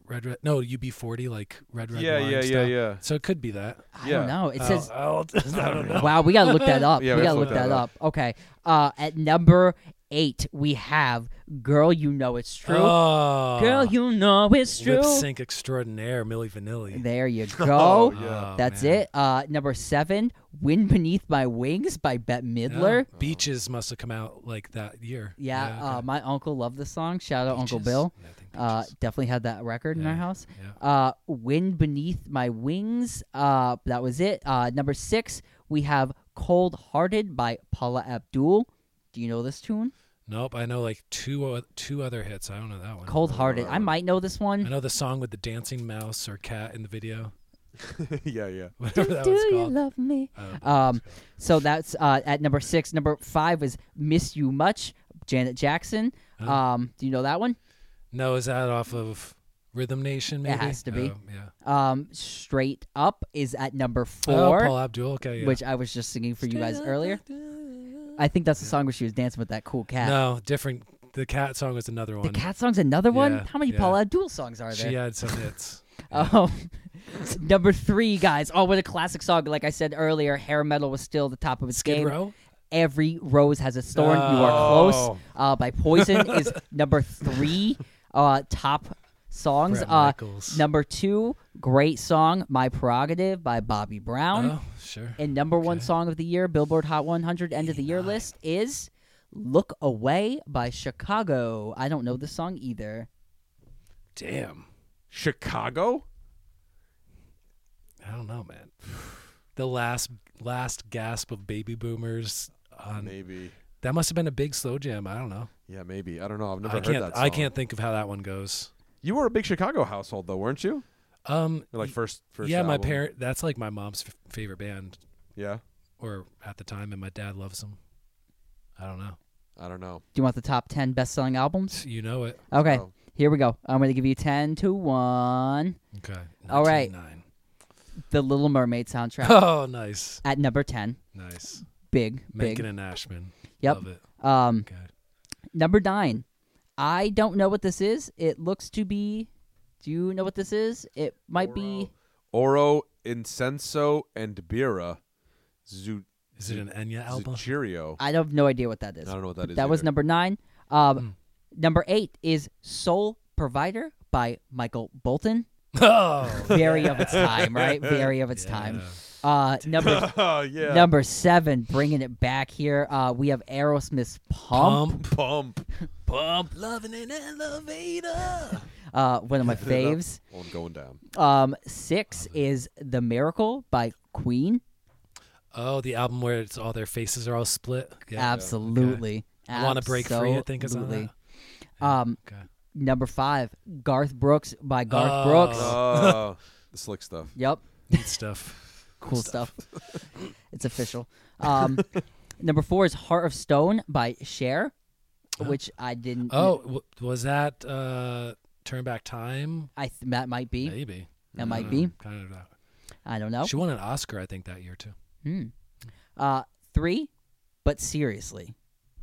Red 0.09 0.25
Red? 0.27 0.37
No, 0.43 0.61
UB40, 0.61 1.29
like 1.29 1.57
Red 1.73 1.91
Red. 1.93 2.03
yeah, 2.03 2.21
Wine 2.21 2.31
yeah, 2.31 2.37
yeah, 2.37 2.43
style? 2.43 2.67
yeah. 2.69 2.97
So 3.01 3.15
it 3.15 3.23
could 3.23 3.41
be 3.41 3.51
that. 3.53 3.79
I 3.95 4.09
Yeah. 4.09 4.19
don't 4.19 4.27
know. 4.29 4.49
It 4.51 4.61
Oh, 4.63 4.67
says 4.69 4.91
I'll- 4.95 5.27
I 5.61 5.75
don't 5.75 5.89
know. 5.89 6.01
Wow, 6.03 6.23
we 6.23 6.33
gotta 6.33 6.53
look 6.53 6.65
that 6.67 6.83
up. 6.83 7.03
Yeah, 7.07 7.15
we 7.15 7.21
we 7.21 7.27
gotta 7.27 7.39
look 7.39 7.49
look 7.51 7.59
that 7.59 7.69
that 7.69 7.75
up. 7.75 7.91
Okay. 8.01 8.35
Uh, 8.65 8.91
at 8.99 9.17
number 9.17 9.75
eight, 10.13 10.47
we 10.53 10.75
have 10.75 11.29
"Girl, 11.63 11.93
You 11.93 12.13
Know 12.13 12.37
It's 12.37 12.55
True." 12.55 12.77
Oh, 12.79 13.59
Girl, 13.61 13.85
you 13.85 14.13
know 14.13 14.49
it's 14.53 14.79
true. 14.81 14.97
lip 14.97 15.05
sync 15.05 15.41
extraordinaire, 15.41 16.25
Milli 16.25 16.51
Vanilli. 16.51 17.03
There 17.03 17.27
you 17.27 17.47
Oh, 17.61 18.11
go. 18.11 18.13
yeah. 18.21 18.55
That's 18.57 18.83
man. 18.85 18.93
it. 18.93 19.11
Uh, 19.15 19.43
number 19.49 19.75
seven, 19.75 20.33
"Wind 20.61 20.89
Beneath 20.89 21.25
My 21.29 21.47
Wings" 21.47 21.97
by 21.97 22.19
Bette 22.19 22.47
Yeah. 22.47 22.69
Midler. 22.69 23.07
Beaches 23.19 23.69
must 23.69 23.91
have 23.91 23.99
come 23.99 24.13
out 24.13 24.47
like 24.47 24.71
that 24.73 25.03
year. 25.03 25.35
Yeah, 25.39 25.67
okay. 25.67 25.79
uh, 25.81 26.03
my 26.03 26.21
uncle 26.23 26.57
loved 26.57 26.77
the 26.77 26.87
song. 26.87 27.19
Shout 27.19 27.47
out 27.49 27.59
Uncle 27.59 27.79
Beaches? 27.79 27.93
Bill. 27.93 28.13
Yeah, 28.23 28.29
I 28.29 28.33
think 28.33 28.46
Uh, 28.57 28.83
definitely 29.01 29.27
had 29.27 29.43
that 29.45 29.63
record 29.65 29.97
in 29.99 30.07
our 30.07 30.15
house. 30.15 30.47
yeah. 30.63 30.89
Uh, 30.89 31.13
"Wind 31.27 31.79
Beneath 31.79 32.27
My 32.29 32.49
Wings." 32.49 33.23
Uh, 33.35 33.77
that 33.87 34.03
was 34.03 34.21
it. 34.21 34.43
Uh, 34.47 34.71
number 34.73 34.95
six, 34.95 35.43
we 35.69 35.83
have 35.83 36.13
"Cold 36.35 36.75
Hearted" 36.93 37.37
by 37.37 37.59
Paula 37.73 38.05
Abdul. 38.09 38.69
Do 39.13 39.21
you 39.21 39.29
know 39.29 39.43
this 39.43 39.61
tune? 39.61 39.93
Nope, 40.29 40.55
I 40.57 40.67
know 40.67 40.83
like 40.83 41.05
two 41.11 41.63
two 41.77 42.03
other 42.03 42.23
hits. 42.25 42.51
I 42.51 42.59
don't 42.59 42.69
know 42.69 42.81
that 42.81 42.97
one. 42.97 43.07
Cold 43.07 43.31
Hearted. 43.31 43.67
I 43.69 43.79
might 43.79 44.05
know 44.05 44.19
this 44.21 44.41
one. 44.41 44.67
I 44.67 44.69
know 44.69 44.81
the 44.81 44.91
song 44.91 45.21
with 45.21 45.31
the 45.31 45.37
dancing 45.37 45.87
mouse 45.87 46.29
or 46.29 46.37
cat 46.37 46.75
in 46.75 46.83
the 46.83 46.89
video, 46.89 47.33
yeah, 48.25 48.49
yeah. 48.49 48.69
whatever 48.79 49.15
that 49.15 49.25
Do 49.25 49.31
was 49.31 49.43
you 49.45 49.51
called. 49.53 49.73
love 49.73 49.97
me? 49.99 50.31
I 50.37 50.41
don't 50.41 50.53
know 50.53 50.59
what 50.63 50.71
Um, 50.71 51.03
so 51.39 51.61
that's 51.61 51.95
uh, 52.01 52.21
at 52.27 52.41
number 52.41 52.59
six. 52.61 52.93
Number 52.93 53.17
five 53.21 53.63
is 53.63 53.77
"Miss 53.95 54.35
You 54.37 54.51
Much," 54.51 54.95
Janet 55.27 55.55
Jackson. 55.57 56.13
Oh. 56.41 56.51
Um, 56.51 56.93
do 56.99 57.07
you 57.07 57.13
know 57.13 57.23
that 57.23 57.39
one? 57.41 57.57
No, 58.13 58.35
is 58.35 58.47
that 58.47 58.69
off 58.69 58.95
of 58.95 59.35
Rhythm 59.75 60.03
Nation? 60.03 60.43
Maybe 60.43 60.57
has 60.59 60.83
to 60.85 60.93
be. 60.93 61.11
Oh, 61.11 61.21
yeah. 61.65 61.91
Um, 61.91 62.09
"Straight 62.13 62.87
Up" 62.97 63.25
is 63.33 63.55
at 63.55 63.75
number 63.75 64.03
Oh, 64.03 64.05
four, 64.05 64.61
Paul 64.67 64.79
Abdul. 64.79 65.13
Okay, 65.13 65.41
yeah. 65.41 65.47
which 65.47 65.63
I 65.63 65.75
was 65.75 65.93
just 65.93 66.11
singing 66.11 66.35
for 66.35 66.47
you 66.47 66.59
guys 66.59 66.81
earlier. 66.81 67.21
I 68.19 68.29
think 68.29 68.47
that's 68.47 68.61
the 68.61 68.67
song 68.67 68.87
where 68.87 68.93
she 68.93 69.05
was 69.05 69.13
dancing 69.13 69.39
with 69.41 69.49
that 69.49 69.65
cool 69.65 69.85
cat. 69.85 70.09
No, 70.09 70.41
different. 70.45 70.85
The 71.13 71.27
cat 71.27 71.57
song 71.57 71.75
was 71.75 71.89
another 71.89 72.17
one. 72.19 72.27
The 72.27 72.33
cat 72.33 72.57
song's 72.57 72.79
another 72.79 73.11
one. 73.13 73.33
Yeah, 73.35 73.45
How 73.47 73.59
many 73.59 73.73
yeah. 73.73 73.79
Paula 73.79 74.03
Abdul 74.03 74.29
songs 74.29 74.61
are 74.61 74.75
there? 74.75 74.91
She 74.91 74.95
had 74.95 75.15
some 75.17 75.31
hits. 75.31 75.83
Um, 76.13 76.53
number 77.41 77.73
three, 77.73 78.19
guys. 78.19 78.51
Oh, 78.55 78.65
what 78.65 78.77
a 78.79 78.83
classic 78.83 79.23
song! 79.23 79.45
Like 79.45 79.65
I 79.65 79.71
said 79.71 79.95
earlier, 79.97 80.37
hair 80.37 80.63
metal 80.63 80.91
was 80.91 81.01
still 81.01 81.31
the 81.31 81.37
top 81.37 81.63
of 81.63 81.71
its 81.71 81.79
Skid 81.79 81.97
game. 81.97 82.07
Row. 82.07 82.35
Every 82.71 83.19
rose 83.23 83.59
has 83.61 83.77
a 83.77 83.83
thorn. 83.83 84.19
You 84.19 84.23
are 84.45 84.69
close. 84.69 84.95
Oh. 84.95 85.19
Uh, 85.35 85.57
by 85.57 85.71
Poison 85.71 86.29
is 86.31 86.53
number 86.73 87.01
three 87.01 87.79
uh, 88.17 88.43
top 88.51 88.97
songs. 89.29 89.79
Bret 89.79 89.91
Uh, 89.91 90.05
Michaels. 90.07 90.59
number 90.59 90.83
two, 90.83 91.37
great 91.61 91.99
song, 92.01 92.45
"My 92.49 92.69
Prerogative" 92.69 93.45
by 93.45 93.61
Bobby 93.61 93.99
Brown. 94.01 94.51
Oh, 94.51 94.61
sure. 94.81 95.15
And 95.19 95.35
number 95.35 95.59
one 95.59 95.77
Okay. 95.77 95.85
song 95.87 96.09
of 96.09 96.17
the 96.17 96.25
year, 96.25 96.49
Billboard 96.49 96.87
Hot 96.87 97.05
100 97.05 97.53
end 97.53 97.69
of 97.69 97.77
the 97.77 97.83
year 97.85 98.03
list 98.03 98.37
is 98.43 98.91
"Look 99.31 99.75
Away" 99.81 100.41
by 100.47 100.71
Chicago. 100.71 101.75
I 101.77 101.89
don't 101.89 102.05
know 102.05 102.17
the 102.17 102.27
song 102.29 102.57
either. 102.57 103.09
Damn. 104.15 104.65
Chicago? 105.11 106.05
I 108.07 108.11
don't 108.13 108.27
know, 108.27 108.45
man. 108.45 108.71
The 109.57 109.67
last 109.67 110.11
last 110.39 110.91
gasp 110.91 111.31
of 111.31 111.47
baby 111.47 111.75
boomers 111.75 112.51
on 112.79 113.07
Maybe. 113.07 113.51
that 113.81 113.95
must 113.95 114.11
have 114.11 114.15
been 114.15 114.27
a 114.27 114.31
big 114.31 114.55
slow 114.55 114.79
jam. 114.79 115.07
I 115.07 115.15
don't 115.15 115.31
know. 115.31 115.49
Yeah, 115.69 115.83
maybe. 115.83 116.21
I 116.21 116.29
don't 116.29 116.39
know. 116.39 116.53
I've 116.53 116.61
never 116.61 116.73
I 116.77 116.77
heard 116.79 116.85
can't 116.85 117.05
that. 117.15 117.17
I 117.19 117.31
can't 117.31 117.55
think 117.55 117.73
of 117.73 117.79
how 117.79 117.93
that 117.93 118.09
one 118.09 118.21
goes. 118.21 118.71
You 119.03 119.15
were 119.15 119.27
a 119.27 119.31
big 119.31 119.45
Chicago 119.47 119.85
household 119.85 120.27
though, 120.27 120.37
weren't 120.37 120.63
you? 120.65 120.83
Um 121.27 121.65
Or, 121.73 121.81
like 121.81 121.91
first 121.91 122.23
first 122.33 122.49
yeah, 122.51 122.63
my 122.63 122.75
album? 122.75 122.89
parent 122.89 123.19
that's 123.19 123.43
like 123.43 123.59
my 123.59 123.71
mom's 123.71 124.05
f- 124.07 124.15
favorite 124.29 124.59
band 124.59 124.99
Yeah. 125.35 125.59
or 125.99 126.27
at 126.45 126.57
the 126.57 126.65
time 126.65 126.93
and 126.93 127.01
my 127.01 127.11
dad 127.11 127.35
loves 127.37 127.61
them. 127.61 127.79
I 128.79 128.87
don't 128.87 128.99
know. 128.99 129.17
I 129.59 129.69
don't 129.69 129.81
know. 129.81 130.03
Do 130.15 130.21
you 130.21 130.23
want 130.23 130.35
the 130.37 130.43
top 130.43 130.69
10 130.69 130.93
best 130.93 131.15
selling 131.15 131.35
albums? 131.35 131.85
You 131.87 132.03
know 132.03 132.25
it. 132.25 132.39
Okay, 132.53 132.79
Oh. 132.79 132.93
here 133.15 133.31
we 133.31 133.39
go. 133.39 133.57
I'm 133.65 133.79
going 133.79 133.89
to 133.89 133.95
give 133.95 134.05
you 134.05 134.15
10 134.15 134.55
to 134.57 134.73
1. 134.75 135.75
Okay. 135.99 136.21
All 136.51 136.63
right. 136.63 136.93
1909. 136.93 137.23
The 138.11 138.21
Little 138.21 138.51
Mermaid 138.51 138.87
soundtrack 138.89 139.31
Oh, 139.31 139.65
nice. 139.65 140.21
at 140.27 140.39
number 140.39 140.63
10. 140.63 140.97
Nice. 141.15 141.65
Big, 141.91 142.23
Menken 142.35 142.57
big. 142.57 142.65
and 142.67 142.79
Ashman. 142.81 143.33
Yep. 143.61 143.77
Love 143.77 143.87
it. 143.87 144.03
Um, 144.25 144.59
Okay. 144.59 144.77
Number 145.57 145.81
9. 145.81 146.25
I 146.79 147.09
don't 147.09 147.37
know 147.37 147.49
what 147.49 147.63
this 147.63 147.81
is. 147.81 148.13
It 148.19 148.39
looks 148.39 148.69
to 148.71 148.85
be. 148.85 149.29
Do 149.83 149.91
you 149.91 150.13
know 150.13 150.23
what 150.23 150.35
this 150.35 150.53
is? 150.53 150.87
It 150.95 151.17
might 151.29 151.55
be. 151.55 151.91
Oro, 152.33 152.83
Incenso, 153.05 154.03
and 154.15 154.35
Birra. 154.47 154.99
Zu- 155.67 156.05
Is 156.37 156.51
it 156.51 156.59
an 156.59 156.69
Enya 156.69 157.07
album? 157.07 157.35
Zucchero. 157.35 157.97
I 157.99 158.13
have 158.13 158.33
no 158.35 158.47
idea 158.47 158.69
what 158.69 158.81
that 158.81 158.97
is. 158.99 159.09
I 159.09 159.13
don't 159.13 159.23
know 159.23 159.29
what 159.29 159.37
that 159.37 159.51
is. 159.51 159.57
That 159.57 159.71
was 159.71 159.83
number 159.83 160.03
nine. 160.03 160.37
Um, 160.71 160.99
Hmm. 160.99 161.09
Number 161.59 161.85
eight 161.89 162.19
is 162.23 162.51
Soul 162.61 163.17
Provider 163.37 163.93
by 164.11 164.39
Michael 164.53 164.91
Bolton. 165.03 165.47
Oh. 165.81 166.31
Very 166.47 166.87
of 166.89 167.01
its 167.01 167.13
time, 167.13 167.55
right? 167.55 167.81
Very 167.81 168.21
of 168.21 168.31
its 168.31 168.45
time. 168.57 168.81
Uh, 169.27 169.59
number 169.67 170.13
oh 170.17 170.41
yeah. 170.43 170.73
number 170.73 171.03
seven, 171.03 171.67
bringing 171.69 172.01
it 172.03 172.21
back 172.21 172.51
here. 172.51 172.87
Uh, 172.89 173.13
we 173.17 173.29
have 173.29 173.43
Aerosmith's 173.51 174.21
Pump. 174.31 175.03
Pump. 175.11 175.17
Pump. 175.17 175.73
Pump. 176.07 176.53
Loving 176.55 176.95
an 176.95 177.11
elevator. 177.11 178.61
Uh, 178.95 179.19
one 179.21 179.41
of 179.41 179.47
my 179.47 179.55
Give 179.57 179.69
it 179.69 179.85
up. 179.87 179.93
faves. 179.99 180.21
I'm 180.35 180.49
going 180.51 180.73
down. 180.73 180.99
Um, 181.17 181.57
six 181.67 182.27
is 182.35 182.69
The 182.81 183.01
Miracle 183.01 183.65
by 183.71 183.91
Queen. 184.13 184.61
Oh, 185.55 185.81
the 185.81 185.97
album 185.97 186.21
where 186.21 186.39
it's 186.41 186.57
all 186.57 186.73
their 186.73 186.87
faces 186.87 187.27
are 187.27 187.35
all 187.35 187.45
split. 187.45 187.91
Yeah. 188.09 188.21
Absolutely. 188.33 189.25
I 189.49 189.65
Wanna 189.65 189.83
Break 189.83 190.07
Free, 190.07 190.37
I 190.37 190.43
think 190.43 190.63
is 190.65 190.77
on 190.77 190.83
Absolutely. 190.85 191.11
that. 191.81 191.87
Um, 191.87 192.19
Okay. 192.27 192.43
number 192.75 193.07
five, 193.07 193.51
Garth 193.83 194.15
Brooks 194.15 194.55
by 194.63 194.85
Garth 194.85 195.11
Oh. 195.11 195.25
Brooks. 195.29 195.59
Oh, 195.61 196.37
the 196.73 196.79
slick 196.79 197.03
stuff. 197.03 197.27
Yep. 197.37 197.59
Neat 197.91 198.07
stuff. 198.07 198.63
Cool 199.01 199.23
stuff. 199.23 199.55
it's 200.53 200.65
official. 200.65 201.09
Um, 201.41 201.79
number 202.41 202.63
four 202.63 202.85
is 202.87 202.95
Heart 202.95 203.27
of 203.27 203.35
Stone 203.35 203.83
by 203.89 204.17
Cher, 204.23 204.73
which 205.39 205.71
I 205.79 205.95
didn't. 205.95 206.31
Oh, 206.33 206.59
w- 206.59 206.81
was 207.01 207.23
that 207.25 207.65
uh, 207.65 208.35
Turn 208.65 208.85
Back 208.85 209.05
Time? 209.05 209.71
I 209.77 209.89
th- 209.89 210.11
that 210.11 210.29
might 210.29 210.51
be. 210.51 210.69
Maybe. 210.71 211.09
That 211.35 211.47
might 211.49 211.69
be. 211.71 211.91
Kind 211.99 212.23
of. 212.25 212.31
That. 212.31 212.47
I 213.05 213.19
don't 213.19 213.31
know. 213.33 213.45
She 213.47 213.57
won 213.57 213.69
an 213.69 213.79
Oscar, 213.79 214.19
I 214.19 214.27
think, 214.27 214.47
that 214.47 214.63
year 214.63 214.75
too. 214.75 214.95
Hmm. 215.23 215.43
Uh, 216.17 216.43
three, 216.73 217.11
but 217.65 217.81
seriously, 217.81 218.55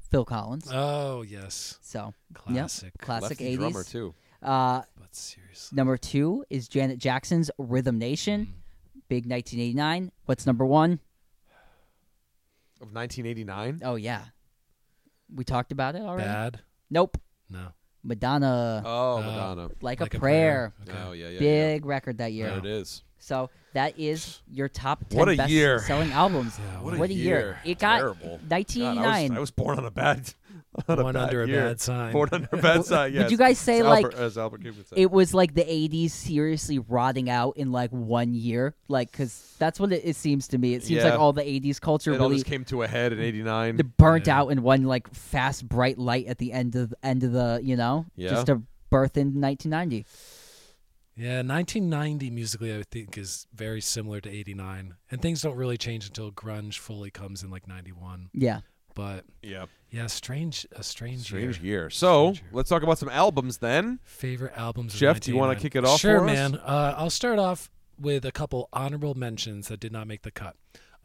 Phil 0.10 0.26
Collins. 0.26 0.68
Oh 0.74 1.22
yes, 1.22 1.78
so 1.82 2.14
classic. 2.34 2.94
classic 2.98 3.30
Lefty 3.30 3.46
eighties. 3.46 3.58
drummer 3.60 3.84
too. 3.84 4.14
Uh, 4.42 4.82
But 5.00 5.16
seriously, 5.16 5.76
number 5.76 5.96
two 5.98 6.44
is 6.50 6.68
Janet 6.68 6.98
Jackson's 6.98 7.50
Rhythm 7.60 7.98
Nation, 8.00 8.54
big 9.14 9.30
1989. 9.30 10.12
What's 10.26 10.48
number 10.48 10.66
one? 10.66 10.94
Of 12.82 12.92
1989. 12.94 13.82
Oh 13.84 13.96
yeah, 13.96 14.24
we 15.34 15.44
talked 15.44 15.72
about 15.72 15.96
it 15.96 16.02
already. 16.02 16.28
bad. 16.28 16.60
Nope. 16.90 17.18
No, 17.50 17.68
Madonna, 18.04 18.82
Oh, 18.84 19.22
Madonna. 19.22 19.70
like, 19.82 20.00
like 20.02 20.14
a 20.16 20.20
prayer. 20.20 20.74
Okay. 20.88 20.98
Oh 21.08 21.12
yeah, 21.12 21.30
yeah. 21.30 21.40
Big 21.40 21.86
record 21.86 22.18
that 22.18 22.34
year. 22.34 22.48
There 22.50 22.58
it 22.58 22.66
is. 22.66 23.04
So 23.20 23.50
that 23.74 23.98
is 23.98 24.42
your 24.52 24.68
top 24.68 25.08
ten 25.08 25.20
What 25.20 25.30
a 25.30 25.36
best 25.38 25.52
year. 25.52 25.80
selling 25.80 26.12
albums. 26.12 26.60
Yeah, 26.60 26.82
What, 26.82 26.98
What 26.98 27.10
a, 27.10 27.14
a 27.14 27.16
year. 27.16 27.60
It 27.64 27.78
got 27.80 28.00
Terrible. 28.00 28.40
1989. 28.50 28.96
God, 28.96 29.08
I, 29.08 29.22
was, 29.30 29.32
I 29.38 29.40
was 29.40 29.52
born 29.52 29.78
on 29.78 29.86
a 29.86 29.92
bad. 29.92 30.34
On 30.88 31.04
One 31.04 31.14
bad 31.14 31.24
under 31.24 31.44
a 31.44 31.48
year. 31.48 31.68
bad 31.68 31.80
sign. 31.82 32.12
Born 32.14 32.30
under 32.32 32.50
a 32.52 32.58
bad 32.58 32.84
sign. 32.86 33.14
Yes. 33.14 33.24
Would 33.24 33.32
you 33.32 33.38
guys 33.38 33.60
say 33.60 33.80
As 33.80 33.86
like 33.86 34.06
Albert, 34.06 34.18
as 34.18 34.38
Albert 34.38 34.64
King 34.64 34.76
would 34.76 34.88
say. 34.88 34.96
it 34.98 35.12
was 35.12 35.34
like 35.34 35.54
the 35.54 35.64
80s 35.64 36.12
seriously 36.12 36.80
rotting 36.80 37.30
out 37.30 37.58
in 37.58 37.72
like 37.72 37.92
one 37.92 38.34
year? 38.34 38.76
Like, 38.88 39.12
because 39.12 39.56
that's 39.60 39.80
what 39.80 39.92
it, 39.94 40.02
it 40.04 40.16
seems 40.16 40.48
to 40.50 40.58
me. 40.58 40.74
It 40.74 40.84
seems 40.84 41.04
Yeah. 41.04 41.12
like 41.12 41.20
all 41.20 41.32
the 41.34 41.44
80s 41.44 41.80
culture 41.80 42.12
it 42.14 42.20
all 42.20 42.28
really 42.30 42.38
just 42.38 42.48
came 42.48 42.66
to 42.66 42.82
a 42.84 42.88
head 42.88 43.14
in 43.14 43.20
'89. 43.20 43.78
the 43.78 43.84
burnt 43.84 44.28
Yeah. 44.28 44.40
out 44.40 44.48
in 44.50 44.64
one 44.64 44.84
like 44.84 45.14
fast 45.14 45.68
bright 45.70 45.98
light 45.98 46.26
at 46.28 46.38
the 46.40 46.52
end 46.52 46.76
of 46.76 46.94
end 47.04 47.24
of 47.24 47.32
the 47.34 47.60
you 47.64 47.76
know 47.76 48.06
Yeah. 48.16 48.30
just 48.32 48.48
to 48.48 48.62
birth 48.90 49.16
in 49.18 49.40
1990. 49.40 50.06
Yeah, 51.16 51.44
1990 51.44 52.32
musically, 52.32 52.76
I 52.76 52.82
think, 52.90 53.20
is 53.20 53.46
very 53.54 53.82
similar 53.82 54.20
to 54.22 54.30
89, 54.30 54.96
and 55.12 55.22
things 55.22 55.44
don't 55.44 55.56
really 55.56 55.78
change 55.78 56.08
until 56.08 56.32
grunge 56.32 56.80
fully 56.80 57.12
comes 57.12 57.44
in 57.44 57.52
like 57.52 57.68
91. 57.68 58.30
Yeah. 58.34 58.62
But 58.96 59.26
yeah, 59.44 59.66
yeah, 59.94 60.08
strange, 60.08 60.66
a 60.76 60.82
strange, 60.82 61.22
strange 61.22 61.62
year. 61.62 61.82
year. 61.82 61.90
So 61.92 62.34
Strange 62.34 62.42
year. 62.42 62.50
let's 62.54 62.70
talk 62.70 62.82
about 62.82 62.98
some 62.98 63.10
albums 63.10 63.60
then. 63.60 64.00
Favorite 64.04 64.54
albums. 64.58 64.96
of 64.96 65.00
Jeff, 65.00 65.20
do 65.20 65.32
you 65.32 65.38
wanna 65.38 65.56
kick 65.56 65.76
it 65.76 65.86
off 65.86 66.00
Sure, 66.00 66.22
man. 66.24 66.56
Uh, 66.56 66.96
I'll 66.98 67.12
start 67.12 67.38
off 67.38 67.70
with 68.00 68.26
a 68.26 68.32
couple 68.32 68.70
honorable 68.74 69.14
mentions 69.14 69.68
that 69.68 69.80
did 69.80 69.92
not 69.92 70.08
make 70.08 70.24
the 70.24 70.32
cut. 70.32 70.56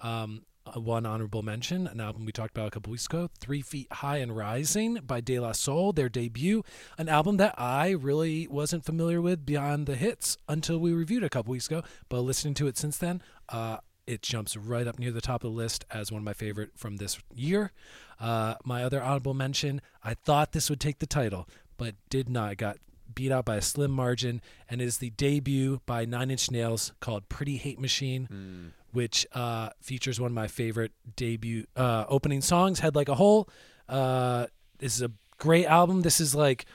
Um, 0.00 0.46
uh, 0.66 0.80
one 0.80 1.04
honorable 1.04 1.42
mention, 1.42 1.86
an 1.86 2.00
album 2.00 2.24
we 2.24 2.32
talked 2.32 2.56
about 2.56 2.68
a 2.68 2.70
couple 2.70 2.90
weeks 2.90 3.04
ago, 3.04 3.28
Three 3.38 3.60
Feet 3.60 3.92
High 3.92 4.18
and 4.18 4.34
Rising 4.34 4.94
by 5.06 5.20
De 5.20 5.38
La 5.38 5.52
Soul, 5.52 5.92
their 5.92 6.08
debut, 6.08 6.62
an 6.96 7.10
album 7.10 7.36
that 7.36 7.54
I 7.58 7.90
really 7.90 8.46
wasn't 8.48 8.86
familiar 8.86 9.20
with 9.20 9.44
beyond 9.44 9.86
the 9.86 9.96
hits 9.96 10.38
until 10.48 10.78
we 10.78 10.92
reviewed 10.94 11.24
a 11.24 11.28
couple 11.28 11.50
weeks 11.52 11.66
ago. 11.66 11.82
But 12.08 12.22
listening 12.22 12.54
to 12.54 12.66
it 12.66 12.78
since 12.78 12.96
then, 12.96 13.22
uh, 13.50 13.78
it 14.06 14.22
jumps 14.22 14.56
right 14.56 14.86
up 14.86 14.98
near 14.98 15.10
the 15.12 15.20
top 15.20 15.44
of 15.44 15.50
the 15.50 15.56
list 15.56 15.84
as 15.90 16.10
one 16.10 16.20
of 16.20 16.24
my 16.24 16.32
favorite 16.32 16.70
from 16.74 16.96
this 16.96 17.18
year. 17.34 17.72
Uh, 18.20 18.54
my 18.64 18.82
other 18.84 19.02
honorable 19.02 19.34
mention, 19.34 19.80
I 20.02 20.14
thought 20.14 20.52
this 20.52 20.68
would 20.70 20.80
take 20.80 20.98
the 20.98 21.06
title, 21.06 21.48
but 21.76 21.94
did 22.10 22.28
not. 22.28 22.56
Got 22.56 22.78
beat 23.14 23.32
out 23.32 23.44
by 23.44 23.56
a 23.56 23.62
slim 23.62 23.90
margin 23.90 24.40
and 24.68 24.80
is 24.80 24.98
the 24.98 25.10
debut 25.10 25.80
by 25.86 26.04
Nine 26.04 26.30
Inch 26.30 26.50
Nails 26.50 26.92
called 27.00 27.28
Pretty 27.28 27.56
Hate 27.56 27.80
Machine, 27.80 28.72
which 28.92 29.26
uh, 29.32 29.70
features 29.80 30.20
one 30.20 30.30
of 30.30 30.34
my 30.34 30.46
favorite 30.46 30.92
debut 31.16 31.64
uh, 31.76 32.04
opening 32.08 32.40
songs, 32.40 32.80
Head 32.80 32.94
Like 32.94 33.08
a 33.08 33.14
Hole. 33.14 33.48
Uh, 33.88 34.46
this 34.78 34.94
is 34.96 35.02
a 35.02 35.10
great 35.38 35.66
album. 35.66 36.02
This 36.02 36.20
is 36.20 36.34
like 36.34 36.66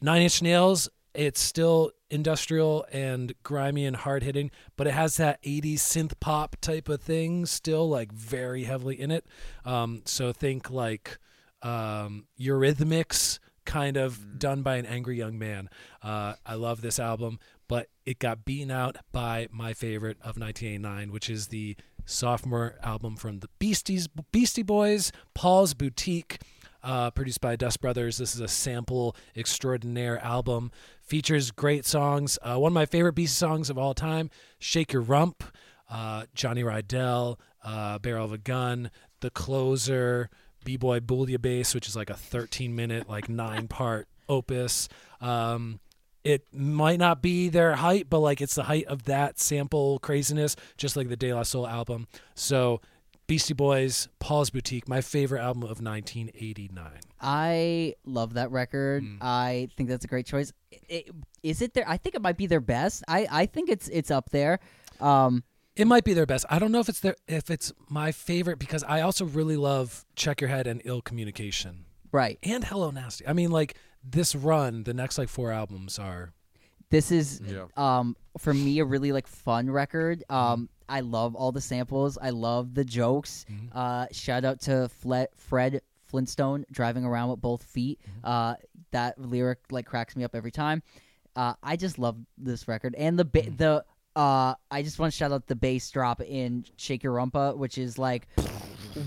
Nine 0.00 0.22
Inch 0.22 0.42
Nails. 0.42 0.88
It's 1.14 1.40
still 1.40 1.92
industrial 2.10 2.86
and 2.92 3.34
grimy 3.42 3.84
and 3.84 3.96
hard 3.96 4.22
hitting, 4.22 4.50
but 4.76 4.86
it 4.86 4.92
has 4.92 5.16
that 5.16 5.42
80s 5.42 5.76
synth 5.76 6.18
pop 6.20 6.56
type 6.60 6.88
of 6.88 7.00
thing 7.00 7.46
still 7.46 7.88
like 7.88 8.12
very 8.12 8.64
heavily 8.64 9.00
in 9.00 9.10
it. 9.10 9.26
Um, 9.64 10.02
so 10.04 10.32
think 10.32 10.70
like 10.70 11.18
um, 11.62 12.26
Eurythmics 12.38 13.38
kind 13.64 13.96
of 13.96 14.38
done 14.38 14.62
by 14.62 14.76
an 14.76 14.86
angry 14.86 15.18
young 15.18 15.38
man. 15.38 15.68
Uh, 16.02 16.34
I 16.46 16.54
love 16.54 16.80
this 16.80 16.98
album, 16.98 17.38
but 17.68 17.88
it 18.04 18.18
got 18.18 18.44
beaten 18.44 18.70
out 18.70 18.96
by 19.12 19.48
my 19.50 19.74
favorite 19.74 20.18
of 20.18 20.38
1989, 20.38 21.12
which 21.12 21.28
is 21.28 21.48
the 21.48 21.76
sophomore 22.06 22.76
album 22.82 23.16
from 23.16 23.40
the 23.40 23.48
Beasties, 23.58 24.08
Beastie 24.32 24.62
Boys, 24.62 25.12
Paul's 25.34 25.74
Boutique. 25.74 26.38
Uh, 26.82 27.10
produced 27.10 27.40
by 27.40 27.56
Dust 27.56 27.80
Brothers. 27.80 28.18
This 28.18 28.34
is 28.34 28.40
a 28.40 28.48
sample 28.48 29.16
extraordinaire 29.36 30.22
album. 30.24 30.70
Features 31.02 31.50
great 31.50 31.84
songs. 31.84 32.38
Uh, 32.42 32.58
one 32.58 32.70
of 32.70 32.74
my 32.74 32.86
favorite 32.86 33.14
Beastie 33.14 33.34
songs 33.34 33.70
of 33.70 33.78
all 33.78 33.94
time, 33.94 34.30
"Shake 34.58 34.92
Your 34.92 35.02
Rump," 35.02 35.42
uh, 35.90 36.26
Johnny 36.34 36.62
Ryall, 36.62 37.38
uh, 37.64 37.98
"Barrel 37.98 38.24
of 38.24 38.32
a 38.32 38.38
Gun," 38.38 38.90
"The 39.20 39.30
Closer," 39.30 40.30
"B-Boy 40.64 41.00
Bouillabaisse," 41.00 41.74
which 41.74 41.88
is 41.88 41.96
like 41.96 42.10
a 42.10 42.14
13-minute, 42.14 43.08
like 43.08 43.28
nine-part 43.28 44.06
opus. 44.28 44.88
Um, 45.20 45.80
it 46.24 46.44
might 46.52 46.98
not 46.98 47.22
be 47.22 47.48
their 47.48 47.76
height, 47.76 48.10
but 48.10 48.18
like 48.18 48.40
it's 48.40 48.56
the 48.56 48.64
height 48.64 48.84
of 48.86 49.04
that 49.04 49.38
sample 49.38 50.00
craziness, 50.00 50.56
just 50.76 50.96
like 50.96 51.08
the 51.08 51.16
De 51.16 51.32
La 51.32 51.44
Soul 51.44 51.68
album. 51.68 52.08
So, 52.34 52.80
Beastie 53.26 53.54
Boys, 53.54 54.08
Paul's 54.20 54.50
Boutique, 54.50 54.88
my 54.88 55.00
favorite 55.00 55.40
album 55.40 55.64
of 55.64 55.80
1989. 55.82 56.90
I 57.20 57.94
love 58.04 58.34
that 58.34 58.50
record. 58.52 59.02
Mm. 59.02 59.18
I 59.20 59.68
think 59.76 59.88
that's 59.88 60.04
a 60.04 60.08
great 60.08 60.26
choice. 60.26 60.52
It, 60.70 61.10
is 61.42 61.60
it 61.62 61.74
their? 61.74 61.88
I 61.88 61.96
think 61.96 62.14
it 62.14 62.22
might 62.22 62.36
be 62.36 62.46
their 62.46 62.60
best. 62.60 63.02
I, 63.08 63.26
I 63.30 63.46
think 63.46 63.68
it's 63.68 63.88
it's 63.88 64.10
up 64.10 64.30
there. 64.30 64.60
Um, 65.00 65.42
It 65.74 65.86
might 65.86 66.04
be 66.04 66.14
their 66.14 66.26
best. 66.26 66.44
I 66.48 66.58
don't 66.58 66.70
know 66.72 66.80
if 66.80 66.88
it's 66.88 67.00
their 67.00 67.16
if 67.26 67.50
it's 67.50 67.72
my 67.88 68.12
favorite 68.12 68.58
because 68.58 68.84
I 68.84 69.00
also 69.00 69.24
really 69.24 69.56
love 69.56 70.04
Check 70.14 70.40
Your 70.40 70.48
Head 70.48 70.66
and 70.66 70.80
Ill 70.84 71.00
Communication 71.02 71.86
right. 72.12 72.38
and 72.42 72.64
Hello 72.64 72.90
Nasty. 72.90 73.26
I 73.26 73.32
mean, 73.32 73.50
like 73.50 73.74
this 74.04 74.34
run, 74.36 74.84
the 74.84 74.94
next 74.94 75.18
like 75.18 75.28
four 75.28 75.50
albums 75.50 75.98
are. 75.98 76.32
This 76.90 77.10
is 77.10 77.40
Yeah. 77.44 77.64
um 77.76 78.16
for 78.38 78.54
me 78.54 78.78
a 78.78 78.84
really 78.84 79.10
like 79.10 79.26
fun 79.26 79.68
record. 79.70 80.22
Um, 80.30 80.68
I 80.88 81.00
love 81.00 81.34
all 81.34 81.52
the 81.52 81.60
samples. 81.60 82.16
I 82.20 82.30
love 82.30 82.74
the 82.74 82.84
jokes. 82.84 83.44
Mm-hmm. 83.50 83.76
Uh, 83.76 84.06
shout 84.12 84.44
out 84.44 84.60
to 84.62 84.88
Fle- 84.88 85.24
Fred 85.34 85.80
Flintstone 86.06 86.64
driving 86.70 87.04
around 87.04 87.30
with 87.30 87.40
both 87.40 87.62
feet. 87.62 88.00
Mm-hmm. 88.02 88.26
Uh, 88.26 88.54
that 88.92 89.20
lyric 89.20 89.58
like 89.70 89.86
cracks 89.86 90.14
me 90.16 90.24
up 90.24 90.34
every 90.34 90.52
time. 90.52 90.82
Uh, 91.34 91.54
I 91.62 91.76
just 91.76 91.98
love 91.98 92.16
this 92.38 92.66
record 92.68 92.94
and 92.96 93.18
the 93.18 93.24
ba- 93.24 93.42
Mm. 93.42 93.58
the. 93.58 93.84
Uh, 94.14 94.54
I 94.70 94.82
just 94.82 94.98
want 94.98 95.12
to 95.12 95.16
shout 95.16 95.30
out 95.30 95.46
the 95.46 95.54
bass 95.56 95.90
drop 95.90 96.22
in 96.22 96.64
"Shake 96.76 97.02
Your 97.02 97.12
Rumpa," 97.16 97.54
which 97.58 97.76
is 97.76 97.98
like 97.98 98.28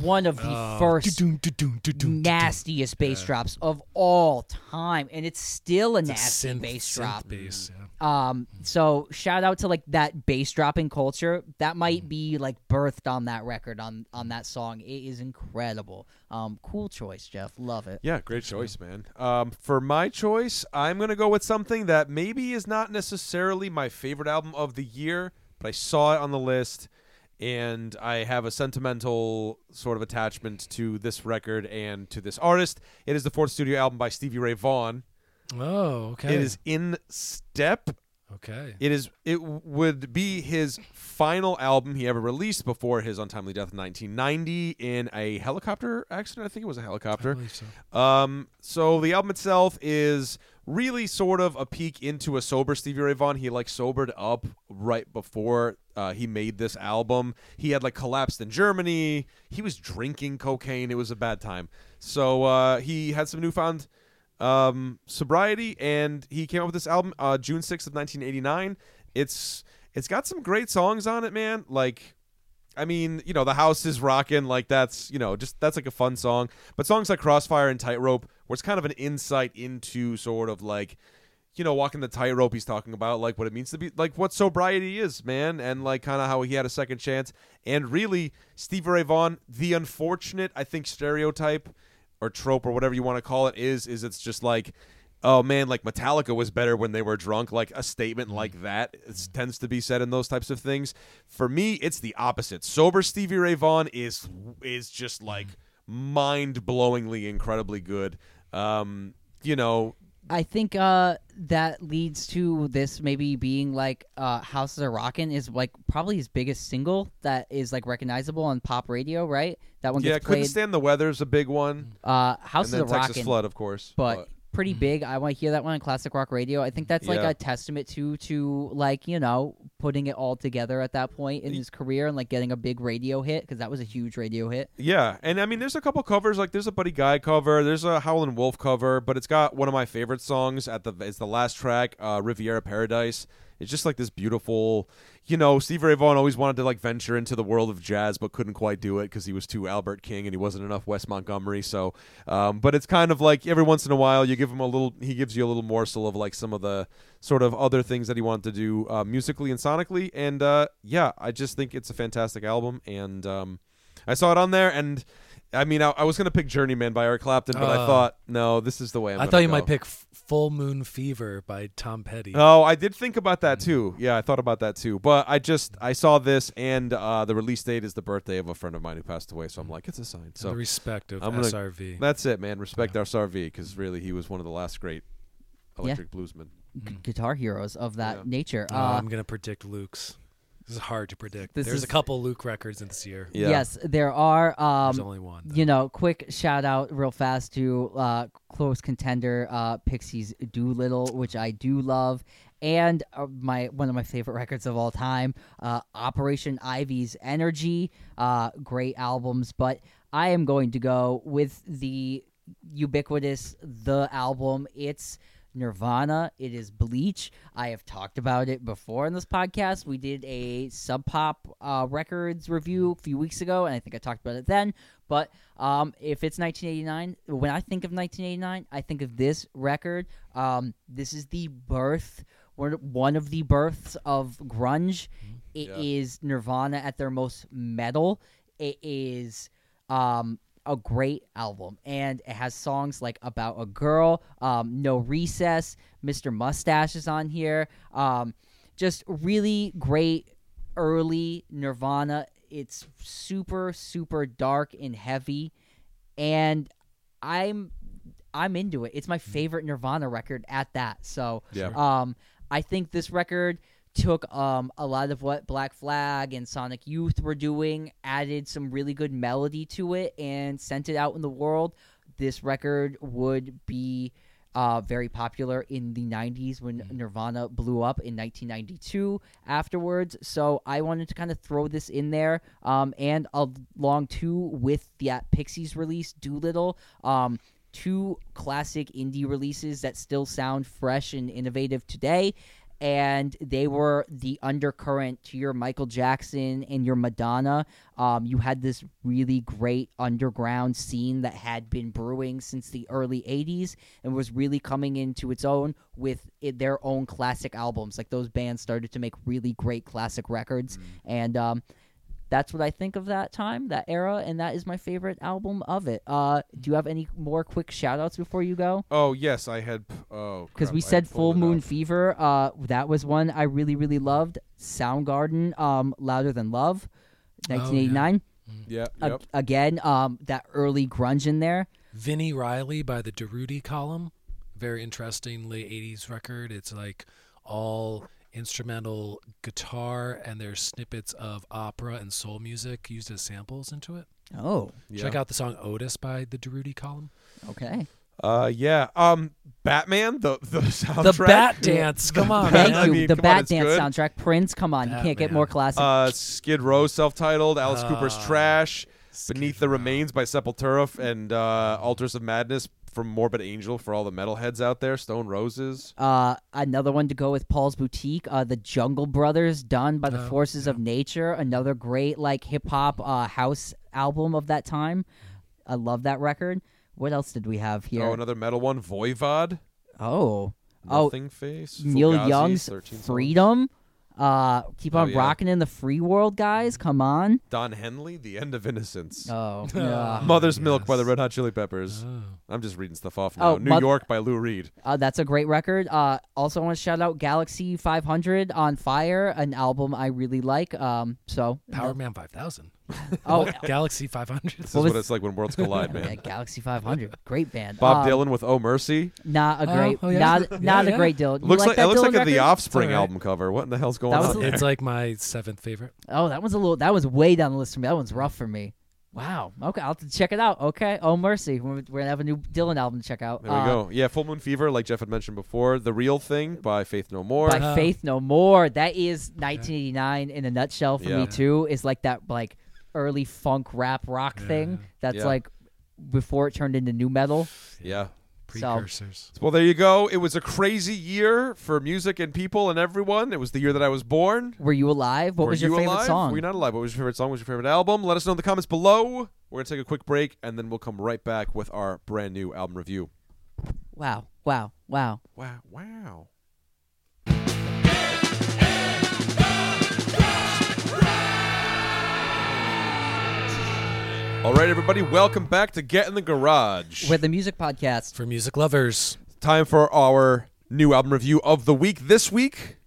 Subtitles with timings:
[0.01, 2.21] one of the Oh, first doo-doom, doo-doom, doo-doom.
[2.21, 3.25] nastiest bass Yeah.
[3.25, 7.27] drops of all time, and it's still a It's a nasty synth- bass drop.
[7.27, 7.78] bass, yeah.
[8.01, 11.43] Um, so shout out to like that bass dropping culture.
[11.57, 14.81] That might be like birthed on that record on on that song.
[14.81, 16.07] It is incredible.
[16.31, 17.51] Um, cool choice, Jeff.
[17.57, 17.99] Love it.
[18.01, 19.05] Yeah, great choice, man.
[19.15, 23.89] Um, for my choice, I'm gonna go with something that maybe is not necessarily my
[23.89, 26.87] favorite album of the year, but I saw it on the list,
[27.39, 32.79] and I have a sentimental sort of attachment to this record and to this artist.
[33.05, 35.03] It is the fourth studio album by Stevie Ray Vaughan.
[35.57, 36.35] Oh, okay.
[36.35, 37.89] It is in step
[38.35, 38.75] okay.
[38.79, 39.09] It is.
[39.25, 44.75] It would be his final album he ever released before his untimely death in 1990
[44.79, 46.45] in a helicopter accident.
[46.45, 47.37] I think it was a helicopter.
[47.51, 47.97] so.
[47.97, 48.47] Um.
[48.61, 53.13] So the album itself is really sort of a peek into a sober Stevie Ray
[53.13, 53.37] Vaughan.
[53.37, 57.33] He like sobered up right before uh, he made this album.
[57.57, 59.25] He had like collapsed in Germany.
[59.49, 60.91] He was drinking cocaine.
[60.91, 61.69] It was a bad time.
[61.97, 63.87] So uh, he had some newfound
[64.39, 68.41] um, sobriety, and he came up with this album uh, June sixth of nineteen eighty
[68.41, 68.77] nine.
[69.13, 69.63] It's
[69.93, 71.65] it's got some great songs on it, man.
[71.67, 72.15] Like,
[72.77, 74.45] I mean, you know, the house is rocking.
[74.45, 76.49] Like that's you know just that's like a fun song.
[76.75, 80.61] But songs like Crossfire and Tightrope, where it's kind of an insight into sort of
[80.61, 80.97] like.
[81.55, 84.17] You know, walking the tightrope, he's talking about like what it means to be like
[84.17, 87.33] what sobriety is, man, and like kind of how he had a second chance.
[87.65, 91.67] And really, Stevie Ray Vaughan, the unfortunate, I think, stereotype
[92.21, 94.73] or trope or whatever you want to call it is is it's just like
[95.23, 97.51] oh man like metallica was better when they were drunk.
[97.51, 100.93] Like a statement like that it tends to be said in those types of things.
[101.25, 102.63] For me it's the opposite.
[102.63, 104.29] Sober stevie ray vaughan is
[104.61, 105.47] is just like
[105.87, 108.17] mind-blowingly incredibly good.
[108.53, 109.13] Um
[109.43, 109.95] you know
[110.29, 111.17] I think uh,
[111.47, 116.27] that leads to this maybe being like uh, "Houses Are Rockin'" is like probably his
[116.27, 119.57] biggest single that is like recognizable on pop radio, right?
[119.81, 123.23] That one yeah gets couldn't stand the weather's a big one uh, "Houses Are texas
[123.23, 125.03] flood of course but pretty big.
[125.03, 126.61] I want to hear that one on classic rock radio.
[126.61, 127.29] I think that's like Yeah.
[127.29, 131.53] a testament to to like you know putting it all together at that point in
[131.53, 134.49] his career and like getting a big radio hit because that was a huge radio
[134.49, 134.69] hit.
[134.77, 136.37] Yeah, and I mean, there's a couple covers.
[136.37, 137.63] Like, there's a Buddy Guy cover.
[137.63, 140.93] There's a Howlin' Wolf cover, but it's got one of my favorite songs at the.
[140.99, 143.27] It's the last track, uh, Riviera Paradise.
[143.59, 144.89] It's just like this beautiful,
[145.25, 145.59] you know.
[145.59, 148.53] Steve Ray Vaughan always wanted to like venture into the world of jazz, but couldn't
[148.53, 151.61] quite do it because he was too Albert King and he wasn't enough Wes Montgomery.
[151.61, 151.93] So,
[152.27, 154.65] um, but it's kind of like every once in a while you give him a
[154.65, 154.93] little.
[155.01, 156.87] He gives you a little morsel of like some of the
[157.19, 160.09] sort of other things that he wanted to do uh, musically and sonically.
[160.13, 162.81] And uh, yeah, I just think it's a fantastic album.
[162.85, 163.59] And um,
[164.07, 165.03] I saw it on there, and
[165.51, 167.87] I mean, I, I was gonna pick Journeyman by Eric Clapton, but I Oh.
[167.87, 169.51] thought no, this is the way I'm I gonna thought you go.
[169.53, 172.33] might pick F- Full Moon Fever by Tom Petty.
[172.35, 173.95] Oh, I did think about that too.
[173.97, 174.99] Yeah, I thought about that too.
[174.99, 178.47] But I just I saw this, and uh, the release date is the birthday of
[178.47, 179.47] a friend of mine who passed away.
[179.47, 180.25] So I'm like, it's a sign.
[180.25, 181.99] In So the respect of I'm gonna- SRV.
[181.99, 182.59] that's it, man.
[182.59, 185.03] Respect our SRV because really he was one of the last great
[185.79, 186.47] electric bluesmen.
[186.83, 188.23] G- guitar heroes of that Yeah.
[188.25, 188.67] nature.
[188.71, 190.17] Uh, Uh, I'm gonna predict Luke's.
[190.69, 191.55] This is hard to predict.
[191.55, 193.27] This There's is- a couple Luke records in this year.
[193.33, 193.49] Yeah.
[193.49, 194.53] Yes, there are.
[194.55, 195.41] There's Um, only one.
[195.47, 195.55] though.
[195.55, 201.35] you know, quick shout out real fast to uh, close contender uh, Pixies Doolittle, which
[201.35, 202.23] I do love,
[202.61, 207.89] and uh, my one of my favorite records of all time, uh, Operation Ivy's Energy.
[208.15, 209.79] Uh, great albums, but
[210.13, 212.23] I am going to go with the
[212.73, 214.67] ubiquitous the album.
[214.75, 215.17] It's
[215.59, 216.31] Nirvana.
[216.39, 217.31] It is Bleach.
[217.55, 219.85] I have talked about it before in this podcast.
[219.85, 223.93] We did a Sub Pop uh, Records review a few weeks ago, and I think
[223.95, 224.73] I talked about it then.
[225.07, 230.07] But um, if it's 1989, when I think of 1989, I think of this record.
[230.33, 232.23] Um, this is the birth,
[232.55, 235.07] one of the births of grunge.
[235.53, 236.29] It is Yeah.
[236.29, 238.21] Nirvana at their most metal.
[238.59, 239.49] It is
[239.89, 245.75] um, a great album, and it has songs like "About a Girl," um, "No Recess,"
[246.05, 246.33] "Mr.
[246.33, 247.67] Mustache" is on here.
[247.93, 248.33] Um,
[248.75, 250.29] just really great
[250.77, 252.27] early Nirvana.
[252.49, 255.51] It's super super dark and heavy,
[256.17, 256.69] and
[257.21, 257.71] I'm
[258.33, 258.91] I'm into it.
[258.93, 261.05] It's my favorite Nirvana record at that.
[261.05, 261.71] So Yeah.
[261.75, 262.15] um,
[262.51, 263.57] I think this record
[263.93, 268.71] took um a lot of what Black Flag and Sonic Youth were doing, added some
[268.71, 271.75] really good melody to it, and sent it out in the world.
[272.17, 274.11] This record would be
[274.55, 280.17] uh, very popular in the 90s when Nirvana blew up in 1992 afterwards.
[280.21, 282.41] So I wanted to kind of throw this in there.
[282.63, 286.77] Um, and along too with the Pixies release, Doolittle.
[287.03, 287.39] Um,
[287.71, 292.33] two classic indie releases that still sound fresh and innovative today.
[292.81, 297.65] And they were the undercurrent to your Michael Jackson and your Madonna.
[297.97, 303.21] Um, you had this really great underground scene that had been brewing since the early
[303.23, 307.97] 80s and was really coming into its own with it, their own classic albums.
[307.97, 310.79] Like those bands started to make really great classic records.
[311.03, 311.63] And um,
[312.29, 315.63] that's what I think of that time, that era, and that is my favorite album
[315.63, 316.03] of it.
[316.05, 318.85] Uh, do you have any more quick shout outs before you go?
[318.91, 319.85] Oh yes, I had.
[320.11, 321.63] Oh, Because we I said Full Moon up.
[321.63, 322.15] Fever.
[322.19, 324.37] Uh, that was one I really, really loved.
[324.59, 326.87] Soundgarden, um, Louder Than Love,
[327.49, 327.57] Oh, yeah.
[327.57, 328.21] 1989.
[328.67, 328.85] Yeah.
[329.01, 331.67] A- again, um, that early grunge in there.
[331.93, 334.11] Vini Reilly by the Durutti Column.
[334.55, 336.51] Very interesting late 80s record.
[336.51, 337.05] It's like
[337.45, 343.95] all instrumental guitar and there's snippets of opera and soul music used as samples into
[343.95, 344.05] it.
[344.37, 345.03] Oh, Yeah.
[345.03, 347.09] Check out the song Otis by the Durutti Column.
[347.49, 347.87] okay.
[348.21, 348.87] Uh, yeah.
[348.97, 349.31] Um,
[349.63, 351.03] Batman, the the soundtrack.
[351.17, 352.11] The Bat Dance.
[352.11, 352.85] Come on, Thank man.
[352.87, 352.91] you.
[352.91, 353.79] mean, the come on, Bat Dance good.
[353.79, 354.17] soundtrack.
[354.17, 354.89] Prince, come on.
[354.89, 355.79] You can't get more classic.
[355.79, 357.57] Uh, Skid Row, self-titled.
[357.57, 358.85] Alice Cooper's Ah, Trash.
[359.11, 363.93] Skid Beneath the Remains by Sepultura and uh, Altars of Madness from Morbid Angel for
[363.93, 364.97] all the metalheads out there.
[364.97, 365.93] Stone Roses.
[365.97, 370.23] Uh, another one to go with Paul's Boutique, uh, the Jungle Brothers, done by the
[370.25, 371.31] Oh, Forces of Nature.
[371.33, 375.05] Another great like hip hop uh, house album of that time.
[375.65, 376.61] I love that record.
[376.95, 378.03] What else did we have here?
[378.03, 378.81] Oh, another metal one.
[378.81, 379.59] Voivod.
[379.99, 380.53] oh,
[380.89, 381.81] oh, Nothing Face.
[381.83, 383.05] Neil Fugazi's Young's 13 songs.
[384.19, 384.31] Freedom.
[384.31, 385.17] Uh, keep Oh, on yeah.
[385.17, 386.77] rocking in the free world, guys.
[386.77, 387.39] Come on.
[387.49, 389.27] Don Henley, The End of Innocence.
[389.29, 389.79] Oh, Oh.
[389.79, 390.21] yeah.
[390.25, 391.05] Mother's Milk by the.
[391.05, 392.03] Red Hot Chili Peppers.
[392.07, 392.21] Oh.
[392.49, 393.51] I'm just reading stuff off now.
[393.53, 394.69] Oh, New Moth- York by Lou Reed.
[394.85, 395.87] Uh, that's a great record.
[395.87, 400.41] Uh, also I want to shout out Galaxie 500 on Fire, an album I really
[400.41, 400.73] like.
[400.79, 402.69] Um, so Power Man 5000.
[403.25, 404.43] Oh, Galaxie 500.
[404.57, 406.03] This What is was- what it's like when worlds collide, man.
[406.03, 406.19] yeah, man.
[406.23, 407.79] Galaxie 500, great band.
[407.79, 409.11] Bob Um, Dylan with Oh Mercy.
[409.23, 410.19] Not a Oh, great, oh, yeah.
[410.19, 410.97] not Yeah, not a yeah.
[410.97, 411.41] great Dylan.
[411.41, 412.39] You Looks like, that it looks like Dylan a The?
[412.39, 413.01] Offspring It's all right.
[413.01, 413.51] album cover.
[413.51, 414.27] What in the hell's going That on?
[414.29, 414.53] was there?
[414.53, 415.93] it's like my seventh favorite.
[416.07, 416.77] Oh, that one's a little.
[416.77, 417.87] That was way down the list for me.
[417.87, 418.73] That one's rough for me.
[419.11, 419.53] Wow.
[419.61, 420.61] Okay, I'll have to check it out.
[420.61, 420.99] Okay.
[421.01, 423.41] Oh mercy, we're, we're gonna have a new Dylan album to check out.
[423.41, 423.89] There we Uh, go.
[423.91, 425.79] Yeah, Full Moon Fever, like Jeff had mentioned before.
[425.79, 427.49] The Real Thing by Faith No More.
[427.49, 428.69] By Uh, Faith No More.
[428.69, 431.17] That is 1989 in a nutshell for Yeah.
[431.21, 431.67] me too.
[431.69, 432.55] Is like that like
[432.95, 434.47] early funk rap rock Yeah.
[434.47, 434.79] thing.
[435.01, 435.25] That's Yeah.
[435.25, 435.49] like
[436.11, 437.47] before it turned into nu metal.
[437.81, 438.07] yeah.
[438.47, 439.31] Precursors.
[439.39, 440.07] Well, there you go.
[440.07, 443.31] It was a crazy year for music and people and everyone.
[443.31, 444.55] It was the year that I was born.
[444.57, 445.37] Were you alive?
[445.37, 446.05] What Were was your you favorite alive?
[446.07, 446.31] song?
[446.31, 446.73] Were you not alive?
[446.73, 447.27] What was your favorite song?
[447.29, 448.03] What was your favorite album?
[448.03, 449.29] Let us know in the comments below.
[449.51, 451.99] We're going to take a quick break and then we'll come right back with our
[452.07, 453.11] brand new album review.
[453.93, 454.25] Wow.
[454.45, 454.71] Wow.
[454.87, 455.21] Wow.
[455.35, 455.59] Wow.
[455.69, 456.27] Wow.
[464.49, 467.07] All right, everybody, welcome back to Get in the Garage.
[467.07, 468.15] We're the music podcast.
[468.15, 469.15] For music lovers.
[469.39, 472.07] Time for our new album review of the week.
[472.07, 472.77] This week,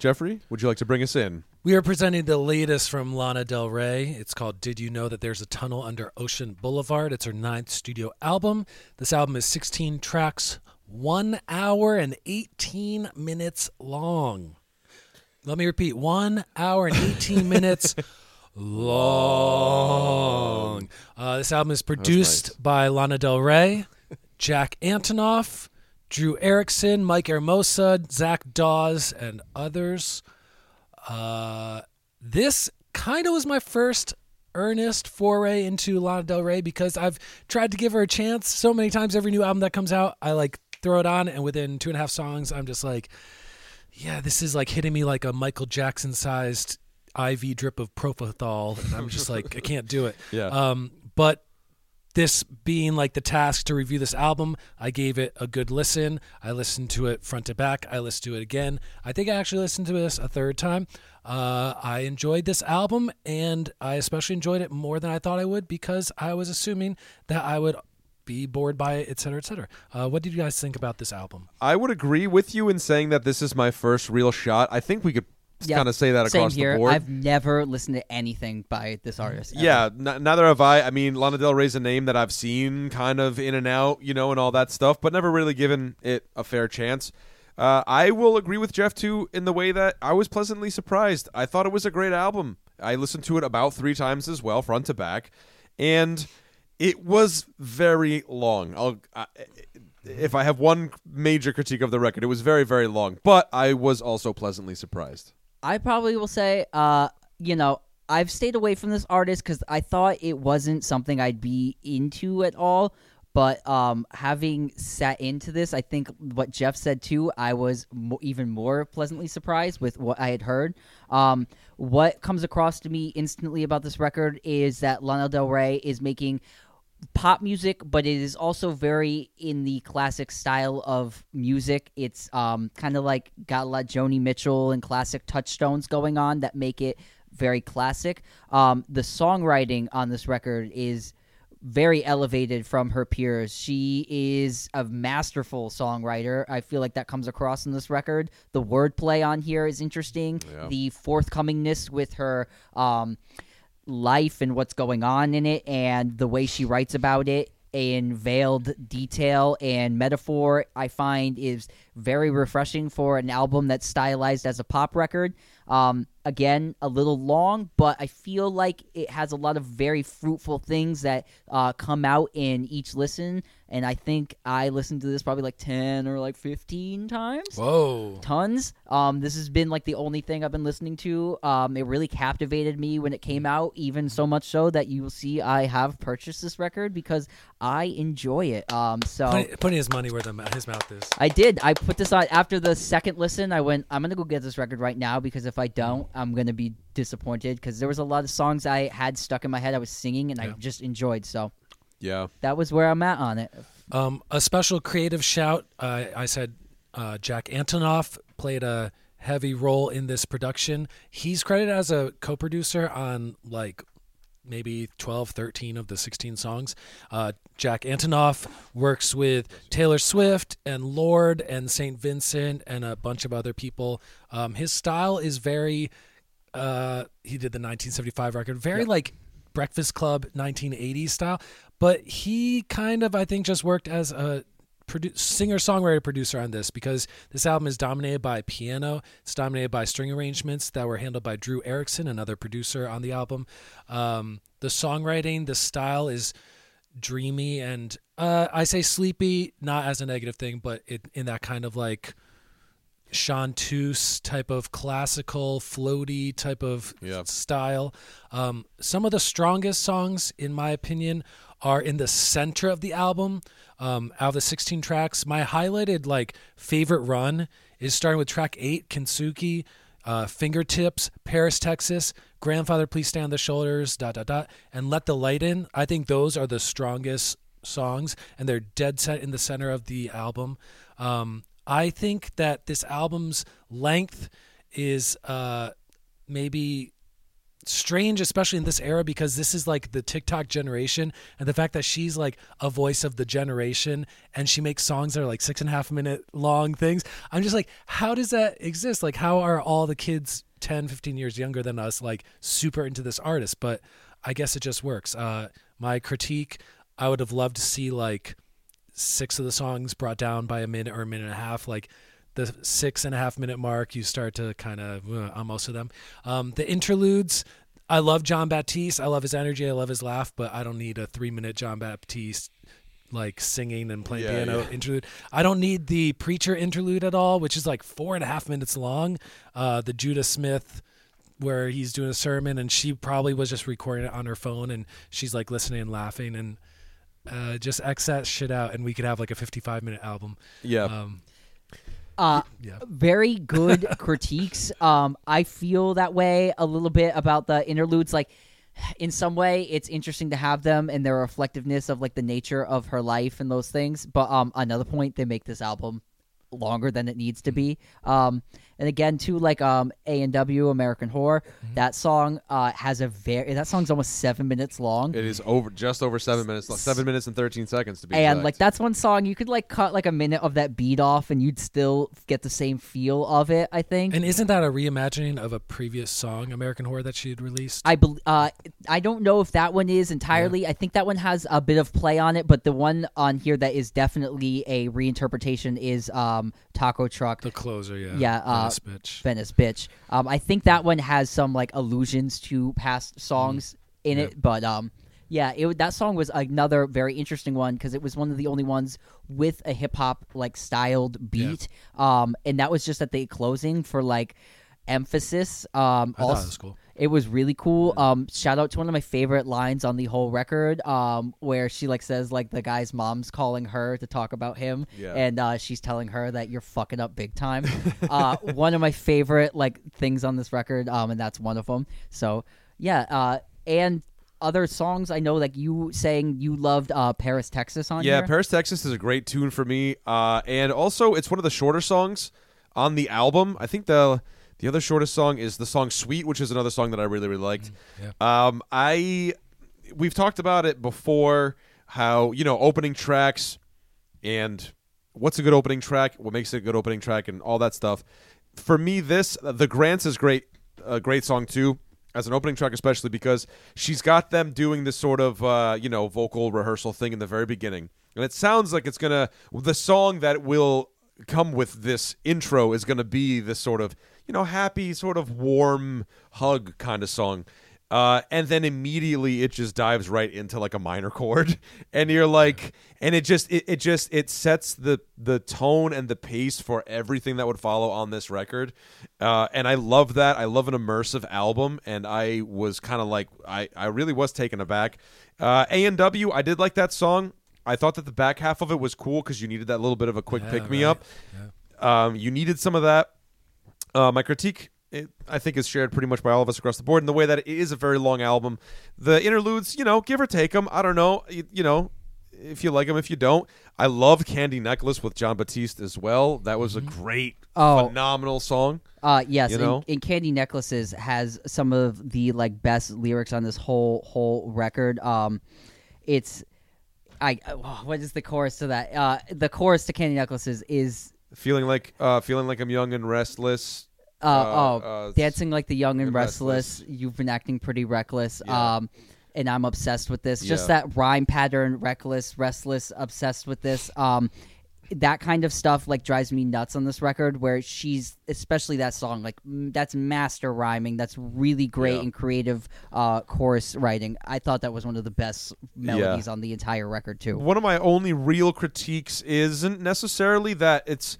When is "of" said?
33.26-33.32, 47.80-47.94, 75.88-75.94, 83.20-83.38, 101.80-101.92, 130.86-131.24, 132.96-133.04, 133.84-133.90, 169.56-169.64, 198.24-198.30, 215.76-215.88, 223.24-223.32, 233.02-233.14, 251.64-251.74, 254.50-254.72, 256.62-256.94, 259.04-259.10, 262.68-262.80, 264.28-264.34, 279.70-279.86, 293.04-293.16, 309.38-309.44, 314.80-315.10, 315.68-315.74, 351.88-352.00, 352.64-352.86, 370.42-370.54, 373.26-373.50, 375.38-375.52, 381.78-381.92, 398.30-398.36, 408.88-408.92, 418.74-418.80, 421.58-421.66, 431.40-431.44, 455.20-455.42, 463.80-463.96, 465.16-465.30, 467.02-467.08, 483.02-483.08, 488.62-488.70, 490.08-490.16, 492.74-492.82, 496.42-496.48, 511.72-512.10, 535.46-535.54, 544.98-545.04, 547.56-547.62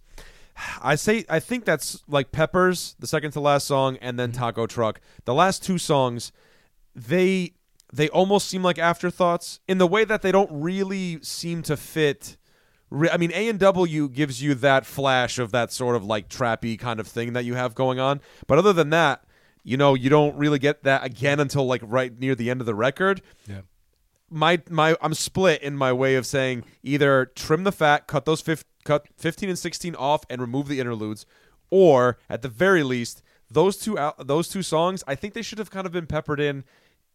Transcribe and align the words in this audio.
I 0.83 0.95
say 0.97 1.25
I 1.29 1.41
think 1.41 1.65
that's 1.65 2.03
like 2.07 2.33
Peppers, 2.33 2.95
the 2.99 3.07
second 3.07 3.33
to 3.33 3.41
last 3.41 3.67
song, 3.67 3.97
and 4.01 4.19
then 4.19 4.31
mm-hmm. 4.33 4.41
Taco 4.41 4.67
Truck. 4.67 5.01
The 5.25 5.35
last 5.35 5.63
two 5.65 5.79
songs, 5.79 6.33
they 6.95 7.55
they 7.93 8.09
almost 8.09 8.49
seem 8.49 8.63
like 8.63 8.79
afterthoughts 8.79 9.61
in 9.69 9.79
the 9.79 9.87
way 9.87 10.05
that 10.05 10.23
they 10.23 10.33
don't 10.33 10.51
really 10.51 11.21
seem 11.23 11.63
to 11.63 11.77
fit. 11.77 12.37
re- 12.91 13.11
I 13.11 13.17
mean, 13.19 13.33
A 13.35 13.49
and 13.49 13.59
W 13.59 14.09
gives 14.09 14.43
you 14.43 14.55
that 14.57 14.87
flash 14.87 15.39
of 15.39 15.53
that 15.53 15.73
sort 15.73 15.97
of 15.97 16.05
like 16.05 16.29
trappy 16.29 16.79
kind 16.79 17.01
of 17.01 17.07
thing 17.07 17.33
that 17.35 17.45
you 17.45 17.55
have 17.55 17.75
going 17.75 17.99
on, 18.01 18.21
but 18.47 18.59
other 18.59 18.73
than 18.73 18.91
that, 18.91 19.25
you 19.63 19.77
know, 19.77 19.95
you 19.95 20.09
don't 20.11 20.37
really 20.37 20.59
get 20.59 20.85
that 20.85 21.05
again 21.05 21.39
until 21.39 21.67
like 21.67 21.83
right 21.85 22.19
near 22.19 22.35
the 22.35 22.51
end 22.51 22.61
of 22.61 22.67
the 22.67 22.75
record 22.75 23.21
Yeah. 23.47 23.61
my 24.31 24.61
my 24.71 24.97
I'm 25.03 25.15
split 25.15 25.63
in 25.63 25.77
my 25.77 25.93
way 25.93 26.15
of 26.17 26.25
saying 26.27 26.65
either 26.83 27.27
trim 27.27 27.65
the 27.65 27.73
fat, 27.73 28.07
cut 28.07 28.25
those 28.25 28.41
fif- 28.41 28.65
cut 28.85 29.07
15 29.17 29.49
and 29.49 29.59
16 29.59 29.95
off 29.95 30.25
and 30.31 30.41
remove 30.41 30.69
the 30.69 30.81
interludes 30.81 31.27
or 31.71 32.19
at 32.29 32.43
the 32.43 32.49
very 32.49 32.83
least 32.83 33.23
those 33.51 33.77
two 33.77 33.99
out 33.99 34.27
those 34.27 34.49
two 34.49 34.63
songs 34.63 35.03
I 35.07 35.15
think 35.15 35.35
they 35.35 35.43
should 35.43 35.59
have 35.59 35.71
kind 35.71 35.87
of 35.87 35.93
been 35.93 36.07
peppered 36.07 36.41
in 36.41 36.65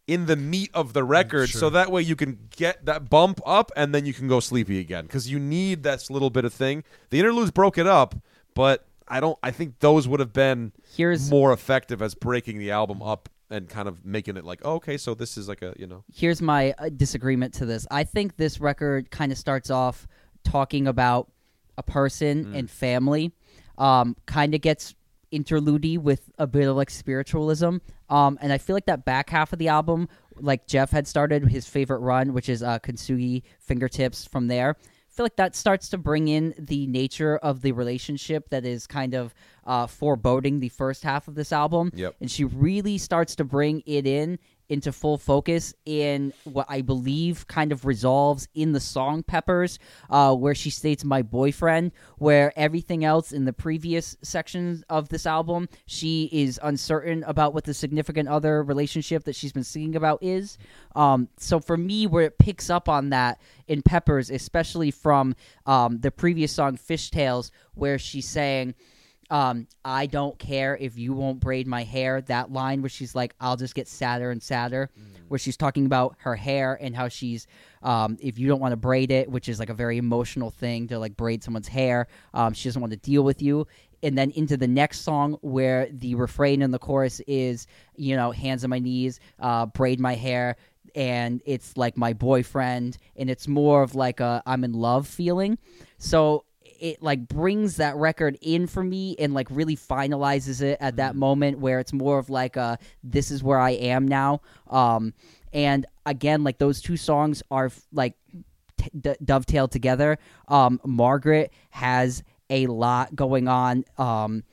in 0.06 0.26
the 0.26 0.36
meat 0.36 0.70
of 0.72 0.94
the 0.94 1.04
record 1.04 1.50
sure. 1.50 1.60
so 1.60 1.70
that 1.70 1.90
way 1.90 2.00
you 2.02 2.16
can 2.16 2.38
get 2.56 2.86
that 2.86 3.10
bump 3.10 3.40
up 3.44 3.70
and 3.76 3.94
then 3.94 4.06
you 4.06 4.14
can 4.14 4.26
go 4.28 4.40
sleepy 4.40 4.78
again 4.80 5.06
cuz 5.08 5.28
you 5.30 5.38
need 5.38 5.82
that 5.82 6.08
little 6.10 6.30
bit 6.30 6.44
of 6.44 6.52
thing. 6.52 6.84
The 7.10 7.18
interludes 7.18 7.50
broke 7.50 7.76
it 7.78 7.86
up, 7.86 8.14
but 8.54 8.86
I 9.06 9.20
don't 9.20 9.38
I 9.42 9.50
think 9.50 9.80
those 9.80 10.08
would 10.08 10.20
have 10.20 10.32
been 10.32 10.72
Here's- 10.96 11.28
more 11.30 11.52
effective 11.52 12.00
as 12.00 12.14
breaking 12.14 12.58
the 12.58 12.70
album 12.70 13.02
up 13.02 13.28
and 13.50 13.68
kind 13.68 13.88
of 13.88 14.04
making 14.04 14.36
it 14.36 14.44
like, 14.44 14.60
oh, 14.62 14.74
okay, 14.74 14.98
so 14.98 15.14
this 15.14 15.38
is 15.38 15.48
like 15.48 15.62
a, 15.62 15.74
you 15.78 15.86
know. 15.86 16.04
here's 16.12 16.42
my 16.42 16.74
uh, 16.78 16.90
disagreement 16.94 17.54
to 17.54 17.64
this. 17.64 17.86
I 17.90 18.04
think 18.04 18.36
this 18.36 18.60
record 18.60 19.10
kind 19.10 19.32
of 19.32 19.38
starts 19.38 19.70
off 19.70 20.06
talking 20.44 20.86
about 20.86 21.30
a 21.78 21.82
person 21.82 22.44
Mm. 22.44 22.58
and 22.58 22.70
family. 22.70 23.32
Um, 23.78 24.16
kind 24.26 24.54
of 24.54 24.60
gets 24.60 24.94
interlude 25.30 25.98
with 25.98 26.30
a 26.38 26.46
bit 26.46 26.66
of 26.68 26.76
like 26.76 26.90
spiritualism. 26.90 27.76
Um, 28.08 28.38
and 28.40 28.52
I 28.52 28.58
feel 28.58 28.74
like 28.74 28.86
that 28.86 29.04
back 29.04 29.30
half 29.30 29.52
of 29.52 29.58
the 29.58 29.68
album, 29.68 30.08
like 30.40 30.66
Jeff 30.66 30.90
had 30.90 31.06
started 31.06 31.44
his 31.48 31.66
favorite 31.68 31.98
run, 32.00 32.32
which 32.32 32.48
is 32.48 32.62
uh, 32.62 32.78
Kintsugi 32.80 33.42
Fingertips. 33.60 34.24
From 34.26 34.48
there, 34.48 34.76
I 34.80 35.10
feel 35.10 35.24
like 35.24 35.36
that 35.36 35.54
starts 35.54 35.90
to 35.90 35.98
bring 35.98 36.28
in 36.28 36.54
the 36.58 36.86
nature 36.86 37.36
of 37.36 37.60
the 37.60 37.72
relationship 37.72 38.48
that 38.50 38.64
is 38.64 38.86
kind 38.86 39.14
of 39.14 39.34
uh, 39.66 39.86
foreboding 39.86 40.60
the 40.60 40.70
first 40.70 41.02
half 41.04 41.28
of 41.28 41.34
this 41.34 41.52
album. 41.52 41.90
Yep. 41.94 42.16
And 42.20 42.30
she 42.30 42.44
really 42.44 42.96
starts 42.98 43.36
to 43.36 43.44
bring 43.44 43.82
it 43.84 44.06
in 44.06 44.38
into 44.68 44.92
full 44.92 45.18
focus 45.18 45.74
in 45.84 46.32
what 46.44 46.66
I 46.68 46.82
believe 46.82 47.46
kind 47.46 47.72
of 47.72 47.84
resolves 47.84 48.48
in 48.54 48.72
the 48.72 48.80
song 48.80 49.22
Peppers, 49.22 49.78
uh, 50.10 50.34
where 50.34 50.54
she 50.54 50.70
states 50.70 51.04
my 51.04 51.22
boyfriend, 51.22 51.92
where 52.18 52.52
everything 52.56 53.04
else 53.04 53.32
in 53.32 53.44
the 53.44 53.52
previous 53.52 54.16
sections 54.22 54.84
of 54.88 55.08
this 55.08 55.26
album, 55.26 55.68
she 55.86 56.28
is 56.32 56.60
uncertain 56.62 57.24
about 57.24 57.54
what 57.54 57.64
the 57.64 57.74
significant 57.74 58.28
other 58.28 58.62
relationship 58.62 59.24
that 59.24 59.36
she's 59.36 59.52
been 59.52 59.64
singing 59.64 59.96
about 59.96 60.22
is. 60.22 60.58
Um, 60.94 61.28
so 61.38 61.60
for 61.60 61.76
me, 61.76 62.06
where 62.06 62.24
it 62.24 62.38
picks 62.38 62.70
up 62.70 62.88
on 62.88 63.10
that 63.10 63.40
in 63.66 63.82
Peppers, 63.82 64.30
especially 64.30 64.90
from 64.90 65.34
um, 65.66 66.00
the 66.00 66.10
previous 66.10 66.52
song 66.52 66.76
Fishtails, 66.76 67.50
where 67.74 67.98
she's 67.98 68.28
saying, 68.28 68.74
um, 69.30 69.66
I 69.84 70.06
don't 70.06 70.38
care 70.38 70.76
if 70.76 70.98
you 70.98 71.12
won't 71.12 71.40
braid 71.40 71.66
my 71.66 71.82
hair. 71.84 72.20
That 72.22 72.52
line 72.52 72.82
where 72.82 72.88
she's 72.88 73.14
like, 73.14 73.34
I'll 73.40 73.56
just 73.56 73.74
get 73.74 73.88
sadder 73.88 74.30
and 74.30 74.42
sadder, 74.42 74.90
where 75.28 75.38
she's 75.38 75.56
talking 75.56 75.86
about 75.86 76.16
her 76.20 76.34
hair 76.34 76.78
and 76.80 76.96
how 76.96 77.08
she's, 77.08 77.46
um, 77.82 78.16
if 78.20 78.38
you 78.38 78.48
don't 78.48 78.60
want 78.60 78.72
to 78.72 78.76
braid 78.76 79.10
it, 79.10 79.30
which 79.30 79.48
is 79.48 79.58
like 79.58 79.68
a 79.68 79.74
very 79.74 79.98
emotional 79.98 80.50
thing 80.50 80.88
to 80.88 80.98
like 80.98 81.16
braid 81.16 81.44
someone's 81.44 81.68
hair, 81.68 82.06
um, 82.32 82.54
she 82.54 82.68
doesn't 82.68 82.80
want 82.80 82.92
to 82.92 82.98
deal 82.98 83.22
with 83.22 83.42
you. 83.42 83.66
And 84.02 84.16
then 84.16 84.30
into 84.30 84.56
the 84.56 84.68
next 84.68 85.00
song 85.00 85.38
where 85.40 85.88
the 85.90 86.14
refrain 86.14 86.62
in 86.62 86.70
the 86.70 86.78
chorus 86.78 87.20
is, 87.26 87.66
you 87.96 88.16
know, 88.16 88.30
hands 88.30 88.62
on 88.64 88.70
my 88.70 88.78
knees, 88.78 89.20
uh, 89.40 89.66
braid 89.66 89.98
my 90.00 90.14
hair, 90.14 90.56
and 90.94 91.42
it's 91.44 91.76
like 91.76 91.96
my 91.96 92.12
boyfriend, 92.12 92.96
and 93.16 93.28
it's 93.28 93.46
more 93.46 93.82
of 93.82 93.94
like 93.94 94.20
a 94.20 94.42
I'm 94.46 94.64
in 94.64 94.72
love 94.72 95.06
feeling. 95.06 95.58
So 95.98 96.44
it 96.78 97.02
like 97.02 97.28
brings 97.28 97.76
that 97.76 97.96
record 97.96 98.38
in 98.40 98.66
for 98.66 98.82
me 98.82 99.16
and 99.18 99.34
like 99.34 99.48
really 99.50 99.76
finalizes 99.76 100.62
it 100.62 100.78
at 100.80 100.96
that 100.96 101.16
moment 101.16 101.58
where 101.58 101.78
it's 101.80 101.92
more 101.92 102.18
of 102.18 102.30
like 102.30 102.56
a 102.56 102.78
this 103.02 103.30
is 103.30 103.42
where 103.42 103.58
I 103.58 103.70
am 103.70 104.06
now. 104.06 104.40
Um, 104.68 105.14
and 105.52 105.86
again, 106.06 106.44
like 106.44 106.58
those 106.58 106.80
two 106.80 106.96
songs 106.96 107.42
are 107.50 107.70
like 107.92 108.14
t- 108.76 108.90
d- 108.98 109.16
dovetailed 109.24 109.70
together. 109.70 110.18
Um, 110.48 110.80
Margaret 110.84 111.52
has 111.70 112.22
a 112.50 112.66
lot 112.66 113.14
going 113.14 113.48
on. 113.48 113.84
Um, 113.96 114.44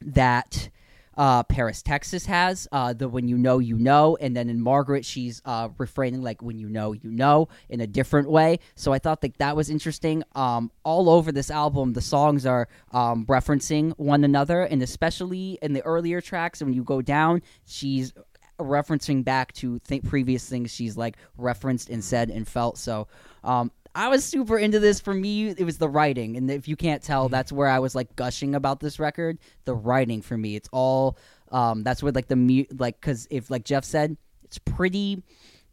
that 0.00 0.68
uh, 1.16 1.42
Paris, 1.44 1.82
Texas 1.82 2.26
has 2.26 2.68
uh, 2.72 2.92
the 2.92 3.08
"When 3.08 3.28
You 3.28 3.38
Know, 3.38 3.58
You 3.58 3.78
Know," 3.78 4.16
and 4.20 4.36
then 4.36 4.50
in 4.50 4.60
Margaret, 4.60 5.04
she's 5.04 5.40
uh, 5.44 5.68
refraining 5.78 6.22
like 6.22 6.42
"When 6.42 6.58
You 6.58 6.68
Know, 6.68 6.92
You 6.92 7.10
Know" 7.10 7.48
in 7.68 7.80
a 7.80 7.86
different 7.86 8.30
way. 8.30 8.58
So 8.74 8.92
I 8.92 8.98
thought 8.98 9.20
that 9.22 9.38
that 9.38 9.56
was 9.56 9.70
interesting. 9.70 10.22
Um, 10.34 10.70
all 10.84 11.08
over 11.08 11.32
this 11.32 11.50
album, 11.50 11.92
the 11.92 12.00
songs 12.00 12.46
are 12.46 12.68
um, 12.92 13.24
referencing 13.26 13.92
one 13.98 14.24
another, 14.24 14.62
and 14.62 14.82
especially 14.82 15.58
in 15.62 15.72
the 15.72 15.82
earlier 15.82 16.20
tracks, 16.20 16.62
when 16.62 16.72
you 16.72 16.84
go 16.84 17.00
down, 17.02 17.42
she's 17.64 18.12
referencing 18.58 19.24
back 19.24 19.52
to 19.52 19.78
th- 19.80 20.02
previous 20.04 20.48
things 20.48 20.70
she's 20.70 20.96
like 20.96 21.16
referenced 21.36 21.90
and 21.90 22.02
said 22.02 22.30
and 22.30 22.48
felt. 22.48 22.78
So 22.78 23.08
um, 23.44 23.70
I 23.96 24.08
was 24.08 24.24
super 24.24 24.58
into 24.58 24.78
this. 24.78 25.00
For 25.00 25.14
me, 25.14 25.48
it 25.48 25.64
was 25.64 25.78
the 25.78 25.88
writing, 25.88 26.36
and 26.36 26.50
if 26.50 26.68
you 26.68 26.76
can't 26.76 27.02
tell, 27.02 27.30
that's 27.30 27.50
where 27.50 27.66
I 27.66 27.78
was 27.78 27.94
like 27.94 28.14
gushing 28.14 28.54
about 28.54 28.78
this 28.78 29.00
record. 29.00 29.38
The 29.64 29.74
writing 29.74 30.20
for 30.20 30.36
me, 30.36 30.54
it's 30.54 30.68
all 30.70 31.16
um, 31.50 31.82
that's 31.82 32.02
where 32.02 32.12
like 32.12 32.28
the 32.28 32.36
mu- 32.36 32.66
like 32.78 33.00
because 33.00 33.26
if 33.30 33.50
like 33.50 33.64
Jeff 33.64 33.84
said, 33.84 34.18
it's 34.44 34.58
pretty 34.58 35.22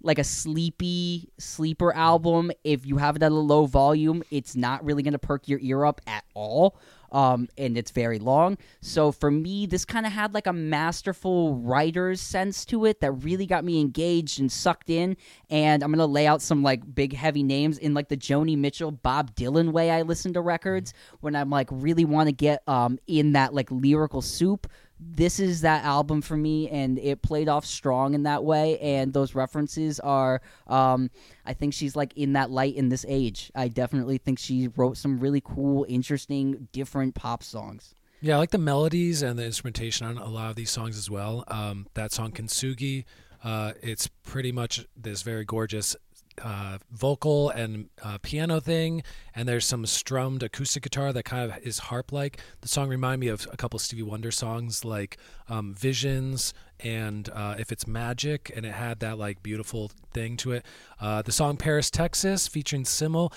like 0.01 0.19
a 0.19 0.23
sleepy 0.23 1.29
sleeper 1.37 1.93
album. 1.93 2.51
If 2.63 2.85
you 2.85 2.95
have 2.95 3.17
it 3.17 3.23
at 3.23 3.31
a 3.33 3.35
low 3.35 3.65
volume, 3.65 4.23
it's 4.31 4.55
not 4.55 4.85
really 4.85 5.03
gonna 5.03 5.19
perk 5.19 5.49
your 5.49 5.59
ear 5.61 5.83
up 5.83 5.99
at 6.07 6.23
all. 6.33 6.77
Um, 7.13 7.47
and 7.57 7.77
it's 7.77 7.91
very 7.91 8.19
long. 8.19 8.57
So 8.81 9.11
for 9.11 9.31
me, 9.31 9.65
this 9.65 9.85
kind 9.85 10.05
of 10.05 10.11
had 10.11 10.33
like 10.33 10.47
a 10.47 10.53
masterful 10.53 11.55
writer's 11.55 12.19
sense 12.19 12.65
to 12.65 12.85
it 12.85 12.99
that 13.01 13.11
really 13.11 13.45
got 13.45 13.63
me 13.63 13.79
engaged 13.79 14.39
and 14.39 14.51
sucked 14.51 14.89
in. 14.89 15.15
And 15.49 15.83
I'm 15.83 15.91
gonna 15.91 16.05
lay 16.05 16.27
out 16.27 16.41
some 16.41 16.63
like 16.63 16.95
big 16.95 17.13
heavy 17.13 17.43
names 17.43 17.77
in 17.77 17.93
like 17.93 18.09
the 18.09 18.17
Joni 18.17 18.57
Mitchell, 18.57 18.91
Bob 18.91 19.35
Dylan 19.35 19.71
way 19.71 19.91
I 19.91 20.01
listen 20.01 20.33
to 20.33 20.41
records 20.41 20.93
when 21.21 21.35
I'm 21.35 21.49
like 21.49 21.69
really 21.71 22.05
want 22.05 22.27
to 22.27 22.33
get 22.33 22.67
um 22.67 22.99
in 23.07 23.33
that 23.33 23.53
like 23.53 23.69
lyrical 23.71 24.21
soup 24.21 24.67
this 25.11 25.39
is 25.39 25.61
that 25.61 25.83
album 25.83 26.21
for 26.21 26.37
me 26.37 26.69
and 26.69 26.97
it 26.99 27.21
played 27.21 27.49
off 27.49 27.65
strong 27.65 28.13
in 28.13 28.23
that 28.23 28.43
way 28.43 28.79
and 28.79 29.13
those 29.13 29.35
references 29.35 29.99
are 29.99 30.41
um, 30.67 31.09
i 31.45 31.53
think 31.53 31.73
she's 31.73 31.95
like 31.95 32.15
in 32.15 32.33
that 32.33 32.49
light 32.51 32.75
in 32.75 32.89
this 32.89 33.05
age 33.07 33.51
i 33.55 33.67
definitely 33.67 34.17
think 34.17 34.39
she 34.39 34.67
wrote 34.75 34.97
some 34.97 35.19
really 35.19 35.41
cool 35.41 35.85
interesting 35.89 36.67
different 36.71 37.15
pop 37.15 37.43
songs 37.43 37.95
Yeah, 38.21 38.35
I 38.35 38.37
like 38.37 38.51
the 38.51 38.57
melodies 38.57 39.21
and 39.21 39.37
the 39.37 39.45
instrumentation 39.45 40.07
on 40.07 40.17
a 40.17 40.29
lot 40.29 40.49
of 40.49 40.55
these 40.55 40.71
songs 40.71 40.97
as 40.97 41.09
well. 41.09 41.43
Um, 41.49 41.87
that 41.93 42.13
song 42.13 42.31
Kintsugi, 42.31 43.03
uh, 43.43 43.73
it's 43.81 44.07
pretty 44.23 44.53
much 44.53 44.85
this 44.95 45.23
very 45.23 45.43
gorgeous 45.43 45.97
uh, 46.41 46.77
vocal 46.91 47.49
and 47.49 47.89
uh, 48.03 48.17
piano 48.21 48.59
thing, 48.59 49.03
and 49.35 49.47
there's 49.47 49.65
some 49.65 49.85
strummed 49.85 50.43
acoustic 50.43 50.83
guitar 50.83 51.13
that 51.13 51.23
kind 51.23 51.51
of 51.51 51.57
is 51.59 51.79
harp-like. 51.79 52.39
The 52.61 52.67
song 52.67 52.89
reminded 52.89 53.19
me 53.19 53.27
of 53.27 53.47
a 53.51 53.57
couple 53.57 53.79
Stevie 53.79 54.03
Wonder 54.03 54.31
songs 54.31 54.85
like 54.85 55.17
um, 55.49 55.73
Visions 55.73 56.53
and 56.79 57.29
uh, 57.29 57.55
If 57.57 57.71
It's 57.71 57.87
Magic, 57.87 58.51
and 58.55 58.65
it 58.65 58.73
had 58.73 58.99
that 58.99 59.17
like 59.17 59.43
beautiful 59.43 59.91
thing 60.13 60.37
to 60.37 60.53
it. 60.53 60.65
Uh, 60.99 61.21
the 61.21 61.31
song 61.31 61.57
Paris, 61.57 61.89
Texas, 61.89 62.47
featuring 62.47 62.83
SYML, 62.83 63.31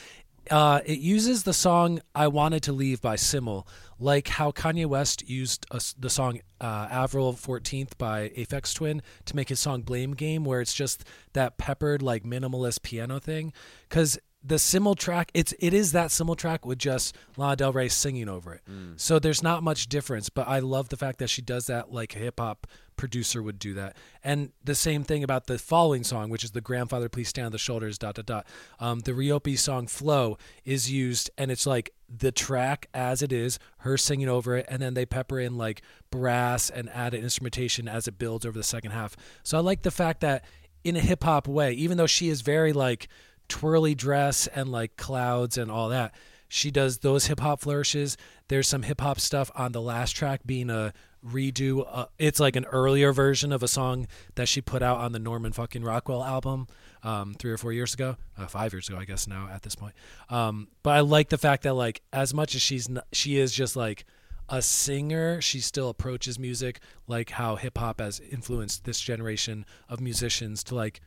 uh, 0.50 0.80
it 0.84 0.98
uses 0.98 1.42
the 1.42 1.52
song 1.52 2.00
"I 2.14 2.28
Wanted 2.28 2.62
to 2.64 2.72
Leave" 2.72 3.00
by 3.00 3.16
SYML, 3.16 3.66
like 3.98 4.28
how 4.28 4.50
Kanye 4.52 4.86
West 4.86 5.28
used 5.28 5.66
a 5.70 5.80
the 5.98 6.10
song 6.10 6.40
uh, 6.60 6.88
"Avril 6.90 7.32
14th" 7.34 7.98
by 7.98 8.30
Aphex 8.30 8.74
Twin 8.74 9.02
to 9.24 9.36
make 9.36 9.48
his 9.48 9.60
song 9.60 9.82
"Blame 9.82 10.14
Game," 10.14 10.44
where 10.44 10.60
it's 10.60 10.74
just 10.74 11.04
that 11.32 11.58
peppered 11.58 12.02
like 12.02 12.24
minimalist 12.24 12.82
piano 12.82 13.18
thing. 13.18 13.52
Because 13.88 14.18
the 14.42 14.56
SYML 14.56 14.96
track, 14.96 15.30
it's 15.34 15.52
it 15.58 15.74
is 15.74 15.92
that 15.92 16.10
SYML 16.10 16.36
track 16.36 16.64
with 16.64 16.78
just 16.78 17.16
Lana 17.36 17.56
Del 17.56 17.72
Rey 17.72 17.88
singing 17.88 18.28
over 18.28 18.54
it. 18.54 18.62
So 18.96 19.18
there's 19.18 19.42
not 19.42 19.62
much 19.62 19.88
difference, 19.88 20.28
but 20.30 20.46
I 20.46 20.60
love 20.60 20.88
the 20.88 20.96
fact 20.96 21.18
that 21.18 21.30
she 21.30 21.42
does 21.42 21.66
that 21.66 21.92
like 21.92 22.12
hip 22.12 22.38
hop 22.38 22.66
producer 22.96 23.42
would 23.42 23.58
do 23.58 23.74
that. 23.74 23.96
And 24.24 24.52
the 24.64 24.74
same 24.74 25.04
thing 25.04 25.22
about 25.22 25.46
the 25.46 25.58
following 25.58 26.04
song, 26.04 26.30
which 26.30 26.44
is 26.44 26.52
the 26.52 26.60
grandfather, 26.60 27.08
please 27.08 27.28
stand 27.28 27.46
on 27.46 27.52
the 27.52 27.58
shoulders, 27.58 27.98
dot 27.98 28.16
dot 28.16 28.26
dot. 28.26 28.46
Um, 28.80 29.00
the 29.00 29.12
RIOPY 29.12 29.58
song 29.58 29.86
"Flow" 29.86 30.38
is 30.64 30.90
used, 30.90 31.30
and 31.38 31.50
it's 31.50 31.66
like 31.66 31.90
the 32.08 32.32
track 32.32 32.88
as 32.94 33.22
it 33.22 33.32
is, 33.32 33.58
her 33.78 33.96
singing 33.96 34.28
over 34.28 34.56
it, 34.56 34.66
and 34.68 34.80
then 34.80 34.94
they 34.94 35.06
pepper 35.06 35.40
in 35.40 35.56
like 35.56 35.82
brass 36.10 36.70
and 36.70 36.88
added 36.90 37.22
instrumentation 37.22 37.88
as 37.88 38.06
it 38.06 38.18
builds 38.18 38.46
over 38.46 38.56
the 38.56 38.64
second 38.64 38.92
half. 38.92 39.16
So 39.42 39.58
I 39.58 39.60
like 39.60 39.82
the 39.82 39.90
fact 39.90 40.20
that 40.20 40.44
in 40.84 40.96
a 40.96 41.00
hip 41.00 41.24
hop 41.24 41.48
way, 41.48 41.72
even 41.72 41.96
though 41.96 42.06
she 42.06 42.28
is 42.28 42.42
very 42.42 42.72
like 42.72 43.08
twirly 43.48 43.94
dress 43.94 44.46
and 44.48 44.70
like 44.70 44.96
clouds 44.96 45.58
and 45.58 45.70
all 45.70 45.88
that. 45.88 46.14
She 46.48 46.70
does 46.70 46.98
those 46.98 47.26
hip 47.26 47.40
hop 47.40 47.60
flourishes. 47.60 48.16
There's 48.48 48.68
some 48.68 48.82
hip 48.82 49.00
hop 49.00 49.18
stuff 49.18 49.50
on 49.54 49.72
the 49.72 49.80
last 49.80 50.12
track 50.12 50.42
being 50.46 50.70
a 50.70 50.92
redo. 51.26 51.86
Uh, 51.90 52.06
it's 52.18 52.40
like 52.40 52.56
an 52.56 52.64
earlier 52.66 53.12
version 53.12 53.52
of 53.52 53.62
a 53.62 53.68
song 53.68 54.06
that 54.34 54.48
she 54.48 54.60
put 54.60 54.82
out 54.82 54.98
on 54.98 55.12
the 55.12 55.18
Norman 55.18 55.52
fucking 55.52 55.82
Rockwell 55.82 56.24
album 56.24 56.66
um, 57.02 57.34
three 57.34 57.52
or 57.52 57.56
four 57.56 57.72
years 57.72 57.94
ago, 57.94 58.16
uh, 58.36 58.46
five 58.46 58.72
years 58.72 58.88
ago, 58.88 58.98
I 58.98 59.04
guess 59.04 59.26
now 59.26 59.48
at 59.52 59.62
this 59.62 59.74
point. 59.74 59.94
Um, 60.30 60.68
but 60.82 60.90
I 60.90 61.00
like 61.00 61.28
the 61.28 61.38
fact 61.38 61.62
that 61.64 61.74
like 61.74 62.02
as 62.12 62.34
much 62.34 62.54
as 62.54 62.62
she's 62.62 62.88
n- 62.88 63.02
she 63.12 63.38
is 63.38 63.52
just 63.52 63.76
like 63.76 64.04
a 64.48 64.62
singer, 64.62 65.40
she 65.40 65.60
still 65.60 65.88
approaches 65.88 66.38
music 66.38 66.80
like 67.08 67.30
how 67.30 67.56
hip 67.56 67.78
hop 67.78 68.00
has 68.00 68.20
influenced 68.20 68.84
this 68.84 69.00
generation 69.00 69.66
of 69.88 70.00
musicians 70.00 70.62
to 70.64 70.74
like 70.74 71.00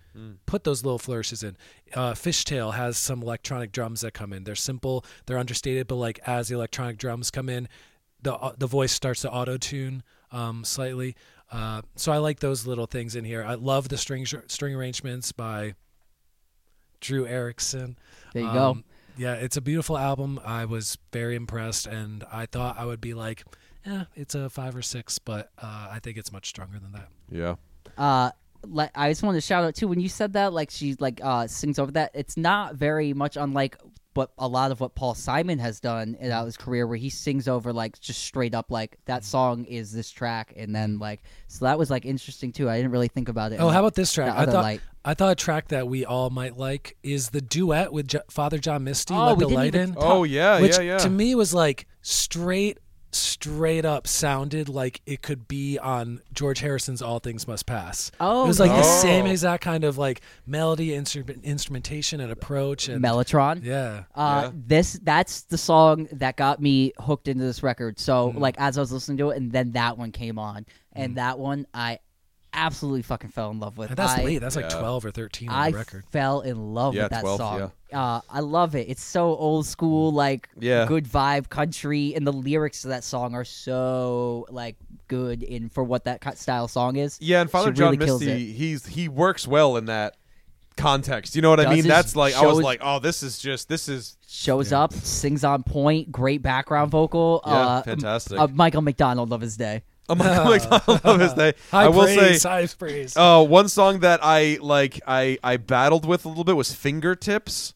put 0.45 0.63
those 0.65 0.83
little 0.83 0.99
flourishes 0.99 1.43
in. 1.43 1.55
Uh, 1.93 2.11
Fishtail 2.13 2.73
has 2.73 2.97
some 2.97 3.21
electronic 3.21 3.71
drums 3.71 4.01
that 4.01 4.13
come 4.13 4.33
in. 4.33 4.43
They're 4.43 4.55
simple, 4.55 5.05
they're 5.25 5.37
understated, 5.37 5.87
but 5.87 5.95
like 5.95 6.19
as 6.25 6.49
the 6.49 6.55
electronic 6.55 6.97
drums 6.97 7.31
come 7.31 7.47
in, 7.47 7.69
the 8.21 8.33
uh, 8.35 8.53
the 8.57 8.67
voice 8.67 8.91
starts 8.91 9.21
to 9.21 9.31
auto 9.31 9.57
tune 9.57 10.03
um, 10.31 10.63
slightly. 10.63 11.15
Uh, 11.51 11.81
so 11.95 12.11
I 12.11 12.17
like 12.17 12.39
those 12.39 12.67
little 12.67 12.85
things 12.85 13.15
in 13.15 13.25
here. 13.25 13.43
I 13.43 13.55
love 13.55 13.89
the 13.89 13.97
string 13.97 14.25
string 14.25 14.75
arrangements 14.75 15.31
by 15.31 15.73
Drew 17.01 17.25
Erickson. 17.25 17.97
there 18.33 18.43
you 18.43 18.51
go 18.53 18.69
Um, 18.71 18.83
Yeah, 19.17 19.33
it's 19.33 19.57
a 19.57 19.61
beautiful 19.61 19.97
album. 19.97 20.39
I 20.45 20.65
was 20.65 20.97
very 21.11 21.35
impressed, 21.35 21.87
and 21.87 22.23
I 22.31 22.45
thought 22.45 22.77
I 22.77 22.85
would 22.85 23.01
be 23.01 23.13
like, 23.13 23.43
yeah, 23.85 24.05
it's 24.15 24.35
a 24.35 24.49
five 24.49 24.75
or 24.75 24.81
six, 24.81 25.17
but 25.19 25.49
uh, 25.57 25.87
I 25.91 25.99
think 26.01 26.17
it's 26.17 26.31
much 26.31 26.47
stronger 26.47 26.79
than 26.79 26.91
that. 26.93 27.07
Yeah. 27.31 27.55
uh 27.97 28.31
like 28.67 28.91
I 28.93 29.09
just 29.09 29.23
wanted 29.23 29.37
to 29.37 29.41
shout 29.47 29.63
out 29.63 29.73
too 29.73 29.87
when 29.87 30.01
you 30.01 30.09
said 30.09 30.33
that 30.33 30.51
like 30.51 30.69
she 30.69 30.95
like 30.99 31.21
uh 31.23 31.47
sings 31.47 31.79
over 31.79 31.91
that 31.93 32.11
it's 32.13 32.35
not 32.35 32.75
very 32.75 33.13
much 33.13 33.37
unlike 33.37 33.77
what 34.19 34.31
a 34.37 34.47
lot 34.49 34.69
of 34.69 34.81
what 34.81 34.95
Paul 34.95 35.15
Simon 35.15 35.59
has 35.59 35.79
done 35.79 36.17
in 36.19 36.29
mm-hmm. 36.29 36.45
his 36.45 36.57
career 36.57 36.85
where 36.85 36.97
he 36.97 37.09
sings 37.09 37.47
over 37.47 37.71
like 37.71 37.97
just 38.01 38.21
straight 38.21 38.53
up 38.53 38.69
like 38.69 38.97
that 39.05 39.21
mm-hmm. 39.21 39.29
song 39.29 39.63
is 39.63 39.93
this 39.93 40.11
track 40.11 40.51
and 40.57 40.75
then 40.75 40.93
mm-hmm. 40.93 41.03
like 41.03 41.21
so 41.47 41.63
that 41.63 41.79
was 41.79 41.89
like 41.89 42.05
interesting 42.05 42.51
too 42.51 42.69
I 42.69 42.75
didn't 42.75 42.91
really 42.91 43.07
think 43.07 43.29
about 43.29 43.53
it 43.53 43.61
Oh, 43.61 43.69
in 43.69 43.73
how 43.73 43.79
about 43.79 43.95
this 43.95 44.11
track? 44.11 44.35
I 44.35 44.45
thought 44.45 44.63
light. 44.63 44.81
I 45.05 45.13
thought 45.13 45.31
a 45.31 45.35
track 45.35 45.69
that 45.69 45.87
we 45.87 46.03
all 46.03 46.29
might 46.29 46.57
like 46.57 46.97
is 47.01 47.29
the 47.29 47.39
duet 47.39 47.93
with 47.93 48.09
J- 48.09 48.19
Father 48.29 48.57
John 48.57 48.83
Misty, 48.83 49.13
Oh, 49.13 49.27
"Let 49.27 49.37
we 49.37 49.43
the 49.43 49.47
didn't 49.47 49.57
Light 49.57 49.67
even 49.67 49.81
In." 49.81 49.93
talk- 49.93 50.03
Oh 50.03 50.23
yeah, 50.25 50.59
which 50.59 50.75
yeah, 50.75 50.81
yeah. 50.81 50.97
to 50.97 51.09
me 51.09 51.33
was 51.35 51.53
like 51.53 51.87
straight 52.01 52.77
straight 53.41 53.85
up 53.85 54.05
sounded 54.07 54.67
like 54.67 55.01
it 55.05 55.21
could 55.21 55.47
be 55.47 55.79
on 55.79 56.21
George 56.33 56.59
Harrison's 56.59 57.01
All 57.01 57.19
Things 57.19 57.47
Must 57.47 57.65
Pass. 57.65 58.11
Oh, 58.19 58.43
it 58.43 58.47
was 58.47 58.59
like 58.59 58.71
the 58.71 58.79
Oh. 58.79 59.01
same 59.01 59.25
exact 59.25 59.63
kind 59.63 59.83
of 59.85 59.97
like 59.97 60.19
melody, 60.45 60.93
instrument, 60.93 61.43
instrumentation, 61.45 62.19
and 62.19 62.31
approach. 62.31 62.89
And 62.89 63.03
Mellotron 63.03 63.63
yeah, 63.63 64.03
Uh, 64.13 64.41
Yeah. 64.45 64.51
this 64.53 64.99
that's 65.03 65.43
the 65.43 65.57
song 65.57 66.07
that 66.11 66.35
got 66.35 66.61
me 66.61 66.91
hooked 66.99 67.27
into 67.29 67.43
this 67.45 67.63
record. 67.63 67.97
So 67.99 68.29
Mm-hmm. 68.29 68.39
like 68.39 68.55
as 68.59 68.77
I 68.77 68.81
was 68.81 68.91
listening 68.91 69.17
to 69.19 69.29
it, 69.29 69.37
and 69.37 69.51
then 69.51 69.71
that 69.71 69.97
one 69.97 70.11
came 70.11 70.37
on, 70.37 70.63
Mm. 70.63 70.65
and 70.95 71.15
that 71.17 71.39
one 71.39 71.65
I 71.73 71.99
absolutely 72.53 73.01
fucking 73.03 73.29
fell 73.29 73.51
in 73.51 73.59
love 73.59 73.77
with. 73.77 73.89
And 73.89 73.97
that's 73.97 74.19
I, 74.19 74.23
late. 74.23 74.39
That's 74.39 74.55
like 74.55 74.69
Yeah. 74.71 74.79
12 74.79 75.05
or 75.05 75.11
13 75.11 75.49
on 75.49 75.55
I 75.55 75.71
the 75.71 75.77
record. 75.77 76.03
fell 76.11 76.41
in 76.41 76.73
love 76.73 76.95
Yeah, 76.95 77.03
with 77.03 77.11
that 77.11 77.21
12, 77.21 77.37
song. 77.37 77.71
Uh, 77.93 78.21
I 78.29 78.39
love 78.39 78.75
it. 78.75 78.89
It's 78.89 79.03
so 79.03 79.35
old 79.35 79.65
school, 79.65 80.11
like 80.11 80.49
Yeah. 80.59 80.85
good 80.85 81.05
vibe 81.05 81.49
country, 81.49 82.13
and 82.15 82.25
the 82.25 82.33
lyrics 82.33 82.81
to 82.83 82.89
that 82.89 83.03
song 83.03 83.33
are 83.35 83.43
so 83.45 84.45
like 84.49 84.75
good 85.07 85.43
in 85.43 85.69
for 85.69 85.83
what 85.83 86.03
that 86.05 86.37
style 86.37 86.67
song 86.67 86.95
is. 86.97 87.17
Yeah, 87.21 87.41
and 87.41 87.49
Father 87.49 87.69
She 87.71 87.77
John 87.79 87.91
really 87.93 88.05
kills 88.05 88.21
Misty, 88.23 88.53
he's 88.53 88.85
he 88.85 89.07
works 89.07 89.47
well 89.47 89.77
in 89.77 89.85
that 89.85 90.15
context. 90.77 91.35
You 91.35 91.41
know 91.41 91.49
what 91.49 91.59
I 91.59 91.73
mean? 91.73 91.85
That's 91.87 92.15
like 92.15 92.35
I 92.35 92.45
was 92.45 92.59
like, 92.61 92.79
oh, 92.83 92.99
this 92.99 93.21
is 93.23 93.37
just 93.39 93.69
this 93.69 93.89
is 93.89 94.17
Shows 94.27 94.71
Yeah. 94.71 94.81
up, 94.83 94.93
sings 94.93 95.43
on 95.43 95.63
point, 95.63 96.11
great 96.11 96.41
background 96.43 96.91
vocal. 96.91 97.41
Yeah, 97.45 97.51
uh, 97.53 97.81
fantastic. 97.81 98.39
Uh, 98.39 98.47
Michael 98.47 98.81
McDonald 98.83 99.33
of 99.33 99.41
his 99.41 99.57
day. 99.57 99.81
Oh 100.09 100.15
my 100.15 100.25
god, 100.25 100.83
I 100.87 101.07
love 101.09 101.19
his 101.19 101.33
day. 101.33 101.53
High 101.71 101.83
I 101.83 101.87
will 101.87 102.03
praise, 102.03 102.41
say, 102.41 102.49
high 102.49 102.67
praise. 102.67 103.15
uh, 103.15 103.43
one 103.43 103.69
song 103.69 103.99
that 103.99 104.19
I 104.23 104.57
like, 104.61 104.99
I 105.07 105.37
I 105.43 105.57
battled 105.57 106.05
with 106.05 106.25
a 106.25 106.29
little 106.29 106.43
bit 106.43 106.55
was 106.55 106.73
"Fingertips." 106.73 107.73